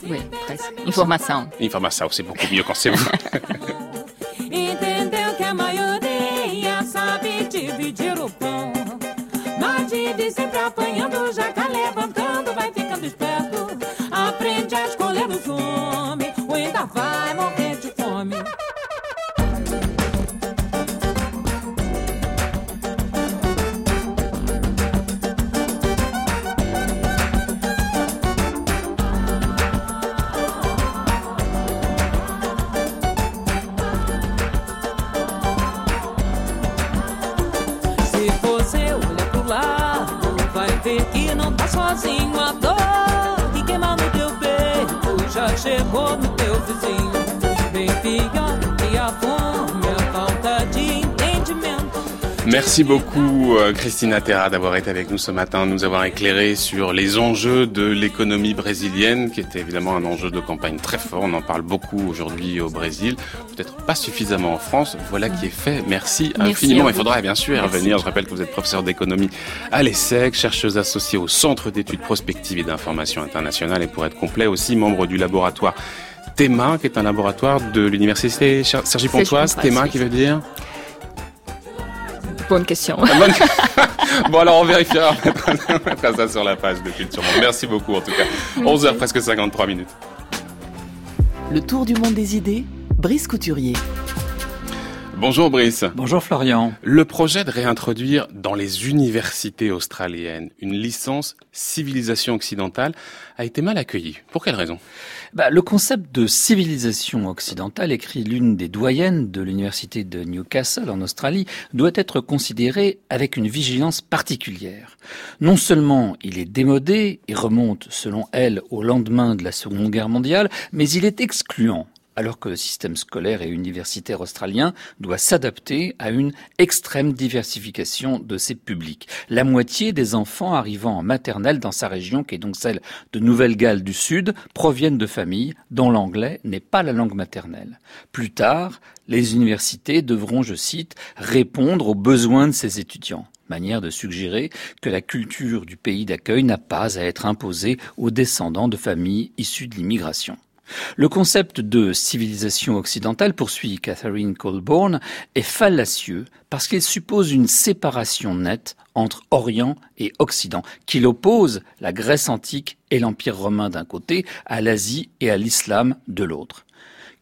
Oui, 0.07 0.20
presque. 0.45 0.74
Informação. 0.86 1.49
Informação, 1.59 2.07
c'est 2.11 2.24
beaucoup 2.24 2.47
mieux 2.51 2.63
quand 2.63 2.76
c'est 2.76 2.89
vous. 2.89 3.09
vai 16.95 17.33
morrer 17.33 17.75
de 17.75 17.91
fome. 17.91 18.35
Se 38.09 38.29
você 38.41 38.93
olhar 38.93 39.29
pro 39.31 39.47
lado, 39.47 40.53
vai 40.53 40.69
ver 40.79 41.03
que 41.11 41.35
não 41.35 41.51
tá 41.51 41.67
sozinho. 41.67 42.39
A 42.39 42.53
dor 42.53 43.51
que 43.53 43.63
queima 43.65 43.97
no 43.97 44.09
teu 44.11 44.29
peito 44.37 45.31
já 45.33 45.55
chegou 45.57 46.15
no 46.15 46.29
Merci 52.47 52.84
beaucoup 52.84 53.57
euh, 53.57 53.74
Christina 53.74 54.22
Terra 54.22 54.49
d'avoir 54.51 54.76
été 54.76 54.89
avec 54.89 55.09
nous 55.09 55.18
ce 55.18 55.32
matin, 55.32 55.66
nous 55.66 55.84
avoir 55.84 56.05
éclairé 56.05 56.55
sur 56.55 56.93
les 56.93 57.18
enjeux 57.18 57.66
de 57.66 57.84
l'économie 57.84 58.53
brésilienne, 58.53 59.32
qui 59.32 59.41
était 59.41 59.59
évidemment 59.59 59.95
un 59.95 60.05
enjeu 60.05 60.30
de 60.30 60.39
campagne 60.39 60.78
très 60.78 60.99
fort. 60.99 61.24
On 61.24 61.34
en 61.34 61.41
parle 61.41 61.63
beaucoup 61.63 62.07
aujourd'hui 62.07 62.61
au 62.61 62.70
Brésil, 62.70 63.16
peut-être 63.55 63.76
pas 63.78 63.95
suffisamment 63.95 64.53
en 64.53 64.59
France. 64.59 64.95
Voilà 65.09 65.30
qui 65.30 65.47
est 65.47 65.49
fait. 65.49 65.84
Merci, 65.88 66.34
infiniment. 66.39 66.88
Il 66.88 66.95
faudra 66.95 67.20
bien 67.22 67.36
sûr 67.36 67.61
revenir. 67.61 67.97
Je 67.97 68.05
rappelle 68.05 68.26
que 68.26 68.32
vous 68.32 68.41
êtes 68.43 68.51
professeur 68.51 68.84
d'économie 68.84 69.30
à 69.72 69.82
l'ESSEC, 69.82 70.36
chercheuse 70.36 70.78
associée 70.78 71.18
au 71.18 71.28
Centre 71.28 71.72
d'études 71.72 72.01
prospectives 72.01 72.59
et 72.59 72.63
d'information 72.63 73.24
internationale 73.24 73.82
et 73.82 73.88
pour 73.88 74.05
être 74.05 74.18
complet 74.18 74.45
aussi 74.45 74.76
membre 74.76 75.07
du 75.07 75.18
laboratoire 75.18 75.74
TEMA, 76.36 76.77
qui 76.77 76.88
est 76.88 76.97
un 76.97 77.03
laboratoire 77.03 77.61
de 77.71 77.86
l'université 77.86 78.63
Sergi 78.63 79.07
Pontoise. 79.07 79.55
TEMA 79.55 79.88
qui 79.88 79.97
veut 79.97 80.09
dire? 80.09 80.41
Bonne 82.49 82.65
question. 82.65 82.97
bon, 84.29 84.39
alors 84.39 84.61
on 84.61 84.65
vérifiera. 84.65 85.15
On 85.69 85.89
mettra 85.89 86.13
ça 86.13 86.27
sur 86.27 86.43
la 86.43 86.55
page 86.55 86.83
de 86.83 86.91
Culture 86.91 87.23
Merci 87.39 87.65
beaucoup 87.65 87.95
en 87.95 88.01
tout 88.01 88.11
cas. 88.11 88.61
11h 88.61 88.95
presque 88.95 89.21
53 89.21 89.65
minutes. 89.67 89.89
Le 91.51 91.61
tour 91.61 91.86
du 91.86 91.95
monde 91.95 92.13
des 92.13 92.36
idées, 92.36 92.65
Brice 92.97 93.27
Couturier. 93.27 93.73
Bonjour 95.17 95.49
Brice. 95.49 95.86
Bonjour 95.95 96.21
Florian. 96.21 96.73
Le 96.83 97.05
projet 97.05 97.45
de 97.45 97.51
réintroduire 97.51 98.27
dans 98.33 98.53
les 98.53 98.89
universités 98.89 99.71
australiennes 99.71 100.49
une 100.59 100.73
licence 100.73 101.38
civilisation 101.53 102.36
occidentale 102.36 102.93
a 103.38 103.45
été 103.45 103.61
mal 103.61 103.77
accueilli. 103.77 104.17
Pour 104.31 104.43
quelle 104.43 104.55
raison? 104.55 104.77
Bah, 105.34 105.49
Le 105.49 105.61
concept 105.61 106.13
de 106.13 106.28
civilisation 106.28 107.28
occidentale, 107.28 107.91
écrit 107.91 108.23
l'une 108.23 108.55
des 108.55 108.69
doyennes 108.69 109.32
de 109.32 109.41
l'université 109.41 110.03
de 110.03 110.23
Newcastle 110.23 110.89
en 110.89 111.01
Australie, 111.01 111.45
doit 111.73 111.91
être 111.95 112.19
considéré 112.19 112.99
avec 113.09 113.38
une 113.38 113.47
vigilance 113.47 114.01
particulière. 114.01 114.97
Non 115.41 115.57
seulement 115.57 116.15
il 116.23 116.38
est 116.38 116.45
démodé 116.45 117.19
et 117.28 117.34
remonte, 117.34 117.88
selon 117.89 118.26
elle, 118.32 118.61
au 118.69 118.84
lendemain 118.84 119.36
de 119.36 119.43
la 119.43 119.51
Seconde 119.51 119.89
Guerre 119.91 120.09
mondiale, 120.09 120.49
mais 120.71 120.89
il 120.89 121.05
est 121.05 121.21
excluant 121.21 121.88
alors 122.16 122.39
que 122.39 122.49
le 122.49 122.55
système 122.55 122.95
scolaire 122.95 123.41
et 123.41 123.49
universitaire 123.49 124.22
australien 124.22 124.74
doit 124.99 125.18
s'adapter 125.18 125.95
à 125.99 126.09
une 126.09 126.34
extrême 126.57 127.13
diversification 127.13 128.20
de 128.20 128.38
ses 128.38 128.55
publics. 128.55 129.07
La 129.30 129.43
moitié 129.43 129.93
des 129.93 130.16
enfants 130.16 130.53
arrivant 130.53 130.97
en 130.97 131.03
maternelle 131.03 131.59
dans 131.59 131.72
sa 131.72 131.88
région, 131.88 132.24
qui 132.24 132.36
est 132.36 132.39
donc 132.39 132.55
celle 132.55 132.82
de 133.13 133.20
Nouvelle-Galles 133.20 133.84
du 133.84 133.93
Sud, 133.93 134.34
proviennent 134.53 134.97
de 134.97 135.07
familles 135.07 135.53
dont 135.72 135.89
l'anglais 135.89 136.39
n'est 136.43 136.59
pas 136.59 136.84
la 136.84 136.93
langue 136.93 137.13
maternelle. 137.13 137.80
Plus 138.11 138.32
tard, 138.32 138.82
les 139.07 139.36
universités 139.36 140.01
devront, 140.01 140.43
je 140.43 140.55
cite, 140.55 140.95
répondre 141.18 141.88
aux 141.88 141.95
besoins 141.95 142.47
de 142.47 142.53
ces 142.53 142.80
étudiants 142.80 143.28
manière 143.49 143.82
de 143.82 143.89
suggérer 143.91 144.49
que 144.82 144.89
la 144.89 145.01
culture 145.01 145.66
du 145.66 145.78
pays 145.78 146.05
d'accueil 146.05 146.43
n'a 146.43 146.57
pas 146.57 146.97
à 146.97 147.03
être 147.03 147.26
imposée 147.26 147.78
aux 147.97 148.11
descendants 148.11 148.68
de 148.68 148.78
familles 148.78 149.32
issues 149.38 149.68
de 149.68 149.76
l'immigration. 149.76 150.38
Le 150.95 151.09
concept 151.09 151.61
de 151.61 151.93
civilisation 151.93 152.78
occidentale, 152.78 153.34
poursuit 153.34 153.80
Catherine 153.80 154.36
Colborne, 154.36 154.99
est 155.36 155.41
fallacieux 155.41 156.26
parce 156.49 156.68
qu'il 156.68 156.82
suppose 156.82 157.32
une 157.32 157.47
séparation 157.47 158.36
nette 158.36 158.76
entre 158.93 159.24
Orient 159.32 159.76
et 159.97 160.13
Occident, 160.20 160.63
qu'il 160.86 161.05
oppose 161.05 161.61
la 161.82 161.93
Grèce 161.93 162.30
antique 162.30 162.78
et 162.91 162.99
l'Empire 162.99 163.38
romain 163.38 163.70
d'un 163.70 163.86
côté 163.86 164.26
à 164.45 164.61
l'Asie 164.61 165.09
et 165.20 165.30
à 165.30 165.38
l'islam 165.38 165.95
de 166.07 166.24
l'autre 166.24 166.64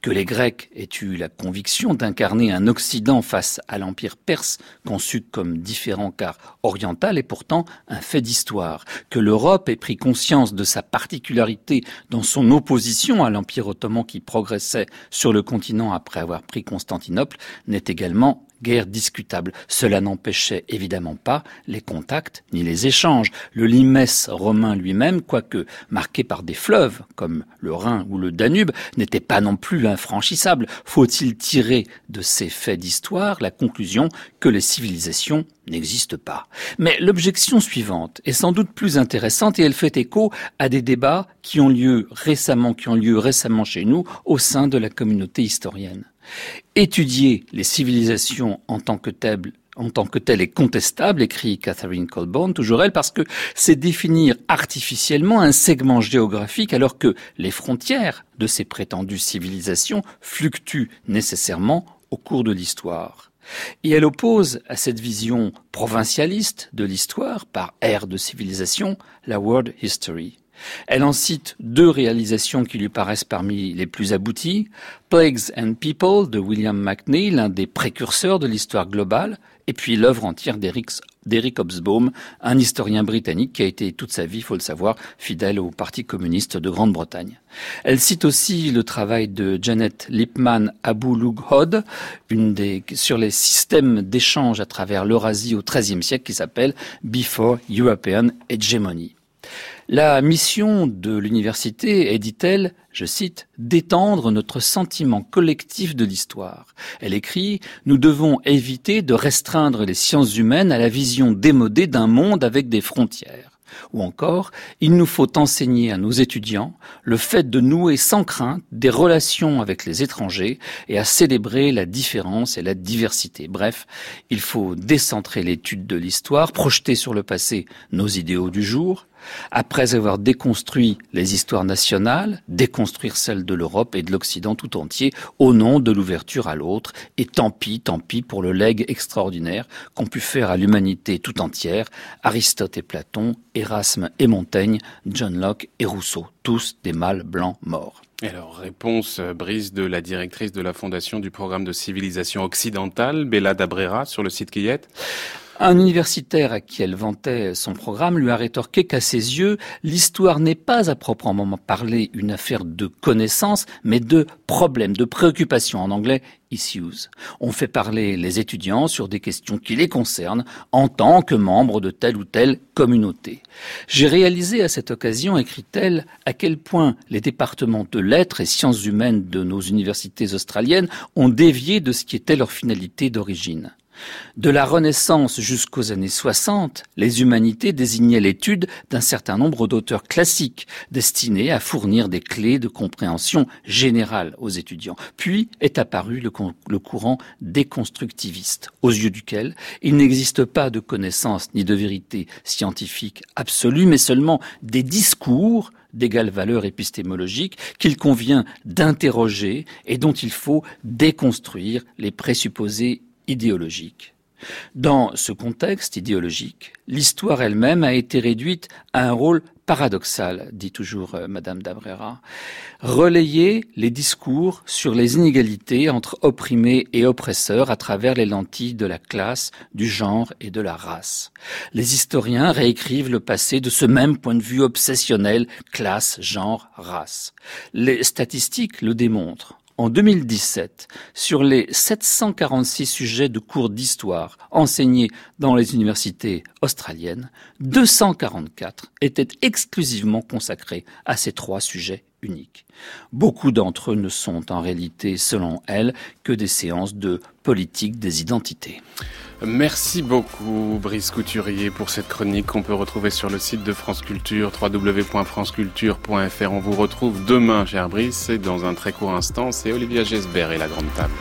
que 0.04 0.12
les 0.12 0.26
Grecs 0.26 0.70
aient 0.76 0.90
eu 1.02 1.16
la 1.16 1.30
conviction 1.30 1.94
d'incarner 1.94 2.52
un 2.52 2.68
Occident 2.68 3.22
face 3.22 3.62
à 3.70 3.78
l'Empire 3.78 4.18
perse, 4.18 4.58
conçu 4.86 5.22
comme 5.22 5.60
différent 5.60 6.12
car 6.12 6.60
oriental, 6.62 7.18
est 7.18 7.24
pourtant 7.24 7.64
un 7.88 8.02
fait 8.02 8.20
d'histoire. 8.20 8.84
Que 9.10 9.20
l'Europe 9.20 9.70
ait 9.70 9.78
pris 9.78 9.96
conscience 9.96 10.54
de 10.54 10.66
sa 10.66 10.84
particularité 10.84 11.86
dans 12.10 12.22
son 12.22 12.52
opposition 12.52 13.24
à 13.24 13.30
l'Empire 13.30 13.68
ottoman 13.68 14.06
qui 14.06 14.20
progressait 14.20 14.88
sur 15.10 15.32
le 15.32 15.42
continent 15.42 15.94
après 15.94 16.20
avoir 16.20 16.44
pris 16.44 16.66
Constantinople 16.66 17.38
n'est 17.68 17.86
également 17.88 18.46
guerre 18.64 18.88
discutable. 18.88 19.52
Cela 19.68 20.02
n'empêchait 20.02 20.66
évidemment 20.70 21.16
pas 21.16 21.44
les 21.68 21.82
contacts 21.82 22.44
ni 22.52 22.64
les 22.64 22.88
échanges. 22.88 23.30
Le 23.54 23.68
limès 23.68 24.30
romain 24.30 24.76
lui-même, 24.76 25.22
quoique 25.22 25.68
marqué 25.92 26.24
par 26.24 26.42
des 26.42 26.56
fleuves 26.56 27.04
comme 27.16 27.46
le 27.60 27.74
Rhin 27.74 28.08
ou 28.10 28.18
le 28.18 28.32
Danube, 28.32 28.72
n'était 28.98 29.20
pas 29.20 29.42
non 29.42 29.56
plus 29.56 29.86
infranchissable. 29.86 30.66
Faut-il 30.86 31.36
tirer 31.36 31.86
de 32.10 32.22
ces 32.22 32.50
faits 32.50 32.80
d'histoire 32.80 33.38
la 33.42 33.52
conclusion 33.52 34.10
que 34.40 34.50
les 34.50 34.62
civilisations 34.62 35.46
n'existent 35.68 36.18
pas? 36.18 36.48
Mais 36.80 36.98
l'objection 37.00 37.60
suivante 37.60 38.22
est 38.26 38.32
sans 38.32 38.54
doute 38.54 38.72
plus 38.72 38.98
intéressante 38.98 39.60
et 39.60 39.64
elle 39.64 39.74
fait 39.74 39.98
écho 39.98 40.32
à 40.58 40.70
des 40.70 40.82
débats 40.82 41.28
qui 41.42 41.60
ont 41.60 41.70
lieu 41.70 42.08
récemment, 42.12 42.74
qui 42.74 42.88
ont 42.88 42.96
lieu 42.96 43.20
récemment 43.20 43.66
chez 43.66 43.86
nous 43.86 44.06
au 44.26 44.38
sein 44.38 44.68
de 44.68 44.78
la 44.78 44.90
communauté 44.90 45.44
historienne. 45.44 46.06
Étudier 46.76 47.46
les 47.52 47.64
civilisations 47.64 48.60
en 48.68 48.80
tant 48.80 48.98
que 48.98 49.10
telles 49.10 49.40
que 50.12 50.42
est 50.42 50.48
contestable, 50.48 51.22
écrit 51.22 51.58
Catherine 51.58 52.08
Colborne, 52.08 52.54
toujours 52.54 52.84
elle, 52.84 52.92
parce 52.92 53.12
que 53.12 53.24
c'est 53.56 53.76
définir 53.76 54.36
artificiellement 54.48 55.42
un 55.42 55.52
segment 55.52 56.02
géographique 56.02 56.74
alors 56.74 56.98
que 56.98 57.16
les 57.38 57.52
frontières 57.52 58.26
de 58.38 58.48
ces 58.48 58.66
prétendues 58.66 59.18
civilisations 59.18 60.04
fluctuent 60.22 60.90
nécessairement 61.08 61.86
au 62.12 62.18
cours 62.18 62.44
de 62.44 62.52
l'histoire. 62.52 63.32
Et 63.84 63.92
elle 63.92 64.06
oppose 64.06 64.62
à 64.68 64.78
cette 64.78 65.00
vision 65.00 65.52
provincialiste 65.72 66.70
de 66.74 66.86
l'histoire 66.86 67.46
par 67.46 67.74
ère 67.82 68.08
de 68.08 68.18
civilisation 68.18 68.98
la 69.26 69.40
world 69.40 69.74
history. 69.82 70.38
Elle 70.88 71.04
en 71.04 71.14
cite 71.14 71.56
deux 71.60 71.90
réalisations 71.90 72.64
qui 72.64 72.78
lui 72.78 72.90
paraissent 72.90 73.24
parmi 73.24 73.74
les 73.74 73.88
plus 73.88 74.14
abouties. 74.14 74.68
Plagues 75.10 75.52
and 75.58 75.76
People 75.76 76.30
de 76.30 76.40
William 76.40 76.78
McNeil, 76.78 77.32
l'un 77.32 77.50
des 77.50 77.68
précurseurs 77.68 78.40
de 78.40 78.48
l'histoire 78.48 78.88
globale, 78.88 79.38
et 79.68 79.74
puis 79.74 79.96
l'œuvre 79.96 80.26
entière 80.26 80.58
d'Eric 80.58 81.60
Hobsbawm, 81.60 82.12
un 82.42 82.58
historien 82.58 83.04
britannique 83.04 83.54
qui 83.54 83.62
a 83.62 83.66
été 83.66 83.92
toute 83.94 84.12
sa 84.12 84.26
vie, 84.26 84.42
faut 84.42 84.56
le 84.56 84.60
savoir, 84.60 84.96
fidèle 85.18 85.60
au 85.60 85.70
Parti 85.70 86.04
communiste 86.04 86.58
de 86.58 86.70
Grande-Bretagne. 86.70 87.40
Elle 87.84 88.00
cite 88.00 88.26
aussi 88.26 88.72
le 88.72 88.84
travail 88.84 89.28
de 89.28 89.58
Janet 89.62 90.08
Lipman 90.10 90.74
Abu 90.84 91.16
Lughod, 91.16 91.84
sur 92.94 93.18
les 93.18 93.32
systèmes 93.32 94.02
d'échange 94.02 94.60
à 94.60 94.66
travers 94.66 95.06
l'Eurasie 95.06 95.56
au 95.56 95.62
XIIIe 95.62 96.04
siècle 96.04 96.26
qui 96.26 96.34
s'appelle 96.34 96.74
Before 97.04 97.58
European 97.70 98.30
Hegemony. 98.50 99.16
La 99.90 100.22
mission 100.22 100.88
de 100.88 101.18
l'université 101.18 102.14
est, 102.14 102.20
dit-elle, 102.20 102.74
je 102.94 103.04
cite, 103.04 103.50
d'étendre 103.58 104.32
notre 104.32 104.62
sentiment 104.62 105.22
collectif 105.22 105.94
de 105.94 106.06
l'histoire. 106.06 106.68
Elle 107.02 107.14
écrit, 107.14 107.60
nous 107.86 107.98
devons 107.98 108.40
éviter 108.46 109.02
de 109.02 109.14
restreindre 109.14 109.84
les 109.84 109.94
sciences 109.94 110.38
humaines 110.38 110.72
à 110.72 110.78
la 110.78 110.88
vision 110.88 111.34
démodée 111.34 111.88
d'un 111.88 112.08
monde 112.08 112.46
avec 112.46 112.70
des 112.70 112.80
frontières. 112.80 113.60
Ou 113.92 114.04
encore, 114.04 114.52
il 114.80 114.96
nous 114.96 115.06
faut 115.06 115.38
enseigner 115.38 115.92
à 115.92 115.98
nos 115.98 116.12
étudiants 116.12 116.78
le 117.04 117.18
fait 117.18 117.50
de 117.50 117.60
nouer 117.60 117.98
sans 117.98 118.24
crainte 118.24 118.64
des 118.72 118.90
relations 118.90 119.62
avec 119.62 119.86
les 119.86 120.02
étrangers 120.02 120.60
et 120.88 120.98
à 120.98 121.04
célébrer 121.04 121.72
la 121.74 121.86
différence 121.86 122.58
et 122.58 122.62
la 122.62 122.74
diversité. 122.74 123.48
Bref, 123.50 123.86
il 124.30 124.40
faut 124.40 124.76
décentrer 124.76 125.44
l'étude 125.44 125.88
de 125.88 125.96
l'histoire, 125.98 126.54
projeter 126.54 126.96
sur 126.96 127.14
le 127.14 127.24
passé 127.24 127.66
nos 127.92 128.08
idéaux 128.08 128.50
du 128.50 128.64
jour, 128.64 129.08
après 129.52 129.96
avoir 129.96 130.18
déconstruit 130.18 130.98
les 131.14 131.34
histoires 131.34 131.64
nationales, 131.64 132.42
déconstruire 132.48 133.18
celles 133.18 133.46
de 133.46 133.54
l'Europe 133.54 133.96
et 133.96 134.04
de 134.04 134.12
l'Occident 134.12 134.56
tout 134.56 134.78
entier 134.78 135.12
au 135.40 135.54
nom 135.54 135.80
de 135.80 135.92
l'ouverture 135.92 136.48
à 136.48 136.56
l'autre. 136.56 136.94
Et 137.18 137.26
tant 137.26 137.52
pis, 137.52 137.80
tant 137.80 138.00
pis 138.00 138.22
pour 138.22 138.42
le 138.42 138.52
legs 138.52 138.86
extraordinaire 138.88 139.68
qu'ont 139.94 140.06
pu 140.06 140.20
faire 140.20 140.50
à 140.50 140.58
l'humanité 140.58 141.20
tout 141.20 141.42
entière 141.42 141.86
Aristote 142.24 142.78
et 142.78 142.82
Platon, 142.82 143.34
Erasme 143.56 144.10
et 144.20 144.28
Montaigne, 144.28 144.80
John 145.06 145.40
Locke 145.40 145.70
et 145.80 145.86
Rousseau, 145.86 146.28
tous 146.44 146.78
des 146.84 146.94
mâles 146.94 147.24
blancs 147.24 147.58
morts. 147.62 148.02
Alors, 148.22 148.56
réponse 148.56 149.20
euh, 149.20 149.34
brise 149.34 149.74
de 149.74 149.84
la 149.84 150.00
directrice 150.00 150.54
de 150.54 150.62
la 150.62 150.72
Fondation 150.72 151.20
du 151.20 151.30
programme 151.30 151.66
de 151.66 151.74
civilisation 151.74 152.44
occidentale, 152.44 153.26
Bella 153.26 153.54
Dabrera, 153.54 154.06
sur 154.06 154.24
le 154.24 154.30
site 154.30 154.50
Quillette. 154.50 154.88
Un 155.60 155.78
universitaire 155.78 156.52
à 156.52 156.62
qui 156.62 156.82
elle 156.82 156.96
vantait 156.96 157.54
son 157.54 157.74
programme 157.74 158.18
lui 158.18 158.32
a 158.32 158.36
rétorqué 158.36 158.86
qu'à 158.86 159.00
ses 159.00 159.38
yeux, 159.38 159.60
l'histoire 159.84 160.40
n'est 160.40 160.56
pas 160.56 160.90
à 160.90 160.96
proprement 160.96 161.58
parler 161.58 162.10
une 162.14 162.32
affaire 162.32 162.66
de 162.66 162.88
connaissances, 162.88 163.68
mais 163.84 164.00
de 164.00 164.26
problèmes, 164.48 164.98
de 164.98 165.06
préoccupations, 165.06 165.80
en 165.80 165.92
anglais 165.92 166.24
issues. 166.50 167.10
On 167.40 167.52
fait 167.52 167.68
parler 167.68 168.18
les 168.18 168.40
étudiants 168.40 168.88
sur 168.88 169.08
des 169.08 169.20
questions 169.20 169.60
qui 169.60 169.76
les 169.76 169.90
concernent 169.90 170.44
en 170.72 170.88
tant 170.88 171.22
que 171.22 171.36
membres 171.36 171.82
de 171.82 171.92
telle 171.92 172.18
ou 172.18 172.26
telle 172.26 172.60
communauté. 172.74 173.44
J'ai 173.88 174.08
réalisé 174.08 174.64
à 174.64 174.70
cette 174.70 174.90
occasion, 174.90 175.38
écrit-elle, 175.38 176.06
à 176.26 176.34
quel 176.34 176.58
point 176.58 176.96
les 177.12 177.22
départements 177.22 177.86
de 177.92 178.00
lettres 178.00 178.42
et 178.42 178.46
sciences 178.46 178.86
humaines 178.86 179.30
de 179.30 179.44
nos 179.44 179.62
universités 179.62 180.34
australiennes 180.34 180.90
ont 181.16 181.30
dévié 181.30 181.80
de 181.80 181.92
ce 181.92 182.06
qui 182.06 182.16
était 182.16 182.36
leur 182.36 182.52
finalité 182.52 183.12
d'origine. 183.12 183.72
De 184.38 184.50
la 184.50 184.66
Renaissance 184.66 185.40
jusqu'aux 185.40 185.92
années 185.92 186.08
60, 186.08 186.84
les 186.98 187.22
humanités 187.22 187.74
désignaient 187.74 188.20
l'étude 188.20 188.68
d'un 188.90 189.02
certain 189.02 189.38
nombre 189.38 189.68
d'auteurs 189.68 190.04
classiques 190.04 190.68
destinés 190.92 191.52
à 191.52 191.60
fournir 191.60 192.10
des 192.10 192.20
clés 192.20 192.60
de 192.60 192.68
compréhension 192.68 193.48
générale 193.66 194.36
aux 194.40 194.50
étudiants. 194.50 194.96
Puis 195.18 195.50
est 195.62 195.78
apparu 195.78 196.20
le, 196.20 196.80
courant 196.80 197.18
déconstructiviste, 197.42 198.70
aux 198.82 198.92
yeux 198.92 199.12
duquel 199.12 199.56
il 199.82 199.96
n'existe 199.96 200.46
pas 200.46 200.70
de 200.70 200.80
connaissance 200.80 201.50
ni 201.54 201.64
de 201.64 201.74
vérité 201.74 202.28
scientifique 202.44 203.24
absolue, 203.36 203.86
mais 203.86 203.98
seulement 203.98 204.40
des 204.62 204.84
discours 204.84 205.72
d'égale 205.94 206.30
valeur 206.30 206.66
épistémologique 206.66 207.58
qu'il 207.78 207.98
convient 207.98 208.46
d'interroger 208.66 209.66
et 209.86 209.98
dont 209.98 210.12
il 210.12 210.32
faut 210.32 210.64
déconstruire 210.84 211.84
les 211.98 212.12
présupposés 212.12 213.02
idéologique. 213.28 214.14
Dans 214.76 215.16
ce 215.16 215.32
contexte 215.32 215.98
idéologique, 215.98 216.74
l'histoire 216.88 217.42
elle-même 217.42 217.84
a 217.84 217.94
été 217.94 218.20
réduite 218.20 218.68
à 218.92 219.08
un 219.08 219.12
rôle 219.12 219.42
paradoxal, 219.66 220.50
dit 220.52 220.72
toujours 220.72 221.16
euh, 221.16 221.28
Madame 221.28 221.62
d'Abrera, 221.62 222.22
relayer 222.82 223.64
les 223.78 223.92
discours 223.92 224.62
sur 224.66 224.94
les 224.94 225.16
inégalités 225.16 225.90
entre 225.90 226.18
opprimés 226.22 226.88
et 226.92 227.06
oppresseurs 227.06 227.72
à 227.72 227.78
travers 227.78 228.14
les 228.14 228.26
lentilles 228.26 228.74
de 228.74 228.86
la 228.86 229.00
classe, 229.00 229.52
du 229.74 229.88
genre 229.88 230.34
et 230.42 230.52
de 230.52 230.60
la 230.60 230.76
race. 230.76 231.32
Les 231.72 231.94
historiens 231.94 232.52
réécrivent 232.52 233.10
le 233.10 233.22
passé 233.22 233.62
de 233.62 233.70
ce 233.70 233.86
même 233.86 234.18
point 234.18 234.36
de 234.36 234.44
vue 234.44 234.62
obsessionnel, 234.62 235.48
classe, 235.72 236.20
genre, 236.20 236.70
race. 236.76 237.34
Les 237.74 238.04
statistiques 238.04 238.82
le 238.82 238.94
démontrent. 238.94 239.58
En 239.78 239.90
2017, 239.90 240.88
sur 241.16 241.44
les 241.44 241.66
746 241.72 242.86
sujets 242.86 243.30
de 243.30 243.40
cours 243.40 243.72
d'histoire 243.72 244.38
enseignés 244.52 245.10
dans 245.40 245.56
les 245.56 245.74
universités 245.74 246.44
australiennes, 246.62 247.32
244 247.60 248.92
étaient 249.02 249.28
exclusivement 249.42 250.22
consacrés 250.22 250.86
à 251.06 251.18
ces 251.18 251.32
trois 251.32 251.60
sujets 251.60 252.04
unique. 252.22 252.66
Beaucoup 253.12 253.52
d'entre 253.52 253.92
eux 253.92 253.96
ne 253.96 254.10
sont 254.10 254.52
en 254.52 254.62
réalité, 254.62 255.18
selon 255.18 255.62
elle, 255.68 255.96
que 256.24 256.34
des 256.34 256.48
séances 256.48 256.94
de 256.94 257.20
politique 257.42 257.98
des 257.98 258.22
identités. 258.22 258.82
Merci 259.46 260.02
beaucoup 260.02 260.80
Brice 260.82 261.12
Couturier 261.12 261.70
pour 261.70 261.90
cette 261.90 262.08
chronique 262.08 262.46
qu'on 262.46 262.64
peut 262.64 262.74
retrouver 262.74 263.10
sur 263.10 263.30
le 263.30 263.40
site 263.40 263.62
de 263.64 263.74
France 263.74 264.02
Culture, 264.02 264.52
www.franceculture.fr. 264.62 266.52
On 266.52 266.60
vous 266.60 266.72
retrouve 266.72 267.26
demain, 267.26 267.66
cher 267.66 267.90
Brice, 267.90 268.30
et 268.30 268.38
dans 268.38 268.64
un 268.64 268.74
très 268.74 268.94
court 268.94 269.14
instant, 269.14 269.52
c'est 269.52 269.74
Olivia 269.74 270.06
Gesbert 270.06 270.54
et 270.54 270.58
la 270.58 270.70
grande 270.70 270.94
table. 270.96 271.14